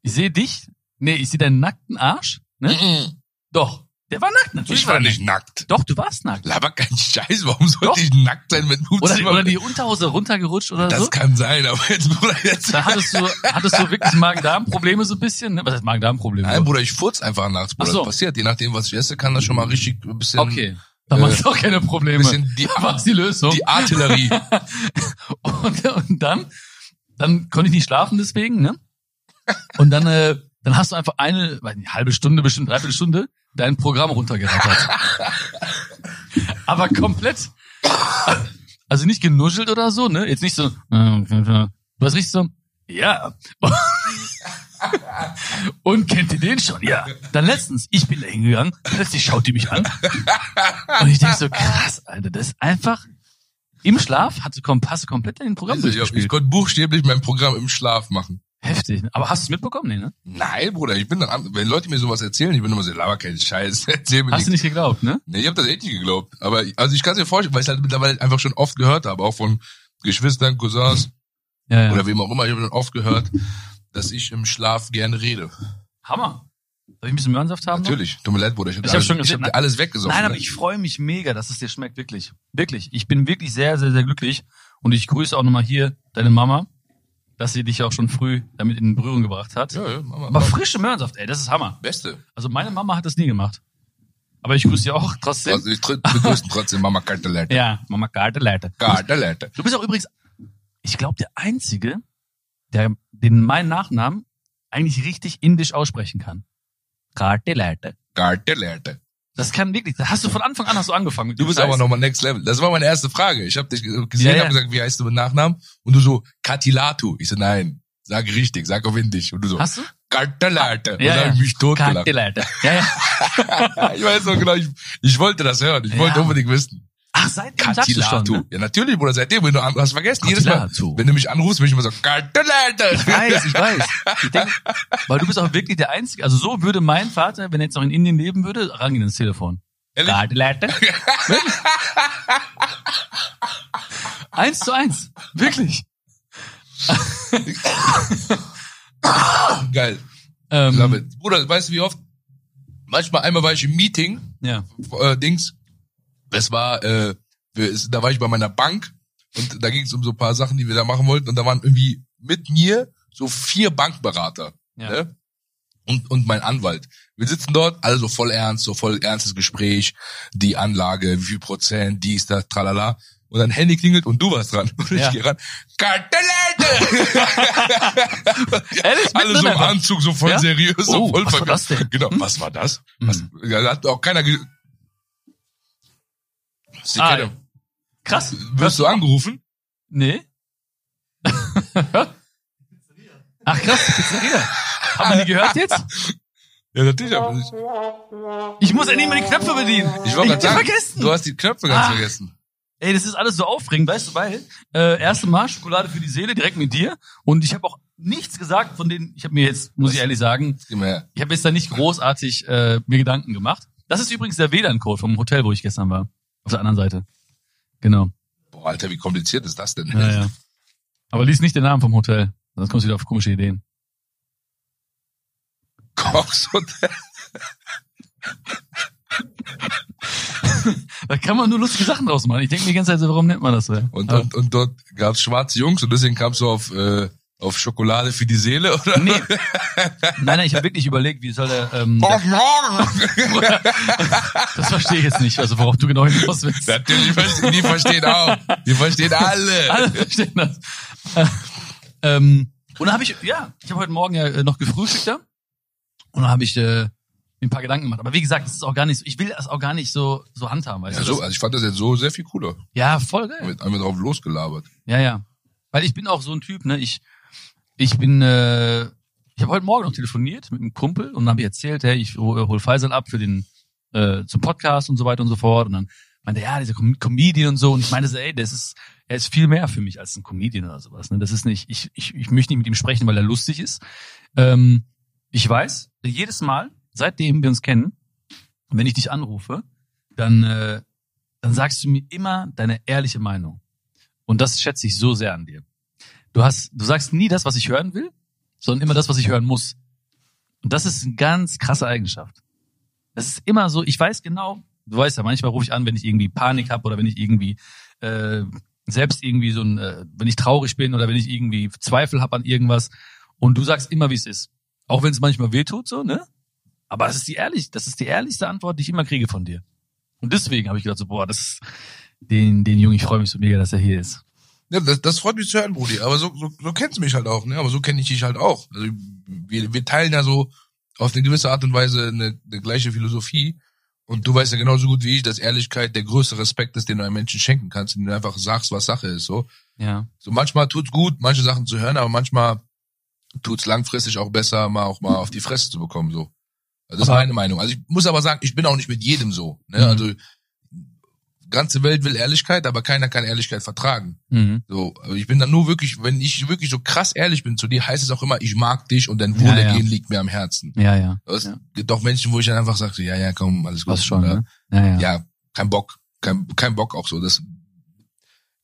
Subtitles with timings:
[0.01, 0.69] Ich sehe dich.
[0.99, 2.41] Nee, ich sehe deinen nackten Arsch.
[2.59, 2.69] Ne?
[2.69, 3.21] Mhm.
[3.51, 3.84] Doch.
[4.11, 4.81] Der war nackt, natürlich.
[4.81, 5.65] Ich war er nicht nackt.
[5.69, 6.45] Doch, du warst nackt.
[6.45, 7.97] Laber keinen Scheiß, warum sollte Doch.
[7.97, 11.09] ich nackt sein mit einem Oder, oder die Unterhose runtergerutscht oder Das so.
[11.09, 12.71] kann sein, aber jetzt, Bruder, jetzt.
[12.71, 15.61] Dann hattest du, hattest du wirklich Magen-Darm-Probleme so ein bisschen, ne?
[15.65, 16.47] Was heißt Magen-Darm-Probleme?
[16.47, 17.89] Nein, Bruder, ich furz einfach nachts, Bruder.
[17.89, 17.99] Ach so.
[17.99, 18.37] Das passiert.
[18.37, 20.77] Je nachdem, was ich esse, kann das schon mal richtig ein bisschen, Okay.
[21.09, 22.19] Äh, machst du auch keine Probleme.
[22.19, 23.51] bisschen die, Was ist die Lösung?
[23.53, 24.29] die Artillerie.
[25.41, 26.45] Und, und dann,
[27.17, 28.75] dann konnte ich nicht schlafen deswegen, ne?
[29.77, 33.27] Und dann, äh, dann hast du einfach eine, weiß nicht, halbe Stunde, bestimmt dreiviertel Stunde,
[33.55, 34.89] dein Programm runtergerattert.
[36.65, 37.49] Aber komplett.
[38.87, 40.27] Also nicht genuschelt oder so, ne?
[40.27, 41.69] Jetzt nicht so, du
[42.01, 42.47] hast richtig so,
[42.87, 43.33] ja.
[45.83, 46.81] Und kennt ihr den schon?
[46.83, 47.07] Ja.
[47.31, 49.87] Dann letztens, ich bin da hingegangen, plötzlich schaut die mich an.
[51.01, 53.05] Und ich denke so, krass, Alter, das ist einfach
[53.83, 56.47] im Schlaf, hast du, kom hast du komplett in den Programm Also, ich, ich konnte
[56.47, 58.41] buchstäblich mein Programm im Schlaf machen.
[58.65, 59.03] Heftig.
[59.11, 59.89] Aber hast du es mitbekommen?
[59.89, 60.13] Nee, ne?
[60.23, 62.93] Nein, Bruder, ich bin dann, an- wenn Leute mir sowas erzählen, ich bin immer so,
[62.93, 64.45] laber keinen Scheiß, erzähl mir Hast nichts.
[64.47, 65.21] du nicht geglaubt, ne?
[65.25, 66.33] Nee, ich habe das echt nicht geglaubt.
[66.41, 69.05] Aber, also ich kann es mir vorstellen, weil ich halt mittlerweile einfach schon oft gehört
[69.05, 69.59] habe, auch von
[70.03, 71.09] Geschwistern, Cousins
[71.69, 71.91] Ja, ja.
[71.93, 73.29] oder wem auch immer, ich habe schon oft gehört,
[73.93, 75.49] dass ich im Schlaf gerne rede.
[76.03, 76.45] Hammer.
[76.87, 77.81] Soll ich ein bisschen Möhrensaft haben?
[77.83, 78.17] Natürlich.
[78.23, 78.69] Tut mir leid, Bruder.
[78.71, 80.15] Ich habe hab alles, schon ich hab dir alles weggesoffen.
[80.15, 80.39] Nein, aber ne?
[80.39, 82.31] ich freue mich mega, dass es dir schmeckt, wirklich.
[82.53, 82.89] Wirklich.
[82.93, 84.43] Ich bin wirklich sehr, sehr, sehr glücklich.
[84.81, 86.67] Und ich grüße auch nochmal hier deine Mama,
[87.37, 89.73] dass sie dich auch schon früh damit in Berührung gebracht hat.
[89.73, 90.27] Ja, ja, Mama.
[90.27, 91.79] Aber frische Möhrensaft, ey, das ist Hammer.
[91.81, 92.23] Beste.
[92.35, 93.61] Also meine Mama hat das nie gemacht.
[94.41, 95.53] Aber ich grüße sie auch trotzdem.
[95.53, 97.55] Also ich begrüßen trotzdem Mama Kartelette.
[97.55, 98.69] Ja, Mama Karte Leiter.
[98.77, 99.51] Kartelette.
[99.55, 100.07] Du bist auch übrigens,
[100.83, 101.97] ich glaube, der Einzige,
[102.71, 104.25] der den meinen Nachnamen
[104.69, 106.43] eigentlich richtig indisch aussprechen kann.
[107.15, 107.93] Karte Leiter.
[108.13, 109.01] Kartelette.
[109.35, 111.35] Das kann wirklich, da hast du von Anfang an hast du angefangen.
[111.35, 111.65] Du bist Scheiß.
[111.67, 112.43] aber nochmal next level.
[112.43, 113.43] Das war meine erste Frage.
[113.45, 114.41] Ich habe dich gesehen, Ja, ja.
[114.43, 115.61] hab gesagt, wie heißt du mit Nachnamen?
[115.83, 117.17] Und du so, Katilatu.
[117.19, 119.33] Ich so, nein, sag richtig, sag auf Indisch.
[119.33, 119.81] Und du so, Hast du?
[120.09, 120.93] Kartelette.
[120.93, 121.41] Und Ja, dann ja.
[121.41, 121.95] mich totgelacht.
[121.95, 122.45] Karte Leiter.
[122.63, 123.93] Ja, ja.
[123.95, 124.67] ich weiß noch genau, ich,
[125.01, 125.83] ich wollte das hören.
[125.85, 125.99] Ich Ja.
[125.99, 126.87] wollte unbedingt wissen.
[127.17, 128.45] Ach, seitdem sagst du schon, ne?
[128.51, 131.67] Ja, natürlich, Bruder, seitdem, wenn du hast vergessen, jedes Mal, wenn du mich anrufst, bin
[131.67, 132.89] ich immer so, Kartelette.
[132.93, 133.83] Ich weiß, ich weiß.
[134.23, 134.49] Ich denk,
[135.07, 136.23] weil du bist auch wirklich der Einzige.
[136.25, 139.15] Also so würde mein Vater, wenn er jetzt noch in Indien leben würde, rangehen ins
[139.15, 139.61] Telefon.
[139.95, 140.13] Wirklich?
[144.31, 145.11] Eins zu eins.
[145.33, 145.85] Wirklich.
[149.71, 149.97] Geil.
[150.49, 151.19] Ähm, Love it.
[151.19, 151.97] Bruder, weißt du wie oft?
[152.85, 154.63] Manchmal einmal war ich im Meeting, Ja.
[154.99, 155.53] äh, Dings.
[156.35, 157.15] Das war, äh,
[157.57, 158.91] es- da war ich bei meiner Bank
[159.35, 161.35] und da ging es um so ein paar Sachen, die wir da machen wollten und
[161.35, 164.53] da waren irgendwie mit mir so vier Bankberater.
[164.77, 164.89] Ja.
[164.89, 165.15] Ne?
[165.87, 166.87] Und, und mein Anwalt.
[167.15, 169.93] Wir sitzen dort, alle so voll ernst, so voll ernstes Gespräch,
[170.33, 172.97] die Anlage, wie viel Prozent, dies, das, tralala.
[173.29, 174.71] Und dann Handy klingelt und du warst dran.
[174.77, 175.11] Und ich Ja.
[175.11, 175.37] gehe ran.
[175.77, 177.25] Kartellette!
[178.83, 179.15] Ehrlich?
[179.15, 179.57] Alle so im?
[179.57, 180.39] Anzug, so voll Ja?
[180.39, 181.67] seriös, so Oh, voll was war vergessen.
[181.69, 181.89] das denn?
[181.89, 182.81] Genau, was war das?
[182.99, 183.07] Hm.
[183.07, 184.23] Was, da hat auch keiner
[186.85, 187.31] Sie Ah, ja.
[188.03, 188.35] Krass.
[188.53, 189.41] Wirst du angerufen?
[189.89, 190.21] Nee.
[193.45, 194.39] Ach krass, Pizzeria.
[194.97, 195.83] Haben wir die gehört jetzt?
[196.73, 197.13] Ja, natürlich.
[197.13, 199.91] hab ich Ich muss ja nicht mehr die Knöpfe bedienen.
[200.05, 201.01] ich wollte gerade die vergessen.
[201.01, 201.91] du hast die Knöpfe ganz Ah.
[201.91, 202.37] vergessen.
[202.79, 206.09] Ey, das ist alles so aufregend, weißt du, weil äh, erste Mal Schokolade für die
[206.09, 209.13] Seele direkt mit dir und ich habe auch nichts gesagt von denen.
[209.15, 212.47] Ich habe mir jetzt, muss ich ehrlich sagen, mal ich habe jetzt da nicht großartig
[212.49, 213.63] äh, mir Gedanken gemacht.
[213.87, 216.09] Das ist übrigens der WLAN-Code vom Hotel, wo ich gestern war.
[216.45, 217.05] Auf der anderen Seite.
[217.81, 218.09] Genau.
[218.51, 219.87] Boah, Alter, wie kompliziert ist das denn?
[219.87, 220.29] Ja, ja.
[221.11, 223.63] Aber lies nicht den Namen vom Hotel, sonst kommst du wieder auf komische Ideen.
[225.95, 226.89] Kochs Hotel.
[231.07, 232.41] da kann man nur lustige Sachen draus machen.
[232.41, 233.73] Ich denke mir die ganze Zeit so, warum nennt man das so?
[233.91, 237.09] Und, und, und dort gab's schwarze Jungs und deswegen kamst du auf, äh,
[237.45, 238.99] auf Schokolade für die Seele, oder?
[238.99, 239.11] Nee.
[240.21, 242.19] Nein, nein, ich habe wirklich überlegt, wie soll der, ähm, der
[244.55, 246.67] das verstehe ich jetzt nicht, also worauf du genau hinaus willst.
[246.67, 247.13] Natürlich,
[247.51, 248.37] die verstehen auch.
[248.65, 249.71] Die verstehen alle.
[249.75, 250.59] Alle verstehen das.
[251.15, 251.25] Äh,
[252.01, 255.15] ähm, und dann habe ich, ja, ich habe heute Morgen ja äh, noch gefrühstückt da.
[256.11, 256.89] Und dann habe ich äh, mir
[257.41, 257.99] ein paar Gedanken gemacht.
[257.99, 259.91] Aber wie gesagt, das ist auch gar nicht so, ich will das auch gar nicht
[259.91, 261.13] so, so handhaben, weißt Ja, du?
[261.15, 262.55] so, also ich fand das jetzt so sehr viel cooler.
[262.73, 263.57] ja, voll geil.
[263.59, 264.65] Einmal drauf losgelabert.
[264.85, 265.21] Ja, ja.
[265.71, 266.77] Weil ich bin auch so ein Typ, ne?
[266.77, 267.01] Ich,
[267.77, 268.83] ich bin, äh,
[269.35, 271.97] ich habe heute Morgen noch telefoniert mit einem Kumpel und dann habe ich erzählt, hey,
[271.97, 273.45] ich hol, Faisal ab für den
[273.93, 275.67] äh, zum Podcast und so weiter und so fort.
[275.67, 275.89] Und dann
[276.23, 277.73] meinte er, ja, dieser Com Comedian und so.
[277.73, 278.75] Und ich meinte ey, das ist,
[279.07, 281.11] er ist viel mehr für mich als ein Comedian oder sowas.
[281.11, 281.19] Ne?
[281.19, 283.81] Das ist nicht, ich, ich, ich möchte nicht mit ihm sprechen, weil er lustig ist.
[284.37, 284.85] Ähm,
[285.29, 287.97] ich weiß, jedes Mal, seitdem wir uns kennen,
[288.69, 289.63] wenn ich dich anrufe,
[290.11, 290.81] dann, äh,
[291.41, 293.61] dann sagst du mir immer deine ehrliche Meinung.
[294.25, 295.61] Und das schätze ich so sehr an dir.
[296.35, 298.11] Du hast, du sagst nie das, was ich hören will,
[298.59, 299.77] sondern immer das, was ich hören muss.
[300.61, 302.43] Und das ist eine ganz krasse Eigenschaft.
[303.13, 305.95] Das ist immer so, ich weiß genau, du weißt ja, manchmal rufe ich an, wenn
[305.95, 307.55] ich irgendwie Panik habe oder wenn ich irgendwie
[308.01, 308.43] äh,
[308.85, 312.35] selbst irgendwie so ein, äh, wenn ich traurig bin oder wenn ich irgendwie Zweifel habe
[312.35, 312.89] an irgendwas.
[313.39, 314.49] Und du sagst immer, wie es ist.
[314.87, 316.21] Auch wenn es manchmal wehtut, so, ne?
[316.89, 319.45] Aber das ist die ehrlich, das ist die ehrlichste Antwort, die ich immer kriege von
[319.45, 319.63] dir.
[320.19, 321.59] Und deswegen habe ich gedacht so, boah, das ist
[322.19, 324.24] den, den Jungen, ich freue mich so mega, dass er hier ist.
[324.69, 325.99] Ja, das, das freut mich zu hören, Brudi.
[325.99, 327.57] Aber so, so, so kennst du mich halt auch, ne?
[327.57, 328.67] Aber so kenne ich dich halt auch.
[328.73, 328.87] Also
[329.27, 330.49] wir, wir teilen ja so
[330.97, 333.59] auf eine gewisse Art und Weise eine, eine gleiche Philosophie.
[334.07, 336.99] Und du weißt ja genauso gut wie ich, dass Ehrlichkeit der größte Respekt ist, den
[336.99, 339.25] du einem Menschen schenken kannst, indem du einfach sagst, was Sache ist.
[339.25, 339.47] So,
[339.77, 340.07] Ja.
[340.19, 342.59] so manchmal tut's gut, manche Sachen zu hören, aber manchmal
[343.43, 346.11] tut's langfristig auch besser, mal auch mal auf die Fresse zu bekommen.
[346.11, 346.19] So,
[346.87, 347.59] also das ist Aber- meine Meinung.
[347.59, 349.59] Also ich muss aber sagen, ich bin auch nicht mit jedem so.
[349.67, 349.79] Ne?
[349.79, 349.83] Mhm.
[349.85, 350.11] Also
[351.49, 354.19] ganze Welt will Ehrlichkeit, aber keiner kann Ehrlichkeit vertragen.
[354.29, 354.63] Mhm.
[354.67, 357.85] So, ich bin dann nur wirklich, wenn ich wirklich so krass ehrlich bin zu dir,
[357.85, 359.89] heißt es auch immer, ich mag dich und dein Ja, Wohlergehen ja.
[359.91, 360.73] liegt mir am Herzen.
[360.75, 361.17] Ja, ja.
[361.25, 361.59] Es Ja.
[361.73, 363.93] gibt auch Menschen, wo ich dann einfach sage, ja, ja, komm, alles gut.
[363.93, 364.35] Was schon, oder?
[364.35, 364.45] ne?
[364.71, 364.99] Ja, ja.
[364.99, 367.21] Ja, kein Bock, kein, kein Bock auch so.
[367.21, 367.41] Das,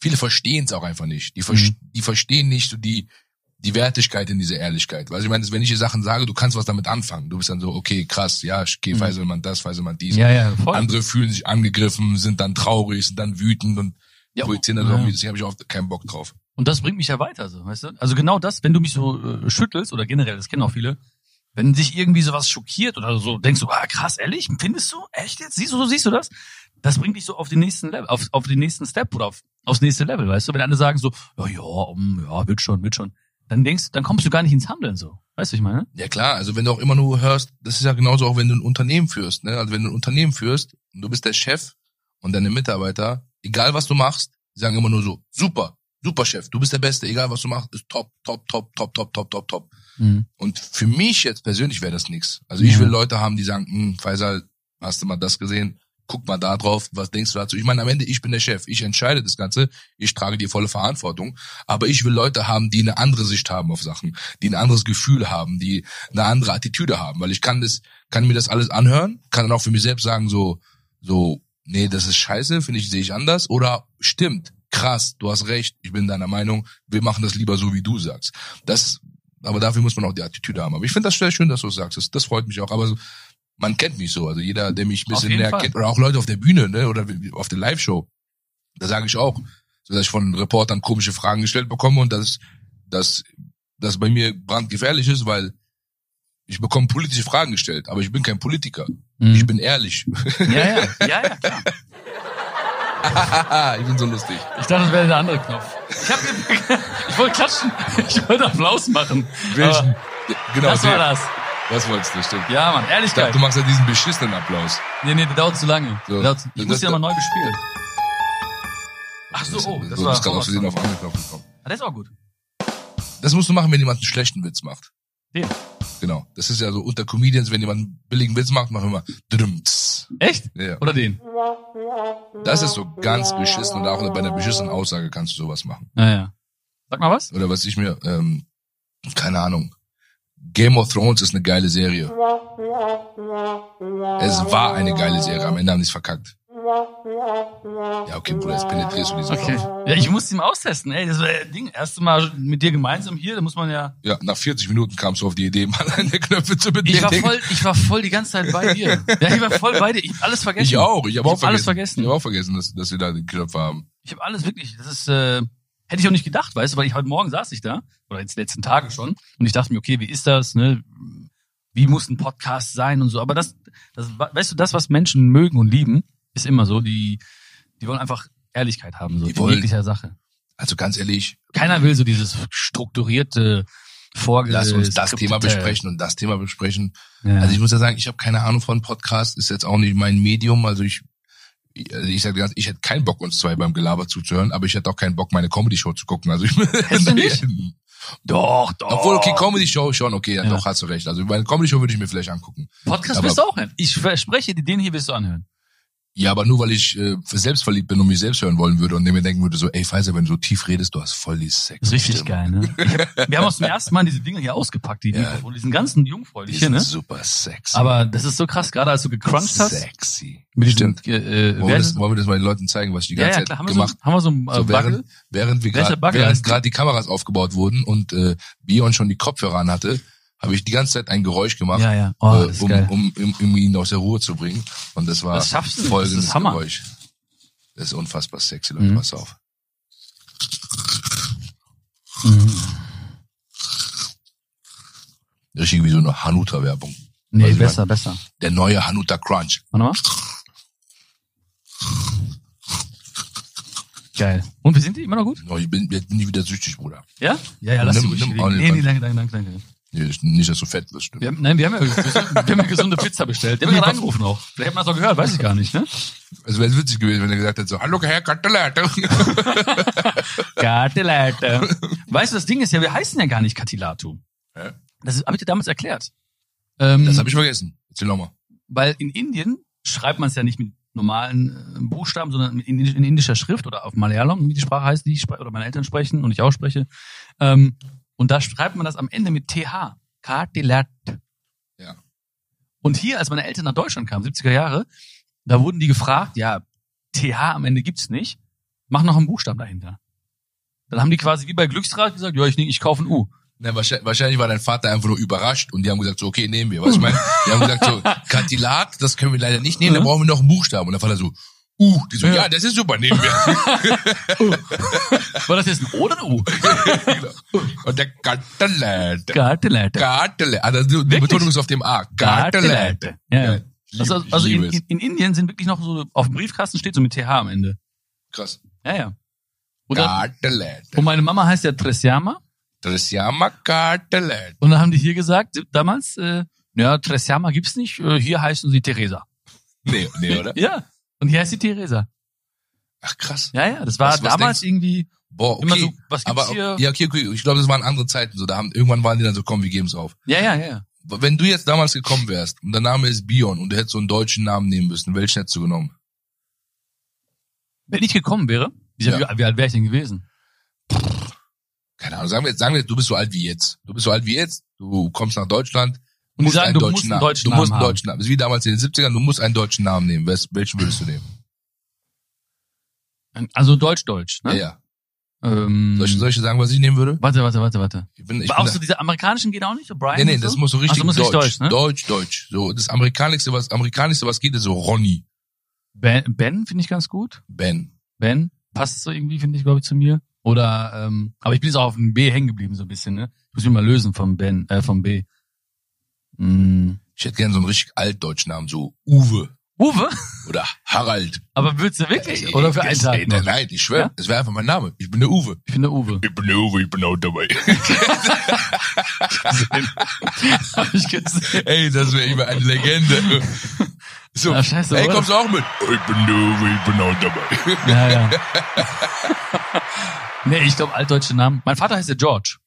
[0.02, 1.36] viele verstehen es auch einfach nicht.
[1.36, 1.76] Die, ver Mhm.
[1.82, 3.08] die verstehen nicht so die,
[3.64, 5.10] die Wertigkeit in dieser Ehrlichkeit.
[5.12, 7.30] Weil ich meine, wenn ich dir Sachen sage, du kannst was damit anfangen.
[7.30, 8.98] Du bist dann so, okay, krass, ja, okay, Mhm.
[8.98, 10.16] Feiselmann das, Feiselmann dies.
[10.16, 10.76] Ja, ja, voll.
[10.76, 13.96] Andere fühlen sich angegriffen, sind dann traurig, sind dann wütend und
[14.34, 14.94] Ja, projizieren dann ja.
[14.94, 16.34] irgendwie, deswegen habe ich auch keinen Bock drauf.
[16.56, 17.88] Und das bringt mich ja weiter, so, weißt du?
[18.00, 20.98] Also genau das, wenn du mich so äh, schüttelst, oder generell, das kennen auch viele,
[21.54, 24.98] wenn dich irgendwie sowas schockiert oder so, denkst du, ah, krass, ehrlich, findest du?
[25.12, 25.56] Echt jetzt?
[25.56, 26.30] Siehst du, so siehst du das?
[26.82, 29.42] Das bringt dich so auf den nächsten Level, auf, auf den nächsten Step oder auf,
[29.66, 30.54] aufs nächste Level, weißt du?
[30.54, 33.14] Wenn alle sagen so, ja, ja, um, ja, wird schon, wird schon.
[33.52, 35.18] Dann denkst, dann kommst du gar nicht ins Handeln, so.
[35.36, 35.86] Weißt du, was ich meine?
[35.94, 38.48] Ja klar, also wenn du auch immer nur hörst, das ist ja genauso auch, wenn
[38.48, 39.44] du ein Unternehmen führst.
[39.44, 39.58] Ne?
[39.58, 41.74] Also wenn du ein Unternehmen führst und du bist der Chef
[42.22, 46.48] und deine Mitarbeiter, egal was du machst, die sagen immer nur so, super, super Chef,
[46.50, 49.30] du bist der Beste, egal was du machst, ist top, top, top, top, top, top,
[49.30, 49.70] top, top.
[49.98, 50.28] Mhm.
[50.38, 52.40] Und für mich jetzt persönlich wäre das nix.
[52.48, 52.80] Also ich Ja.
[52.80, 54.44] will Leute haben, die sagen, hm, Faisal,
[54.80, 55.78] hast du mal das gesehen?
[56.08, 57.56] Guck mal da drauf, was denkst du dazu?
[57.58, 60.48] Ich meine, am Ende, ich bin der Chef, ich entscheide das Ganze, ich trage die
[60.48, 61.38] volle Verantwortung,
[61.68, 64.84] aber ich will Leute haben, die eine andere Sicht haben auf Sachen, die ein anderes
[64.84, 68.70] Gefühl haben, die eine andere Attitüde haben, weil ich kann das, kann mir das alles
[68.70, 70.60] anhören, kann dann auch für mich selbst sagen, so,
[71.02, 75.48] so, nee, das ist scheiße, finde ich, sehe ich anders, oder stimmt, krass, du hast
[75.48, 78.34] recht, ich bin deiner Meinung, wir machen das lieber so, wie du sagst.
[78.66, 79.00] Das,
[79.44, 80.76] aber dafür muss man auch die Attitüde haben.
[80.76, 81.98] Aber ich finde das sehr schön, dass du es sagst.
[81.98, 82.72] Das, das freut mich auch.
[82.72, 82.98] Aber so,
[83.62, 84.28] man kennt mich so.
[84.28, 86.88] Also jeder, der mich ein bisschen näher kennt, oder auch Leute auf der Bühne, ne,
[86.90, 88.08] oder auf der Live-Show,
[88.76, 89.40] da sage ich auch,
[89.84, 92.40] so dass ich von Reportern komische Fragen gestellt bekomme und dass,
[92.88, 93.24] dass,
[93.78, 95.54] das bei mir brandgefährlich ist, weil
[96.46, 98.86] ich bekomme politische Fragen gestellt, aber ich bin kein Politiker.
[99.18, 99.36] Mhm.
[99.36, 100.06] Ich bin ehrlich.
[100.40, 101.64] Ja, ja, ja, ja, klar.
[103.80, 104.38] ich bin so lustig.
[104.60, 105.76] Ich dachte, das wäre der andere Knopf.
[105.90, 106.20] Ich hab
[107.10, 107.72] ich wollte klatschen,
[108.08, 109.26] ich wollte Applaus machen.
[109.56, 109.96] Welchen?
[110.54, 111.20] Genau, das war das.
[111.72, 112.50] Das wolltest du, stimmt.
[112.50, 113.36] Ja, Mann, Ich dachte, Ehrlichkeit.
[113.36, 114.78] du machst ja diesen beschissenen Applaus.
[115.04, 116.02] Nee, nee, der dauert zu lange.
[116.08, 116.22] So.
[116.22, 117.56] Dauert ich Das- muss das- ja nochmal neu bespielen.
[119.34, 121.44] Ach so, oh, das du war bist gerade aus Versehen auf Ah, andere Knopf gekommen.
[121.64, 122.10] das ist auch gut.
[123.22, 124.92] Das musst du machen, wenn jemand einen schlechten Witz macht.
[125.34, 125.48] Den.
[126.02, 126.26] Genau.
[126.36, 129.04] Das ist ja so unter Comedians, wenn jemand einen billigen Witz macht, machen wir immer.
[130.20, 130.50] Echt?
[130.56, 130.78] Ja.
[130.82, 131.22] Oder den?
[132.44, 135.90] Das ist so ganz beschissen und auch bei einer beschissenen Aussage kannst du sowas machen.
[135.94, 136.34] Naja.
[136.90, 137.32] Sag mal was?
[137.32, 138.46] Oder was ich mir, ähm,
[139.16, 139.74] keine Ahnung.
[140.54, 142.06] Game of Thrones ist eine geile Serie.
[144.22, 145.46] Es war eine geile Serie.
[145.46, 146.36] Am Ende haben die es verkackt.
[148.08, 149.58] Ja, okay, Bruder, jetzt penetrierst du diese Okay.
[149.58, 149.84] Frau.
[149.88, 151.08] Ja, ich musste ihn austesten, ey.
[151.08, 151.70] Das war ja Ding.
[151.70, 153.96] Erste Mal mit dir gemeinsam hier, da muss man ja.
[154.04, 157.02] Ja, nach 40 Minuten kamst du auf die Idee, mal eine Knöpfe zu Ich bedienen.
[157.04, 159.04] war voll, ich war voll die ganze Zeit bei dir.
[159.20, 160.04] Ja, ich war voll bei dir.
[160.04, 160.66] Ich hab alles vergessen.
[160.66, 161.96] Ich auch, ich habe auch hab alles vergessen.
[161.96, 162.00] vergessen.
[162.02, 163.90] Ich habe auch vergessen, dass, dass wir da die Knöpfe haben.
[164.04, 164.76] Ich habe alles wirklich.
[164.78, 165.42] Das ist, äh,
[165.92, 168.22] hätte ich auch nicht gedacht, weißt du, weil ich heute Morgen saß ich da, oder
[168.22, 170.82] jetzt die letzten Tage schon, und ich dachte mir, okay, wie ist das, ne?
[171.74, 173.22] Wie muss ein Podcast sein und so.
[173.22, 173.56] Aber das,
[173.94, 176.82] das, weißt du, das, was Menschen mögen und lieben, ist immer so.
[176.82, 177.20] Die,
[177.82, 180.16] die wollen einfach Ehrlichkeit haben, so Die in jeglicher Sache.
[180.58, 183.66] Also ganz ehrlich, Keiner will so dieses strukturierte
[184.16, 186.94] Vorge lass uns das Thema besprechen und das Thema besprechen.
[187.24, 187.40] Ja.
[187.40, 189.96] Also ich muss ja sagen, ich habe keine Ahnung von Podcast, ist jetzt auch nicht
[189.96, 190.66] mein Medium.
[190.66, 191.02] Also ich-
[191.94, 194.90] also ich ganz, ich hätte keinen Bock, uns zwei beim Gelaber zuzuhören, aber ich hätte
[194.90, 196.32] auch keinen Bock, meine Comedy-Show zu gucken.
[196.32, 197.44] Also ich, Hättest du nicht?
[198.24, 198.92] doch, doch.
[198.92, 200.50] Obwohl, okay, Comedy-Show schon, okay, ja, Ja.
[200.50, 201.08] doch, hast du recht.
[201.08, 202.68] Also meine Comedy-Show würde ich mir vielleicht angucken.
[202.86, 203.72] Podcast aber- wirst du auch hören.
[203.78, 205.46] Ich verspreche dir, den hier wirst du anhören.
[206.14, 209.04] Ja, aber nur weil ich äh, selbstverliebt bin und mich selbst hören wollen würde und
[209.04, 211.50] mir denken würde, so, ey, Pfizer, wenn du so tief redest, du hast voll die
[211.50, 211.80] Sex.
[211.80, 212.62] Das ist richtig geil, ne?
[213.30, 215.22] Wir haben auch zum ersten Mal diese Dinger hier ausgepackt, die Ja.
[215.22, 216.82] Mikrofone, die sind ganz jungfräulich hier, ne?
[216.82, 217.78] super sexy.
[217.78, 219.72] Aber das ist so krass, gerade als du gecrunched hast.
[219.72, 220.46] Sexy.
[220.54, 221.08] Mit diesem, Stimmt.
[221.08, 223.16] äh, äh, Wollen wir, das, wollen wir das mal den Leuten zeigen, was ich die
[223.16, 225.06] ja, ganze ja, klar, haben Zeit gemacht so, haben wir so ein äh, So während,
[225.30, 230.02] während wir gerade die Kameras aufgebaut wurden und äh, Bion schon die Kopfhörer an hatte,
[230.42, 232.14] habe ich die ganze Zeit ein Geräusch gemacht, Ja, ja.
[232.20, 234.64] Oh, äh, um, um, um, um ihn aus der Ruhe zu bringen.
[234.96, 236.52] Und das war Das schaffst du nicht, folgendes das ist Hammer.
[236.52, 236.84] Geräusch.
[237.76, 238.96] Das ist unfassbar sexy, Leute, Mhm.
[238.96, 239.36] pass auf.
[242.24, 242.52] Mhm.
[245.58, 246.96] Richtig wie so eine Hanuta-Werbung.
[247.32, 248.18] Nee, ich besser, besser.
[248.42, 249.62] Der neue Hanuta Crunch.
[249.72, 249.94] Warte mal.
[254.18, 254.44] Geil.
[254.62, 255.04] Und wie sind die?
[255.04, 255.42] Immer noch gut?
[255.50, 257.04] Oh, ich bin, ich bin nie wieder süchtig, Bruder.
[257.20, 257.38] Ja?
[257.62, 259.62] Ja, ja, lass Nimm- nimm den Nee, nee, danke, danke, danke, danke.
[259.94, 261.22] Nee, ist nicht, dass du fett wirst, stimmt.
[261.22, 263.62] Wir haben, nein, wir haben, ja, wir haben ja gesunde Pizza bestellt.
[263.62, 264.40] Der hat gerade angerufen auch.
[264.40, 265.84] Vielleicht hat man das auch gehört, weiß ich gar nicht, ne?
[266.46, 268.84] Also wäre es witzig gewesen, wenn er gesagt hätte so, hallo Herr Kartellate.
[270.56, 271.68] Kartelate.
[272.08, 274.18] weißt du, das Ding ist ja, wir heißen ja gar nicht Katilato.
[274.56, 274.72] Hä?
[275.04, 276.10] Das habe ich dir damals erklärt.
[276.80, 277.78] Ähm, Das habe ich vergessen.
[277.90, 278.30] Erzähl nochmal.
[278.68, 283.04] weil in Indien schreibt man es ja nicht mit normalen äh, Buchstaben, sondern indisch, in
[283.04, 286.24] indischer Schrift oder auf Malayalam, wie die Sprache heißt, die ich oder meine Eltern sprechen
[286.24, 286.88] und ich auch spreche.
[287.40, 287.78] Ähm,
[288.22, 289.96] und da schreibt man das am Ende mit TH.
[290.22, 290.88] Kartelat.
[291.80, 291.96] Ja.
[292.84, 294.86] Und hier, als meine Eltern nach Deutschland kamen, 70er Jahre,
[295.46, 296.62] da wurden die gefragt, ja,
[297.14, 298.40] TH am Ende gibt's nicht,
[298.90, 300.00] mach noch einen Buchstaben dahinter.
[300.90, 303.28] Dann haben die quasi wie bei Glücksrad gesagt, ja, ich, ich kaufe ein U.
[303.58, 306.48] Ne, wahrscheinlich, wahrscheinlich war dein Vater einfach nur überrascht und die haben gesagt so, okay,
[306.48, 306.82] nehmen wir.
[306.84, 307.20] Was ich meine?
[307.48, 310.06] Die haben gesagt so, Kartilat, das können wir leider nicht nehmen, da Ja.
[310.06, 310.88] brauchen wir noch einen Buchstaben.
[310.88, 311.32] Und der Vater so,
[311.82, 312.34] uh, die so, Ja.
[312.36, 313.32] ja, das ist super, nehmen wir.
[315.48, 316.38] War das jetzt ein O oder ein U?
[317.86, 319.28] und der Kartelat.
[319.28, 319.94] Kartelat.
[319.94, 320.64] Kartelat.
[320.64, 321.22] Also die Wirklich?
[321.22, 322.06] Betonung ist auf dem A.
[322.16, 323.16] Kartelat.
[323.32, 323.60] Ja, ja.
[324.00, 327.02] Also, also in, in, in Indien sind wirklich noch so, auf dem Briefkasten steht so
[327.02, 327.78] mit TH am Ende.
[328.32, 328.62] Krass.
[328.86, 329.14] Ja, ja.
[329.94, 330.84] Kartelat.
[330.96, 332.40] und meine Mama heißt ja Tresiama.
[332.82, 334.54] Tresiama Kartelat.
[334.60, 338.72] Und dann haben die hier gesagt, damals, äh, ja, Tresiama gibt's nicht, äh, hier heißen
[338.72, 339.26] sie Theresa.
[339.84, 340.54] Nee, nee, oder?
[340.58, 340.86] Ja.
[341.22, 342.08] Und hier heißt sie Theresa.
[343.02, 343.52] Ach, krass.
[343.54, 343.86] Ja, ja.
[343.86, 345.66] Das war Was- was damals irgendwie Boah, okay.
[345.66, 346.76] immer so, was gibt's Aber hier?
[346.80, 347.30] ja, okay, okay.
[347.34, 348.38] Ich glaube, das waren andere Zeiten.
[348.38, 350.16] So, da haben irgendwann waren die dann so, komm, wir geben's auf.
[350.26, 350.86] Ja, ja, ja.
[351.04, 353.98] Wenn du jetzt damals gekommen wärst und der Name ist Bion und du hättest so
[353.98, 355.96] einen deutschen Namen nehmen müssen, welchen hättest du genommen?
[357.88, 359.18] Wenn ich gekommen wäre, wie, Ja.
[359.20, 360.28] wie, wie alt wäre ich denn gewesen?
[361.98, 362.28] Keine Ahnung.
[362.30, 363.78] Sagen wir jetzt, sagen wir jetzt, du bist so alt wie jetzt.
[363.86, 364.64] Du bist so alt wie jetzt.
[364.78, 366.00] Du kommst nach Deutschland.
[366.42, 367.22] Die musst sagen, einen du deutschen musst einen Namen.
[367.22, 368.20] deutschen Du Namen musst einen deutschen Namen.
[368.20, 369.14] Das ist wie damals in den 70ern.
[369.14, 370.28] Du musst einen deutschen Namen nehmen.
[370.28, 371.24] Welchen würdest du nehmen?
[373.54, 374.52] Also Deutsch-Deutsch, ne?
[374.52, 374.78] Ja, ja.
[375.44, 377.18] Ähm, Soll ich, soll ich sagen, was ich nehmen würde?
[377.20, 378.08] warte, warte, warte, warte.
[378.16, 380.18] Ich bin, ich Aber auch so diese amerikanischen geht auch nicht, so Brian?
[380.18, 380.60] nee, nee, das so?
[380.60, 381.46] muss so richtig Ach, so muss deutsch.
[381.46, 381.70] richtig deutsch, ne?
[381.70, 382.48] Deutsch, Deutsch.
[382.52, 385.26] So, das amerikanischste, was, amerikanischste, was geht, ist so Ronny.
[385.94, 387.42] Ben, ben finde ich ganz gut.
[387.48, 387.98] Ben.
[388.20, 390.22] Ben passt so irgendwie, finde ich, glaube ich, zu mir.
[390.44, 393.16] Oder, ähm, aber ich bin jetzt auch auf dem B hängen geblieben so ein bisschen,
[393.16, 393.32] ne?
[393.50, 395.24] Ich muss mich mal lösen vom Ben, äh, vom B.
[396.38, 396.94] Mm.
[397.16, 400.10] Ich hätte gern so einen richtig altdeutschen Namen, so Uwe Uwe?
[400.48, 401.42] oder Harald.
[401.56, 402.54] Aber willst du wirklich?
[402.54, 403.26] Oder für einen Tag ey?
[403.28, 404.12] Nein, nein, ich schwöre, Ja?
[404.16, 404.94] es wäre einfach mein Name.
[405.00, 405.58] Ich bin der Uwe.
[405.66, 406.20] Ich bin der Uwe.
[406.24, 407.48] Ich bin der Uwe, ich bin auch dabei.
[410.76, 411.66] Hab ich gesehen.
[411.66, 413.42] Ey, das wäre immer eine Legende.
[414.34, 415.64] So, Ah, scheiße, ey, kommst du auch mit?
[415.82, 417.42] Ich bin der Uwe, ich bin auch dabei.
[417.92, 418.30] Ja, ja.
[420.46, 421.62] nee, ich glaube altdeutsche Namen.
[421.66, 422.58] Mein Vater heißt ja George.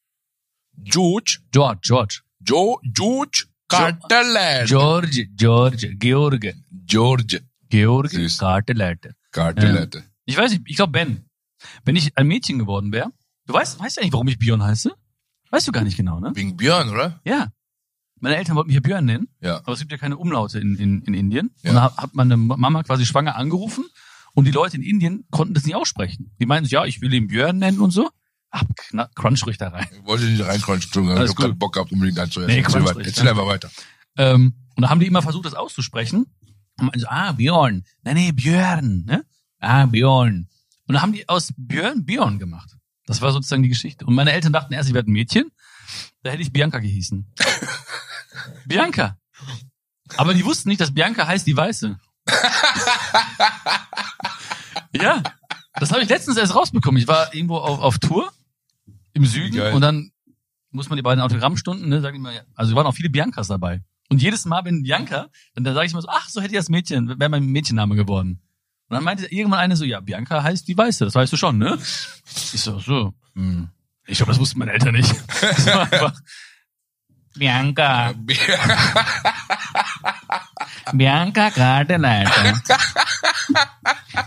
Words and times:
George, 0.77 1.39
George, 1.53 1.81
George. 1.83 2.21
Joe, 2.41 2.77
George, 2.83 3.45
Cartelet. 3.79 4.66
George, 4.68 5.27
George, 5.37 5.95
George. 5.99 6.55
George, 6.87 7.41
George 7.68 8.09
Süß. 8.11 8.39
Kartelette. 8.39 9.14
Cartelet. 9.33 10.03
Ich 10.25 10.37
weiß 10.37 10.53
nicht, 10.53 10.62
ich 10.66 10.77
glaube 10.77 10.93
Ben. 10.93 11.25
Wenn 11.85 11.97
ich 11.97 12.16
ein 12.16 12.27
Mädchen 12.27 12.59
geworden 12.59 12.93
wäre, 12.93 13.11
du 13.47 13.55
weißt, 13.55 13.81
weißt 13.81 13.97
du 13.97 14.01
eigentlich, 14.01 14.12
warum 14.12 14.29
ich 14.29 14.39
Björn 14.39 14.62
heiße? 14.62 14.93
Weißt 15.51 15.66
du 15.68 15.72
gar 15.72 15.85
nicht 15.85 15.97
genau, 15.97 16.20
ne? 16.20 16.33
Wegen 16.35 16.57
Björn, 16.57 16.89
oder? 16.91 17.20
Ja. 17.25 17.49
Meine 18.20 18.37
Eltern 18.37 18.57
wollten 18.57 18.68
mich 18.68 18.75
ja 18.75 18.81
Björn 18.81 19.05
nennen, 19.05 19.29
Ja. 19.41 19.59
aber 19.59 19.72
es 19.72 19.81
gibt 19.81 19.93
ja 19.93 19.99
keine 19.99 20.16
Umlaute 20.16 20.59
in, 20.59 20.77
in, 20.77 21.03
in 21.03 21.14
Indien. 21.14 21.51
Ja. 21.62 21.70
Und 21.70 21.77
da 21.77 21.97
hat 21.97 22.14
meine 22.14 22.37
Mama 22.37 22.83
quasi 22.83 23.05
schwanger 23.07 23.37
angerufen 23.37 23.85
Und 24.35 24.47
die 24.47 24.51
Leute 24.51 24.77
in 24.77 24.83
Indien 24.83 25.25
konnten 25.31 25.55
das 25.55 25.64
nicht 25.64 25.75
aussprechen. 25.77 26.33
Die 26.41 26.47
meinten, 26.47 26.68
ja, 26.68 26.85
ich 26.85 27.01
will 27.01 27.12
ihn 27.14 27.29
Björn 27.29 27.59
nennen 27.59 27.81
und 27.81 27.91
so. 27.93 28.11
Ach, 28.57 28.63
kna- 28.63 29.09
crunch 29.17 29.45
ruhig 29.47 29.59
da 29.59 29.69
rein. 29.71 29.89
Ich 29.91 30.05
wollte 30.05 30.27
nicht 30.27 30.41
reincrunchen, 30.41 30.85
Entschuldigung, 30.85 31.19
Alles 31.19 31.33
ich 31.33 31.37
habe 31.39 31.49
gut. 31.49 31.59
Bock 31.59 31.73
gehabt, 31.75 31.91
unbedingt 31.91 32.21
einzuhören. 32.21 32.53
Nee, 32.53 32.61
erzähl 32.61 32.85
weiter. 32.85 33.01
erzähl 33.05 33.29
einfach 33.29 33.47
weiter. 33.47 33.69
Ähm, 34.17 34.55
und 34.77 34.83
da 34.83 34.91
haben 34.91 35.01
die 35.01 35.09
immer 35.09 35.23
versucht, 35.23 35.45
das 35.47 35.55
auszusprechen. 35.55 36.27
Und 36.79 36.87
meinten 36.87 37.01
so, 37.01 37.09
ah, 37.09 37.33
Björn. 37.33 37.83
Nee, 38.05 38.15
nee, 38.15 38.31
Björn. 38.33 39.05
Ne? 39.07 39.25
Ah, 39.59 39.87
Björn. 39.87 40.49
Und 40.87 40.93
dann 40.95 41.03
haben 41.03 41.13
die 41.13 41.29
aus 41.29 41.53
Björn 41.57 42.05
Björn 42.05 42.39
gemacht. 42.39 42.71
Das 43.07 43.21
war 43.23 43.33
sozusagen 43.33 43.65
die 43.65 43.69
Geschichte. 43.69 44.07
Und 44.07 44.15
meine 44.15 44.31
Eltern 44.31 44.53
dachten 44.53 44.73
erst, 44.73 44.89
ich 44.89 44.95
werde 44.95 45.11
ein 45.11 45.15
Mädchen. 45.15 45.51
Da 46.23 46.31
hätte 46.31 46.43
ich 46.43 46.53
Bianca 46.53 46.79
gehießen. 46.79 47.27
Bianca. 48.67 49.19
Aber 50.17 50.33
die 50.33 50.45
wussten 50.45 50.69
nicht, 50.69 50.81
dass 50.81 50.95
Bianca 50.95 51.27
heißt 51.27 51.45
die 51.47 51.57
Weiße. 51.57 51.99
ja. 54.93 55.23
Das 55.75 55.91
habe 55.91 56.03
ich 56.03 56.09
letztens 56.09 56.37
erst 56.37 56.55
rausbekommen. 56.55 57.01
Ich 57.01 57.09
war 57.09 57.35
irgendwo 57.35 57.57
auf, 57.59 57.81
auf 57.81 57.99
Tour 57.99 58.33
im 59.15 59.25
Süden 59.25 59.57
Geil. 59.57 59.73
und 59.73 59.81
dann 59.81 60.11
muss 60.71 60.89
man 60.89 60.97
die 60.97 61.03
beiden 61.03 61.23
Autogrammstunden, 61.23 61.89
ne, 61.89 62.01
sag 62.01 62.15
ich 62.15 62.21
mal, 62.21 62.45
also 62.55 62.73
es 62.73 62.77
waren 62.77 62.87
auch 62.87 62.95
viele 62.95 63.09
Biancas 63.09 63.49
dabei. 63.49 63.81
Und 64.11 64.21
jedes 64.21 64.45
Mal, 64.45 64.65
wenn 64.65 64.83
Bianca, 64.83 65.29
dann, 65.55 65.65
dann 65.65 65.75
sage 65.75 65.87
ich 65.87 65.93
immer 65.93 66.03
so, 66.03 66.09
ach, 66.11 66.29
so 66.29 66.41
hätte 66.41 66.53
ich 66.53 66.59
das 66.59 66.69
Mädchen, 66.69 67.09
wäre 67.19 67.31
mein 67.31 67.47
Mädchenname 67.47 67.95
geworden. 67.95 68.43
Und 68.89 68.95
dann 68.95 69.05
meinte 69.05 69.27
irgendwann 69.27 69.61
eine 69.61 69.77
so, 69.77 69.85
ja, 69.85 70.01
Bianca 70.01 70.43
heißt 70.43 70.69
die 70.69 70.77
Weiße, 70.77 71.05
das 71.07 71.15
weißt 71.15 71.33
du 71.33 71.37
schon, 71.37 71.59
ne? 71.59 71.79
Ich 72.53 72.61
so, 72.61 72.79
so, 72.81 73.15
hm. 73.35 73.71
Ich 74.07 74.19
glaube, 74.19 74.33
das 74.33 74.39
wussten 74.39 74.59
meine 74.59 74.73
Eltern 74.73 74.95
nicht. 74.95 75.15
Das 75.41 75.67
war 75.67 75.81
einfach, 75.81 76.12
Bianca, 77.37 78.15
Bianca 80.93 81.49
Gartenleiter. 81.51 82.61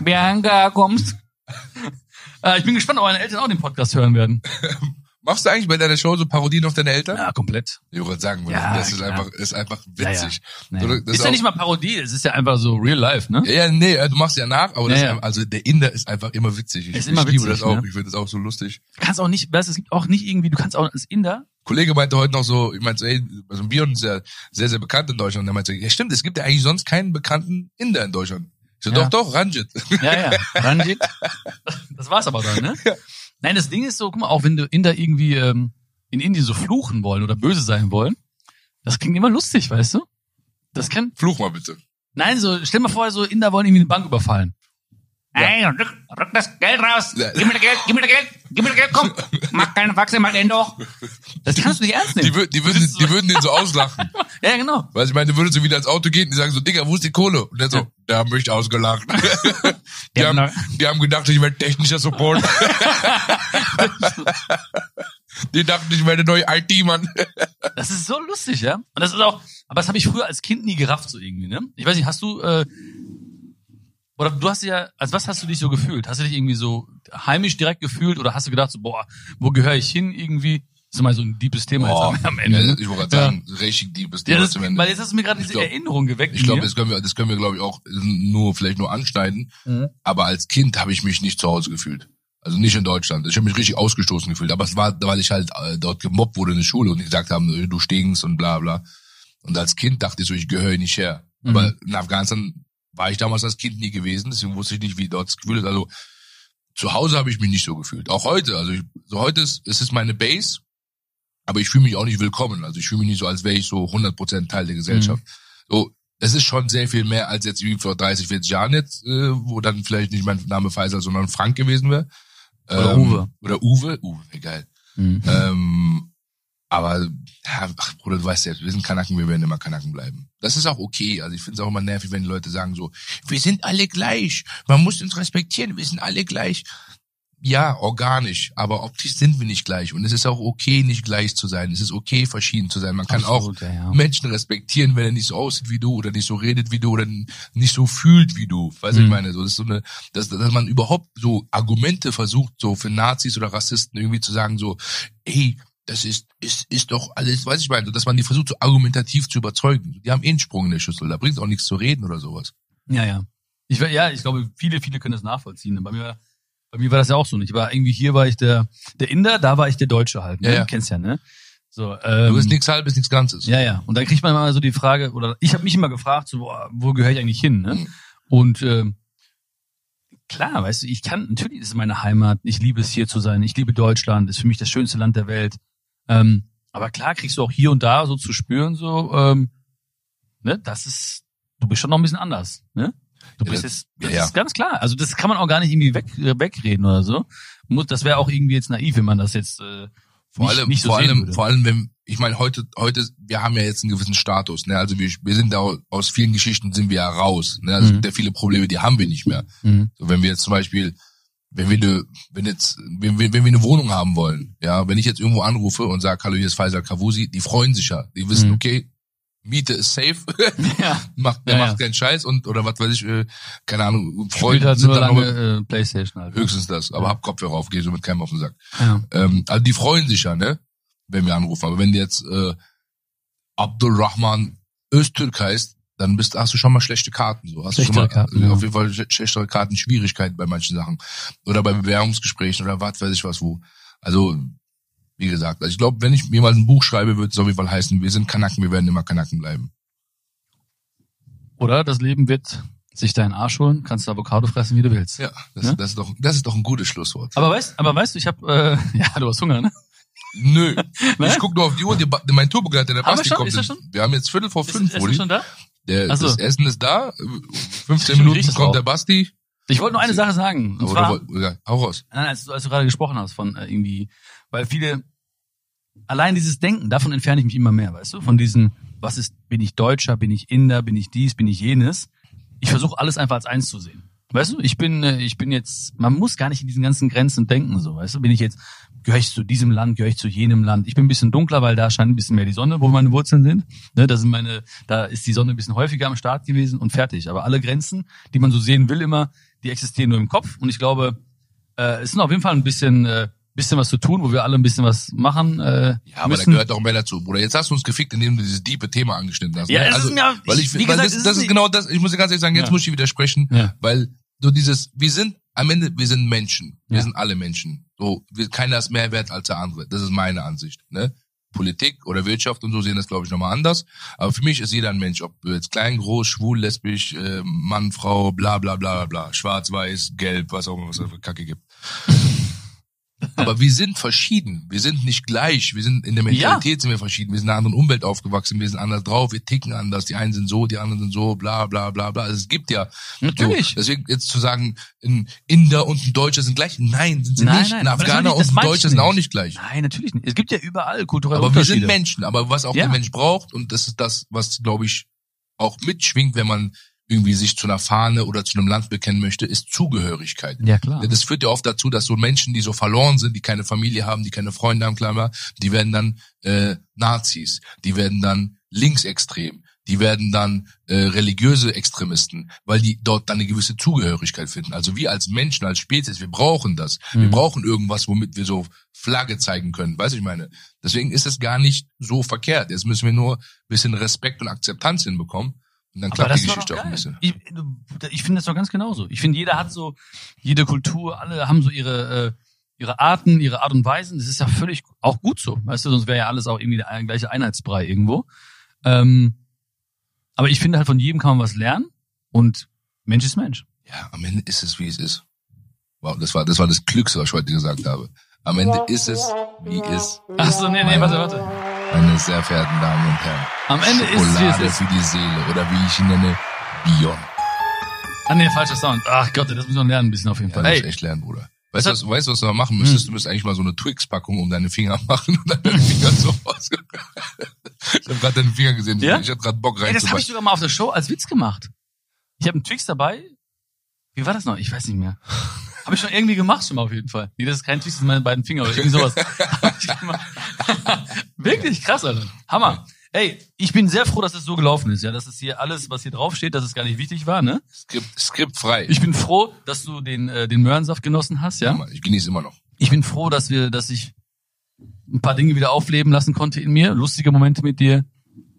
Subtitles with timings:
[0.00, 1.16] Bianca, kommst?
[2.42, 4.42] Äh, ich bin gespannt, ob meine Eltern auch den Podcast hören werden.
[5.22, 7.18] Machst du eigentlich bei deiner Show so Parodien auf deine Eltern?
[7.18, 7.80] Ja, komplett.
[7.90, 9.10] Ich wollte sagen, Ja, das ist klar.
[9.10, 10.22] einfach, ist einfach Ja, ja.
[10.22, 10.40] witzig.
[10.72, 13.42] Oder- das ist ja nicht mal Parodie, es ist ja einfach so real life, ne?
[13.44, 15.14] Ja, ja, nee, äh, du machst ja nach, aber das Ja, ja.
[15.16, 16.88] Ist, also der Inder ist einfach immer witzig.
[16.88, 17.74] Ich, Ist immer ich liebe witzig, das auch.
[17.74, 17.82] ne?
[17.84, 18.80] Ich finde das auch so lustig.
[18.96, 21.04] Du kannst auch nicht, weißt, du, es gibt auch nicht irgendwie, du kannst auch als
[21.08, 24.20] Inder, Kollege meinte heute noch so, ich meinte, so, ey, also Björn ist ja
[24.50, 25.42] sehr, sehr bekannt in Deutschland.
[25.44, 28.46] Und er meinte, ja stimmt, es gibt ja eigentlich sonst keinen bekannten Inder in Deutschland.
[28.80, 28.96] So, Ja.
[28.96, 29.68] doch, doch, Ranjit.
[30.02, 30.98] ja, ja, Ranjit.
[31.96, 32.74] Das war's aber dann, ne?
[33.40, 35.72] Nein, das Ding ist so, guck mal, auch wenn du Inder irgendwie ähm,
[36.10, 38.16] in Indien so fluchen wollen oder böse sein wollen,
[38.84, 40.04] das klingt immer lustig, weißt du?
[40.74, 41.76] Das kann, Fluch mal bitte.
[42.14, 44.54] nein, so, stell mal vor, so Inder wollen irgendwie eine Bank überfallen.
[45.34, 45.78] Ey, rück,
[46.18, 47.12] rück das Geld raus.
[47.16, 47.30] Ja.
[47.32, 49.12] Gib mir das Geld, gib mir das Geld, gib mir das Geld, komm.
[49.52, 50.76] Mach keine Faxe, mach den doch.
[51.44, 52.32] Das kannst du nicht ernst nehmen.
[52.32, 54.10] Die, wür- die, würden, die würden den so auslachen.
[54.40, 54.88] Ja, genau.
[54.92, 56.86] Weil ich meine, der würde so wieder ins Auto gehen und die sagen so, Digga,
[56.86, 57.44] wo ist die Kohle?
[57.44, 59.02] Und der so, der haben mich ausgelacht.
[60.16, 60.48] die, haben,
[60.78, 62.40] die haben gedacht, ich werde technischer Support.
[65.54, 67.08] die dachten, ich werde neue IT-Mann.
[67.76, 68.76] Das ist so lustig, ja.
[68.76, 71.48] Und das ist auch, aber das habe ich früher als Kind nie gerafft, so irgendwie,
[71.48, 71.60] ne?
[71.76, 72.64] Ich weiß nicht, hast du, äh,
[74.18, 76.08] oder du hast ja, als was hast du dich so gefühlt?
[76.08, 79.06] Hast du dich irgendwie so heimisch direkt gefühlt oder hast du gedacht, so, boah,
[79.38, 80.64] wo gehöre ich hin irgendwie?
[80.90, 82.64] Das ist mal so ein deepes Thema Boah, jetzt am, Ende.
[82.66, 84.78] ja, ich wollte gerade sagen, richtig deepes Ja, Thema das, zum Ende.
[84.78, 86.34] weil jetzt hast du mir gerade diese glaub- Erinnerung geweckt.
[86.34, 89.50] Ich glaube, das können wir, das können wir, glaube ich, auch nur vielleicht nur anschneiden.
[89.66, 89.88] Mhm.
[90.02, 92.08] Aber als Kind habe ich mich nicht zu Hause gefühlt.
[92.40, 93.26] Also nicht in Deutschland.
[93.26, 94.50] Ich habe mich richtig ausgestoßen gefühlt.
[94.50, 97.04] Aber es war, weil ich halt äh, dort gemobbt wurde in der Schule und die
[97.04, 98.82] gesagt haben, du stinkst und bla bla.
[99.42, 101.22] Und als Kind dachte ich so, ich gehöre nicht her.
[101.42, 101.50] Mhm.
[101.50, 102.54] Aber in Afghanistan
[102.92, 105.58] war ich damals als Kind nie gewesen, deswegen wusste ich nicht, wie dort das Gefühl
[105.58, 105.64] ist.
[105.64, 105.88] Also
[106.74, 108.08] zu Hause habe ich mich nicht so gefühlt.
[108.08, 108.56] Auch heute.
[108.56, 110.60] Also ich, so heute ist es ist meine Base,
[111.44, 112.64] aber ich fühle mich auch nicht willkommen.
[112.64, 115.22] Also ich fühle mich nicht so, als wäre ich so 100% Teil der Gesellschaft.
[115.68, 119.04] So, es ist schon sehr viel mehr als jetzt wie vor 30, 40 Jahren jetzt,
[119.06, 122.08] äh, wo dann vielleicht nicht mein Name Faisal, sondern Frank gewesen wäre.
[122.68, 123.28] Oder Ähm, Uwe.
[123.40, 123.98] Oder Uwe.
[124.02, 124.66] Uwe, geil.
[124.96, 125.22] Mhm.
[125.26, 126.07] Ähm,
[126.70, 127.08] aber,
[127.44, 130.28] ach, Bruder, du weißt ja, wir sind Kanaken, wir werden immer Kanaken bleiben.
[130.40, 131.22] Das ist auch okay.
[131.22, 132.90] Also ich finde es auch immer nervig, wenn die Leute sagen so,
[133.26, 134.44] wir sind alle gleich.
[134.68, 136.64] Man muss uns respektieren, wir sind alle gleich.
[137.40, 139.92] Ja, organisch, aber optisch sind wir nicht gleich.
[139.94, 141.70] Und es ist auch okay, nicht gleich zu sein.
[141.70, 142.96] Es ist okay, verschieden zu sein.
[142.96, 143.92] Man kann auch Absolut, ja, ja.
[143.92, 146.90] Menschen respektieren, wenn er nicht so aussieht wie du oder nicht so redet wie du
[146.90, 147.06] oder
[147.54, 148.74] nicht so fühlt wie du.
[148.80, 149.06] Weißt du, Mhm.
[149.06, 149.82] ich meine, so das ist so eine,
[150.14, 154.58] dass, dass man überhaupt so Argumente versucht, so für Nazis oder Rassisten irgendwie zu sagen,
[154.58, 154.76] so,
[155.24, 155.56] ey,
[155.88, 159.28] das ist, ist, ist doch alles, weiß ich meine, dass man die versucht, so argumentativ
[159.28, 160.02] zu überzeugen.
[160.04, 162.18] Die haben eh einen Sprung in der Schüssel, da bringt auch nichts zu reden oder
[162.18, 162.52] sowas.
[162.88, 163.24] Ja, ja.
[163.68, 165.82] Ich, ja, ich glaube, viele, viele können das nachvollziehen.
[165.82, 166.18] Bei mir,
[166.70, 167.50] bei mir war das ja auch so nicht.
[167.50, 168.68] Ich war irgendwie hier war ich der,
[169.00, 170.42] der Inder, da war ich der Deutsche halt.
[170.42, 170.48] Ne?
[170.48, 170.60] Ja, ja.
[170.60, 171.18] Du kennst ja, ne?
[171.70, 173.46] So, ähm, Du bist nichts halbes, nichts Ganzes.
[173.46, 173.82] Ja, ja.
[173.86, 176.38] Und dann kriegt man immer so die Frage, oder ich habe mich immer gefragt, so,
[176.40, 177.62] boah, wo gehöre ich eigentlich hin?
[177.62, 177.74] Ne?
[177.74, 177.88] Mhm.
[178.28, 178.96] Und ähm,
[180.28, 183.20] klar, weißt du, ich kann, natürlich ist es meine Heimat, ich liebe es hier zu
[183.20, 185.56] sein, ich liebe Deutschland, ist für mich das schönste Land der Welt.
[186.08, 189.50] Ähm, aber klar kriegst du auch hier und da so zu spüren, so, ähm,
[190.42, 191.22] ne, das ist,
[191.60, 192.92] du bist schon noch ein bisschen anders, ne?
[193.38, 194.80] Du bist das- jetzt, das ja, ist ganz klar.
[194.80, 197.24] Also das kann man auch gar nicht irgendwie weg, äh, wegreden oder so.
[197.86, 199.88] Das wäre auch irgendwie jetzt naiv, wenn man das jetzt äh,
[200.30, 201.32] Vor nicht, allem, nicht so vor allem, würde.
[201.32, 204.78] vor allem, wenn, ich meine, heute, heute, wir haben ja jetzt einen gewissen Status, ne,
[204.78, 208.00] also wir, wir sind da, aus vielen Geschichten sind wir ja raus, ne, also Mhm.
[208.04, 209.44] ja viele Probleme, die haben wir nicht mehr.
[209.62, 209.90] Mhm.
[209.98, 210.94] So, wenn wir jetzt zum Beispiel,
[211.50, 214.98] wenn wir eine, wenn jetzt, wenn wir, wenn wir eine Wohnung haben wollen, ja, wenn
[214.98, 218.04] ich jetzt irgendwo anrufe und sage, hallo, hier ist Faisal Kavusi, die freuen sich ja,
[218.14, 218.54] die wissen, Mhm.
[218.56, 218.90] okay,
[219.42, 220.16] Miete ist safe,
[220.78, 221.00] Ja.
[221.16, 221.86] macht, der Ja, macht ja.
[221.86, 223.24] keinen Scheiß und, oder was weiß ich, äh,
[223.64, 226.34] keine Ahnung, Freunde halt sind nur dann lange noch äh, Playstation halt.
[226.34, 226.40] ne?
[226.42, 228.54] höchstens das, aber hab Kopfhörer auf, geh so mit keinem auf den Sack.
[228.78, 229.02] Ja.
[229.12, 230.58] Ähm, also die freuen sich ja, ne?
[231.06, 231.64] Wenn wir anrufen.
[231.64, 232.52] Aber wenn jetzt äh,
[233.56, 234.58] Abdulrahman
[234.92, 237.48] Öztürk heißt, dann bist, hast du schon mal schlechte Karten.
[237.48, 237.64] So.
[237.64, 238.52] Hast du schon Schlechtere mal, Karten, äh, ja.
[238.52, 240.96] Auf jeden Fall sch- schlechtere Karten, Schwierigkeiten bei manchen Sachen.
[241.44, 243.60] Oder bei Bewerbungsgesprächen oder was weiß ich was wo.
[244.00, 244.36] Also,
[245.16, 247.46] wie gesagt, also ich glaube, wenn ich mir mal ein Buch schreibe, wird es auf
[247.46, 249.72] jeden Fall heißen, wir sind Kanaken, wir werden immer Kanaken bleiben.
[251.56, 252.62] Oder das Leben wird
[252.94, 255.18] sich deinen Arsch holen, kannst du Avocado fressen, wie du willst.
[255.18, 255.76] Ja, das, Ne?
[255.76, 257.36] das, ist, doch, das ist doch ein gutes Schlusswort.
[257.36, 259.72] Aber weißt, aber weißt du, ich habe, äh, ja, du hast Hunger, ne?
[260.34, 260.74] Nö,
[261.18, 261.26] Ne?
[261.28, 263.48] ich guck nur auf die Uhr, die, mein Turbogleiter, der Haben wir Basti kommt.
[263.48, 263.78] Ist er schon?
[263.92, 265.12] Wir haben jetzt Viertel vor Ist, fünf, ist Uli.
[265.12, 265.42] das schon da?
[265.88, 266.26] Der, so.
[266.26, 267.12] Das Essen ist da,
[267.86, 268.72] 15 Wie Minuten kommt auch?
[268.72, 269.30] der Basti.
[269.68, 270.78] Ich wollte nur eine Sache sagen.
[270.78, 272.04] Und Oder, zwar, woll- ja, hau raus.
[272.12, 274.08] Nein, als du, als du gerade gesprochen hast von äh, irgendwie,
[274.50, 275.02] weil viele,
[276.06, 278.20] allein dieses Denken, davon entferne ich mich immer mehr, weißt du?
[278.20, 281.60] Von diesen, was ist, bin ich Deutscher, bin ich Inder, bin ich dies, bin ich
[281.60, 282.08] jenes.
[282.60, 284.07] Ich versuche alles einfach als eins zu sehen.
[284.30, 287.08] Weißt du, ich bin, äh, ich bin jetzt, man muss gar nicht in diesen ganzen
[287.08, 288.58] Grenzen denken, so, weißt du, bin ich jetzt,
[289.02, 290.86] gehöre ich zu diesem Land, gehöre ich zu jenem Land.
[290.86, 293.10] Ich bin ein bisschen dunkler, weil da scheint ein bisschen mehr die Sonne, wo meine
[293.10, 293.64] Wurzeln sind.
[293.94, 296.92] Ne, da sind meine, da ist die Sonne ein bisschen häufiger am Start gewesen und
[296.92, 297.30] fertig.
[297.30, 299.30] Aber alle Grenzen, die man so sehen will immer,
[299.62, 300.58] die existieren nur im Kopf.
[300.58, 301.18] Und ich glaube,
[301.76, 304.44] äh, es ist auf jeden Fall ein bisschen, äh, bisschen was zu tun, wo wir
[304.44, 305.60] alle ein bisschen was machen.
[305.60, 306.52] Äh, Ja, aber da müssen.
[306.52, 307.40] gehört auch mehr dazu, Bruder.
[307.40, 309.68] Jetzt hast du uns gefickt, indem du dieses diepe Thema angeschnitten hast.
[309.68, 309.94] Ja, ne?
[309.94, 312.00] also, ist mir- weil ich- wie weil gesagt, das, ist das ist genau das, ich
[312.00, 312.70] muss dir ganz ehrlich sagen, jetzt Ja.
[312.72, 313.74] muss ich widersprechen, Ja.
[313.80, 314.08] weil
[314.40, 316.80] so dieses, wir sind, am Ende, wir sind Menschen.
[316.88, 317.02] Wir Ja.
[317.02, 317.84] sind alle Menschen.
[317.98, 319.88] So, wir, keiner ist mehr wert als der andere.
[319.88, 321.12] Das ist meine Ansicht, ne?
[321.52, 323.86] Politik oder Wirtschaft und so sehen das, glaube ich, nochmal anders.
[324.18, 327.40] Aber für mich ist jeder ein Mensch, ob du jetzt klein, groß, schwul, lesbisch, äh,
[327.42, 331.10] Mann, Frau, bla bla bla bla bla, schwarz, weiß, gelb, was auch immer was es
[331.10, 331.62] für Kacke gibt.
[333.38, 334.66] Aber wir sind verschieden.
[334.68, 335.74] Wir sind nicht gleich.
[335.74, 337.32] Wir sind in der Mentalität sind wir verschieden.
[337.32, 338.58] Wir sind in einer anderen Umwelt aufgewachsen.
[338.60, 339.32] Wir sind anders drauf.
[339.32, 340.04] Wir ticken anders.
[340.04, 342.24] Die einen sind so, die anderen sind so, bla, bla, bla, bla.
[342.24, 342.88] Also es gibt ja.
[343.20, 343.68] Natürlich.
[343.68, 344.74] So, deswegen jetzt zu sagen,
[345.04, 346.78] ein Inder und ein Deutscher sind gleich.
[346.78, 347.70] Nein, sind sie Nein, nicht.
[347.70, 349.04] nein, ein aber Afghaner das und ein Deutscher sind nicht.
[349.06, 349.54] auch nicht gleich.
[349.54, 350.26] Nein, natürlich nicht.
[350.26, 351.86] Es gibt ja überall kulturelle Aber wir sind Unterschiede.
[351.86, 352.24] Menschen.
[352.24, 352.84] Aber was auch Ja.
[352.84, 355.06] der Mensch braucht, und das ist das, was, glaube ich,
[355.56, 356.72] auch mitschwingt, wenn man
[357.08, 360.58] irgendwie sich zu einer Fahne oder zu einem Land bekennen möchte, ist Zugehörigkeit.
[360.62, 361.06] Ja, klar.
[361.06, 364.04] Das führt ja oft dazu, dass so Menschen, die so verloren sind, die keine Familie
[364.06, 365.30] haben, die keine Freunde haben, klar,
[365.62, 372.50] die werden dann äh, Nazis, die werden dann linksextrem, die werden dann äh, religiöse Extremisten,
[372.66, 374.74] weil die dort dann eine gewisse Zugehörigkeit finden.
[374.74, 376.98] Also wir als Menschen, als Spezies, wir brauchen das.
[377.12, 377.30] Wir Mhm.
[377.30, 379.98] brauchen irgendwas, womit wir so Flagge zeigen können.
[379.98, 380.50] Weißt du, ich meine?
[380.82, 382.70] Deswegen ist es gar nicht so verkehrt.
[382.70, 385.54] Jetzt müssen wir nur ein bisschen Respekt und Akzeptanz hinbekommen.
[385.98, 386.92] Und dann Aber klappt die Geschichte doch auch ein geil.
[386.92, 387.18] bisschen.
[387.20, 387.34] Ich,
[388.12, 389.08] ich finde das doch ganz genauso.
[389.10, 389.96] Ich finde, jeder hat so,
[390.40, 392.32] jede Kultur, alle haben so ihre, äh,
[392.76, 394.16] ihre Arten, ihre Art und Weisen.
[394.16, 395.58] Das ist ja völlig auch gut so.
[395.64, 398.26] Weißt du, sonst wäre ja alles auch irgendwie der gleiche Einheitsbrei irgendwo.
[398.84, 399.34] Ähm,
[400.36, 401.86] aber ich finde halt, von jedem kann man was lernen
[402.30, 402.68] und
[403.04, 403.66] Mensch ist Mensch.
[403.84, 405.24] Ja, am Ende ist es, wie es ist.
[406.00, 408.08] Wow, das war, das war das Klügste, was ich heute gesagt habe.
[408.44, 409.32] Am Ende ist es,
[409.64, 410.20] wie es.
[410.36, 411.67] Ach so, nee, nee, warte, warte.
[411.92, 413.46] Meine sehr verehrten Damen und Herren.
[413.68, 414.78] Am Ende ist es, Schokolade es ist.
[414.78, 416.38] für die Seele oder wie ich ihn nenne,
[416.84, 417.18] Bion.
[418.26, 419.02] Ah, nee, falscher Sound.
[419.08, 420.64] Ach Gott, das müssen wir lernen ein bisschen auf jeden Ja, Fall.
[420.64, 421.48] du musst Ey, echt lernen, Bruder.
[421.72, 423.04] Weißt du, was, weißt, du, was du mal machen müsstest?
[423.04, 423.06] Hm.
[423.08, 426.10] Du müsstest eigentlich mal so eine Twix-Packung um deine Finger machen und dann deine Finger
[426.10, 426.68] so aus.
[427.92, 428.98] ich habe gerade deine Finger gesehen.
[429.00, 429.18] Ja?
[429.18, 431.26] Ich hatte gerade Bock ey, das habe ich sogar mal auf der Show als Witz
[431.26, 431.68] gemacht.
[432.38, 433.22] Ich habe einen Twix dabei.
[434.14, 434.56] Wie war das noch?
[434.56, 435.18] Ich weiß nicht mehr.
[435.86, 437.30] Habe ich schon irgendwie gemacht schon mal auf jeden Fall.
[437.38, 439.14] Nee, das ist kein Twix, das sind meine beiden Finger oder irgendwie sowas.
[441.38, 442.26] Wirklich krass, Alter.
[442.48, 442.86] Hammer.
[443.12, 445.88] Ey, ich bin sehr froh, dass es so gelaufen ist, ja, dass es hier alles,
[445.88, 447.62] was hier draufsteht, dass es gar nicht wichtig war, ne?
[447.72, 448.86] Skript, Skript frei.
[448.90, 451.78] Ich bin froh, dass du den äh, den Möhrensaft genossen hast, ja?
[451.92, 452.58] Ich genieße immer noch.
[452.76, 454.12] Ich bin froh, dass wir, dass ich
[455.10, 458.04] ein paar Dinge wieder aufleben lassen konnte in mir, lustige Momente mit dir.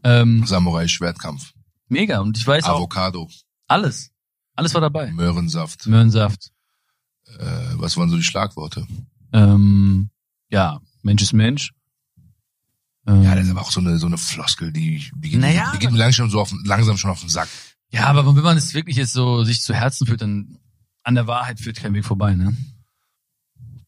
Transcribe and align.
Ähm, 0.03 0.45
Samurai-Schwertkampf. 0.47 1.53
mega. 1.87 2.19
Und 2.19 2.37
ich 2.37 2.47
weiß 2.47 2.63
auch 2.65 2.77
Avocado. 2.77 3.29
alles. 3.67 4.09
Alles 4.55 4.73
war 4.73 4.81
dabei. 4.81 5.11
Möhrensaft. 5.11 5.85
Möhrensaft. 5.85 6.49
Äh, 7.37 7.45
was 7.75 7.95
waren 7.97 8.09
so 8.09 8.17
die 8.17 8.23
Schlagworte? 8.23 8.87
Ähm, 9.31 10.09
ja, 10.49 10.79
Mensch 11.03 11.21
ist 11.21 11.33
Mensch. 11.33 11.71
Ähm, 13.07 13.23
Ja, 13.23 13.35
das 13.35 13.45
ist 13.45 13.51
aber 13.51 13.61
auch 13.61 13.71
so 13.71 13.79
eine, 13.79 13.97
so 13.97 14.07
eine 14.07 14.17
Floskel, 14.17 14.71
die, 14.71 15.09
die, 15.15 15.29
geht, 15.29 15.39
Naja, 15.39 15.71
die 15.73 15.79
geht 15.79 15.91
mir 15.91 15.97
langsam, 15.97 16.29
so 16.29 16.41
auf, 16.41 16.53
langsam 16.65 16.97
schon 16.97 17.11
auf 17.11 17.19
den 17.19 17.29
Sack. 17.29 17.47
ja, 17.91 18.05
aber 18.07 18.25
wenn 18.25 18.43
man 18.43 18.57
es 18.57 18.73
wirklich 18.73 18.97
jetzt 18.97 19.13
so 19.13 19.43
sich 19.43 19.61
zu 19.61 19.73
Herzen 19.73 20.05
führt, 20.07 20.21
dann 20.21 20.59
an 21.03 21.15
der 21.15 21.27
Wahrheit 21.27 21.59
führt 21.59 21.77
kein 21.77 21.93
Weg 21.93 22.05
vorbei, 22.05 22.35
ne? 22.35 22.55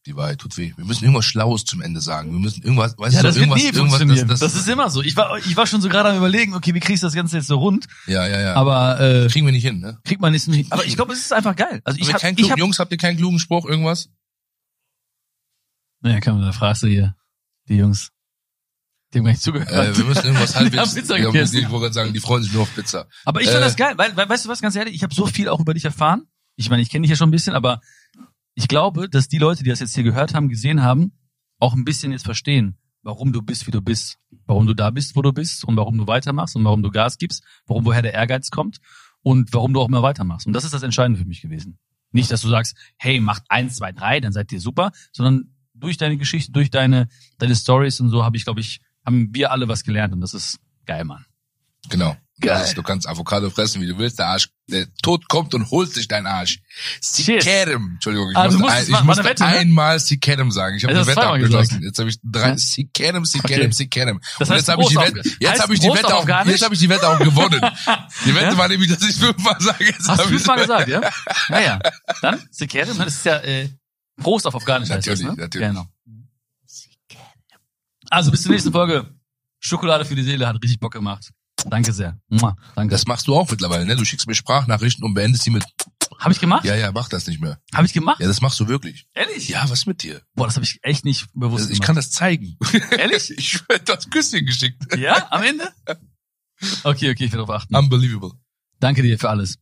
Die 0.07 0.15
Wahrheit 0.15 0.39
tut 0.39 0.57
weh. 0.57 0.73
Wir 0.77 0.85
müssen 0.85 1.03
irgendwas 1.03 1.25
Schlaues 1.25 1.63
zum 1.63 1.79
Ende 1.79 2.01
sagen. 2.01 2.31
Wir 2.31 2.39
müssen 2.39 2.63
irgendwas, 2.63 2.97
weißt 2.97 3.13
Ja, 3.17 3.21
du, 3.21 3.27
das 3.27 3.35
so, 3.35 3.41
wird 3.41 3.49
irgendwas, 3.49 3.61
nie 3.61 3.65
irgendwas, 3.67 3.99
funktionieren. 3.99 4.27
das, 4.29 4.39
Das, 4.39 4.53
das, 4.53 4.61
ist 4.61 4.67
immer 4.67 4.89
so. 4.89 5.03
Ich 5.03 5.15
war, 5.15 5.37
ich 5.37 5.55
war 5.55 5.67
schon 5.67 5.79
so 5.79 5.89
gerade 5.89 6.09
am 6.09 6.17
überlegen, 6.17 6.55
okay, 6.55 6.73
wie 6.73 6.79
kriegst 6.79 7.03
du 7.03 7.07
das 7.07 7.13
Ganze 7.13 7.37
jetzt 7.37 7.45
so 7.45 7.59
rund? 7.59 7.85
ja, 8.07 8.25
ja, 8.25 8.41
ja. 8.41 8.53
Aber 8.55 8.99
äh, 8.99 9.27
kriegen 9.27 9.45
wir 9.45 9.53
nicht 9.53 9.63
hin, 9.63 9.79
ne? 9.79 9.99
kriegt 10.03 10.19
man 10.19 10.31
nicht. 10.31 10.71
Aber 10.71 10.83
ich 10.85 10.95
glaube, 10.95 11.13
es 11.13 11.19
ist 11.19 11.33
einfach 11.33 11.55
geil. 11.55 11.81
Also 11.83 11.99
ich 11.99 12.07
ihr 12.07 12.13
hab, 12.15 12.21
keinen 12.21 12.35
klugen, 12.35 12.51
hab, 12.51 12.57
Jungs, 12.57 12.79
habt 12.79 12.91
ihr 12.91 12.97
keinen 12.97 13.17
klugen 13.17 13.37
Spruch, 13.37 13.65
irgendwas? 13.65 14.09
naja, 15.99 16.19
komm, 16.19 16.41
da 16.41 16.51
fragst 16.51 16.81
du 16.81 16.87
hier 16.87 17.15
die 17.69 17.75
Jungs. 17.75 18.09
Die 19.13 19.17
haben 19.19 19.25
gar 19.25 19.31
nicht 19.31 19.41
zugehört. 19.43 19.69
Äh, 19.71 19.97
wir 19.97 20.05
müssen 20.05 20.25
irgendwas 20.25 20.55
haben 20.55 20.65
halbwegs. 20.71 20.93
Pizza 20.93 21.17
Ja, 21.17 21.25
gegessen. 21.25 21.57
ich 21.57 21.69
wollte 21.69 21.93
sagen, 21.93 22.13
die 22.13 22.19
freuen 22.19 22.43
sich 22.43 22.53
nur 22.53 22.61
auf 22.63 22.73
Pizza. 22.75 23.07
Aber 23.25 23.41
ich 23.41 23.47
finde 23.47 23.61
Äh, 23.61 23.65
das 23.65 23.75
geil, 23.75 23.93
weil, 23.97 24.15
weil, 24.15 24.29
weißt 24.29 24.45
du 24.45 24.49
was, 24.49 24.61
ganz 24.61 24.75
ehrlich, 24.75 24.95
ich 24.95 25.03
habe 25.03 25.13
so 25.13 25.25
viel 25.25 25.49
auch 25.49 25.59
über 25.59 25.73
dich 25.73 25.85
erfahren. 25.85 26.23
Ich 26.55 26.69
meine, 26.69 26.81
ich 26.81 26.89
kenne 26.89 27.03
dich 27.03 27.09
ja 27.09 27.15
schon 27.15 27.29
ein 27.29 27.31
bisschen, 27.31 27.53
aber 27.53 27.81
ich 28.55 28.67
glaube, 28.67 29.09
dass 29.09 29.27
die 29.27 29.37
Leute, 29.37 29.63
die 29.63 29.69
das 29.69 29.79
jetzt 29.79 29.95
hier 29.95 30.03
gehört 30.03 30.33
haben, 30.33 30.49
gesehen 30.49 30.81
haben, 30.83 31.13
auch 31.59 31.73
ein 31.73 31.83
bisschen 31.85 32.11
jetzt 32.11 32.25
verstehen, 32.25 32.77
warum 33.03 33.33
du 33.33 33.41
bist, 33.41 33.67
wie 33.67 33.71
du 33.71 33.81
bist, 33.81 34.17
warum 34.45 34.67
du 34.67 34.73
da 34.73 34.89
bist, 34.91 35.15
wo 35.15 35.21
du 35.21 35.31
bist 35.33 35.63
und 35.65 35.75
warum 35.77 35.97
du 35.97 36.07
weitermachst 36.07 36.55
und 36.55 36.63
warum 36.63 36.81
du 36.83 36.89
Gas 36.91 37.17
gibst, 37.17 37.43
warum 37.65 37.85
woher 37.85 38.01
der 38.01 38.13
Ehrgeiz 38.13 38.49
kommt 38.49 38.79
und 39.23 39.53
warum 39.53 39.73
du 39.73 39.81
auch 39.81 39.87
immer 39.87 40.03
weitermachst. 40.03 40.47
Und 40.47 40.53
das 40.53 40.63
ist 40.63 40.73
das 40.73 40.83
Entscheidende 40.83 41.19
für 41.19 41.25
mich 41.25 41.41
gewesen. 41.41 41.79
Nicht, 42.11 42.31
dass 42.31 42.41
du 42.41 42.49
sagst, 42.49 42.75
hey, 42.97 43.19
macht 43.19 43.43
eins, 43.49 43.75
zwei, 43.77 43.91
drei, 43.91 44.19
dann 44.19 44.33
seid 44.33 44.51
ihr 44.51 44.59
super, 44.59 44.91
sondern 45.13 45.55
durch 45.73 45.97
deine 45.97 46.17
Geschichte, 46.17 46.51
durch 46.51 46.69
deine, 46.69 47.07
deine 47.39 47.55
Stories 47.55 47.99
und 48.01 48.09
so 48.09 48.23
habe 48.23 48.37
ich, 48.37 48.43
glaube 48.43 48.59
ich, 48.59 48.81
haben 49.05 49.29
wir 49.33 49.51
alle 49.51 49.67
was 49.67 49.83
gelernt 49.83 50.13
und 50.13 50.21
das 50.21 50.33
ist 50.33 50.59
geil, 50.85 51.03
Mann. 51.03 51.25
Genau. 51.89 52.15
Geil. 52.41 52.63
Ist, 52.63 52.75
du 52.75 52.81
kannst 52.81 53.07
Avocado 53.07 53.51
fressen, 53.51 53.81
wie 53.81 53.87
du 53.87 53.99
willst. 53.99 54.17
Der 54.17 54.27
Arsch, 54.27 54.49
der 54.67 54.87
Tod 55.03 55.29
kommt 55.29 55.53
und 55.53 55.69
holt 55.69 55.93
sich 55.93 56.07
deinen 56.07 56.25
Arsch. 56.25 56.59
Sikerem. 56.99 57.91
Entschuldigung, 57.93 58.31
ich 58.31 58.35
du 58.35 58.41
musste, 58.41 58.59
musst 58.59 58.73
ein, 58.73 58.83
ich 58.83 59.03
musste 59.03 59.21
eine 59.21 59.29
Wette, 59.29 59.43
ne? 59.43 59.49
einmal 59.49 59.99
Sikerem 59.99 60.49
sagen. 60.49 60.75
Ich 60.75 60.83
habe 60.83 60.97
Also 60.97 61.11
hast 61.11 61.17
Wette 61.17 61.27
abgeschlossen. 61.27 61.83
Jetzt 61.83 61.99
habe 61.99 62.09
ich 62.09 62.17
drei. 62.23 62.57
Sikerem, 62.57 63.25
Sikerem. 63.25 63.71
Sikerem. 63.71 64.21
Und 64.39 64.49
jetzt 64.49 64.69
habe 64.69 64.81
ich 64.81 64.87
die 64.89 64.95
Wette, 64.95 65.21
jetzt 65.39 65.61
habe 65.61 65.73
ich 65.75 65.79
die 65.79 65.89
Wette 65.89 66.15
auch, 66.15 66.27
jetzt 66.47 66.63
habe 66.63 66.73
ich 66.73 66.79
die 66.79 66.89
Wette 66.89 67.07
auch 67.07 67.19
gewonnen. 67.19 67.61
Die 68.25 68.35
Wette 68.35 68.57
war 68.57 68.67
nämlich, 68.67 68.89
dass 68.89 69.07
ich 69.07 69.15
fünfmal 69.15 69.55
sage. 69.59 69.85
Jetzt 69.85 70.07
Hast 70.07 70.23
du 70.23 70.27
fünfmal 70.27 70.59
gesagt, 70.59 70.87
ja? 70.87 71.01
Naja. 71.49 71.79
Dann, 72.21 72.41
Sekere, 72.51 72.85
das 72.85 73.07
ist 73.07 73.25
ja 73.25 73.37
äh, 73.37 73.69
Prost 74.21 74.47
auf 74.47 74.55
Afghanisch 74.55 74.89
heißt 74.89 75.07
das, 75.07 75.19
Natürlich, 75.19 75.37
ne? 75.37 75.43
natürlich. 75.43 75.67
Genau. 75.67 75.85
Also 78.11 78.29
bis 78.29 78.43
zur 78.43 78.51
nächsten 78.51 78.71
Folge. 78.71 79.09
Schokolade 79.59 80.05
für 80.05 80.15
die 80.15 80.23
Seele 80.23 80.47
hat 80.47 80.55
richtig 80.55 80.79
Bock 80.79 80.91
gemacht. 80.93 81.31
Danke 81.67 81.93
sehr. 81.93 82.19
Mua, 82.27 82.55
danke. 82.75 82.91
Das 82.91 83.05
machst 83.05 83.27
du 83.27 83.35
auch 83.35 83.49
mittlerweile, 83.49 83.85
ne? 83.85 83.95
Du 83.95 84.03
schickst 84.03 84.27
mir 84.27 84.33
Sprachnachrichten 84.35 85.03
und 85.05 85.13
beendest 85.13 85.45
die 85.45 85.51
mit, 85.51 85.63
Habe 86.19 86.33
ich 86.33 86.39
gemacht? 86.39 86.65
ja, 86.65 86.75
ja, 86.75 86.91
mach 86.91 87.07
das 87.07 87.27
nicht 87.27 87.39
mehr. 87.39 87.59
Habe 87.73 87.85
ich 87.85 87.93
gemacht? 87.93 88.19
Ja, 88.19 88.27
das 88.27 88.41
machst 88.41 88.59
du 88.59 88.67
wirklich. 88.67 89.07
Ehrlich? 89.13 89.47
Ja, 89.47 89.63
was 89.69 89.85
mit 89.85 90.01
dir? 90.03 90.21
Boah, 90.33 90.47
das 90.47 90.55
habe 90.55 90.65
ich 90.65 90.79
echt 90.81 91.05
nicht 91.05 91.27
bewusst 91.33 91.61
Also 91.63 91.71
ich 91.71 91.77
gemacht. 91.79 91.85
kann 91.87 91.95
das 91.95 92.11
zeigen. 92.11 92.57
Ehrlich? 92.97 93.29
Ich 93.37 93.67
werde 93.69 93.85
das 93.85 94.09
Küsschen 94.09 94.45
geschickt. 94.45 94.81
Ja, 94.97 95.27
am 95.31 95.43
Ende? 95.43 95.69
Okay, 96.83 97.11
okay, 97.11 97.25
ich 97.25 97.31
werde 97.31 97.45
darauf 97.45 97.51
achten. 97.51 97.75
Unbelievable. 97.75 98.31
Danke 98.79 99.03
dir 99.03 99.17
für 99.19 99.29
alles. 99.29 99.57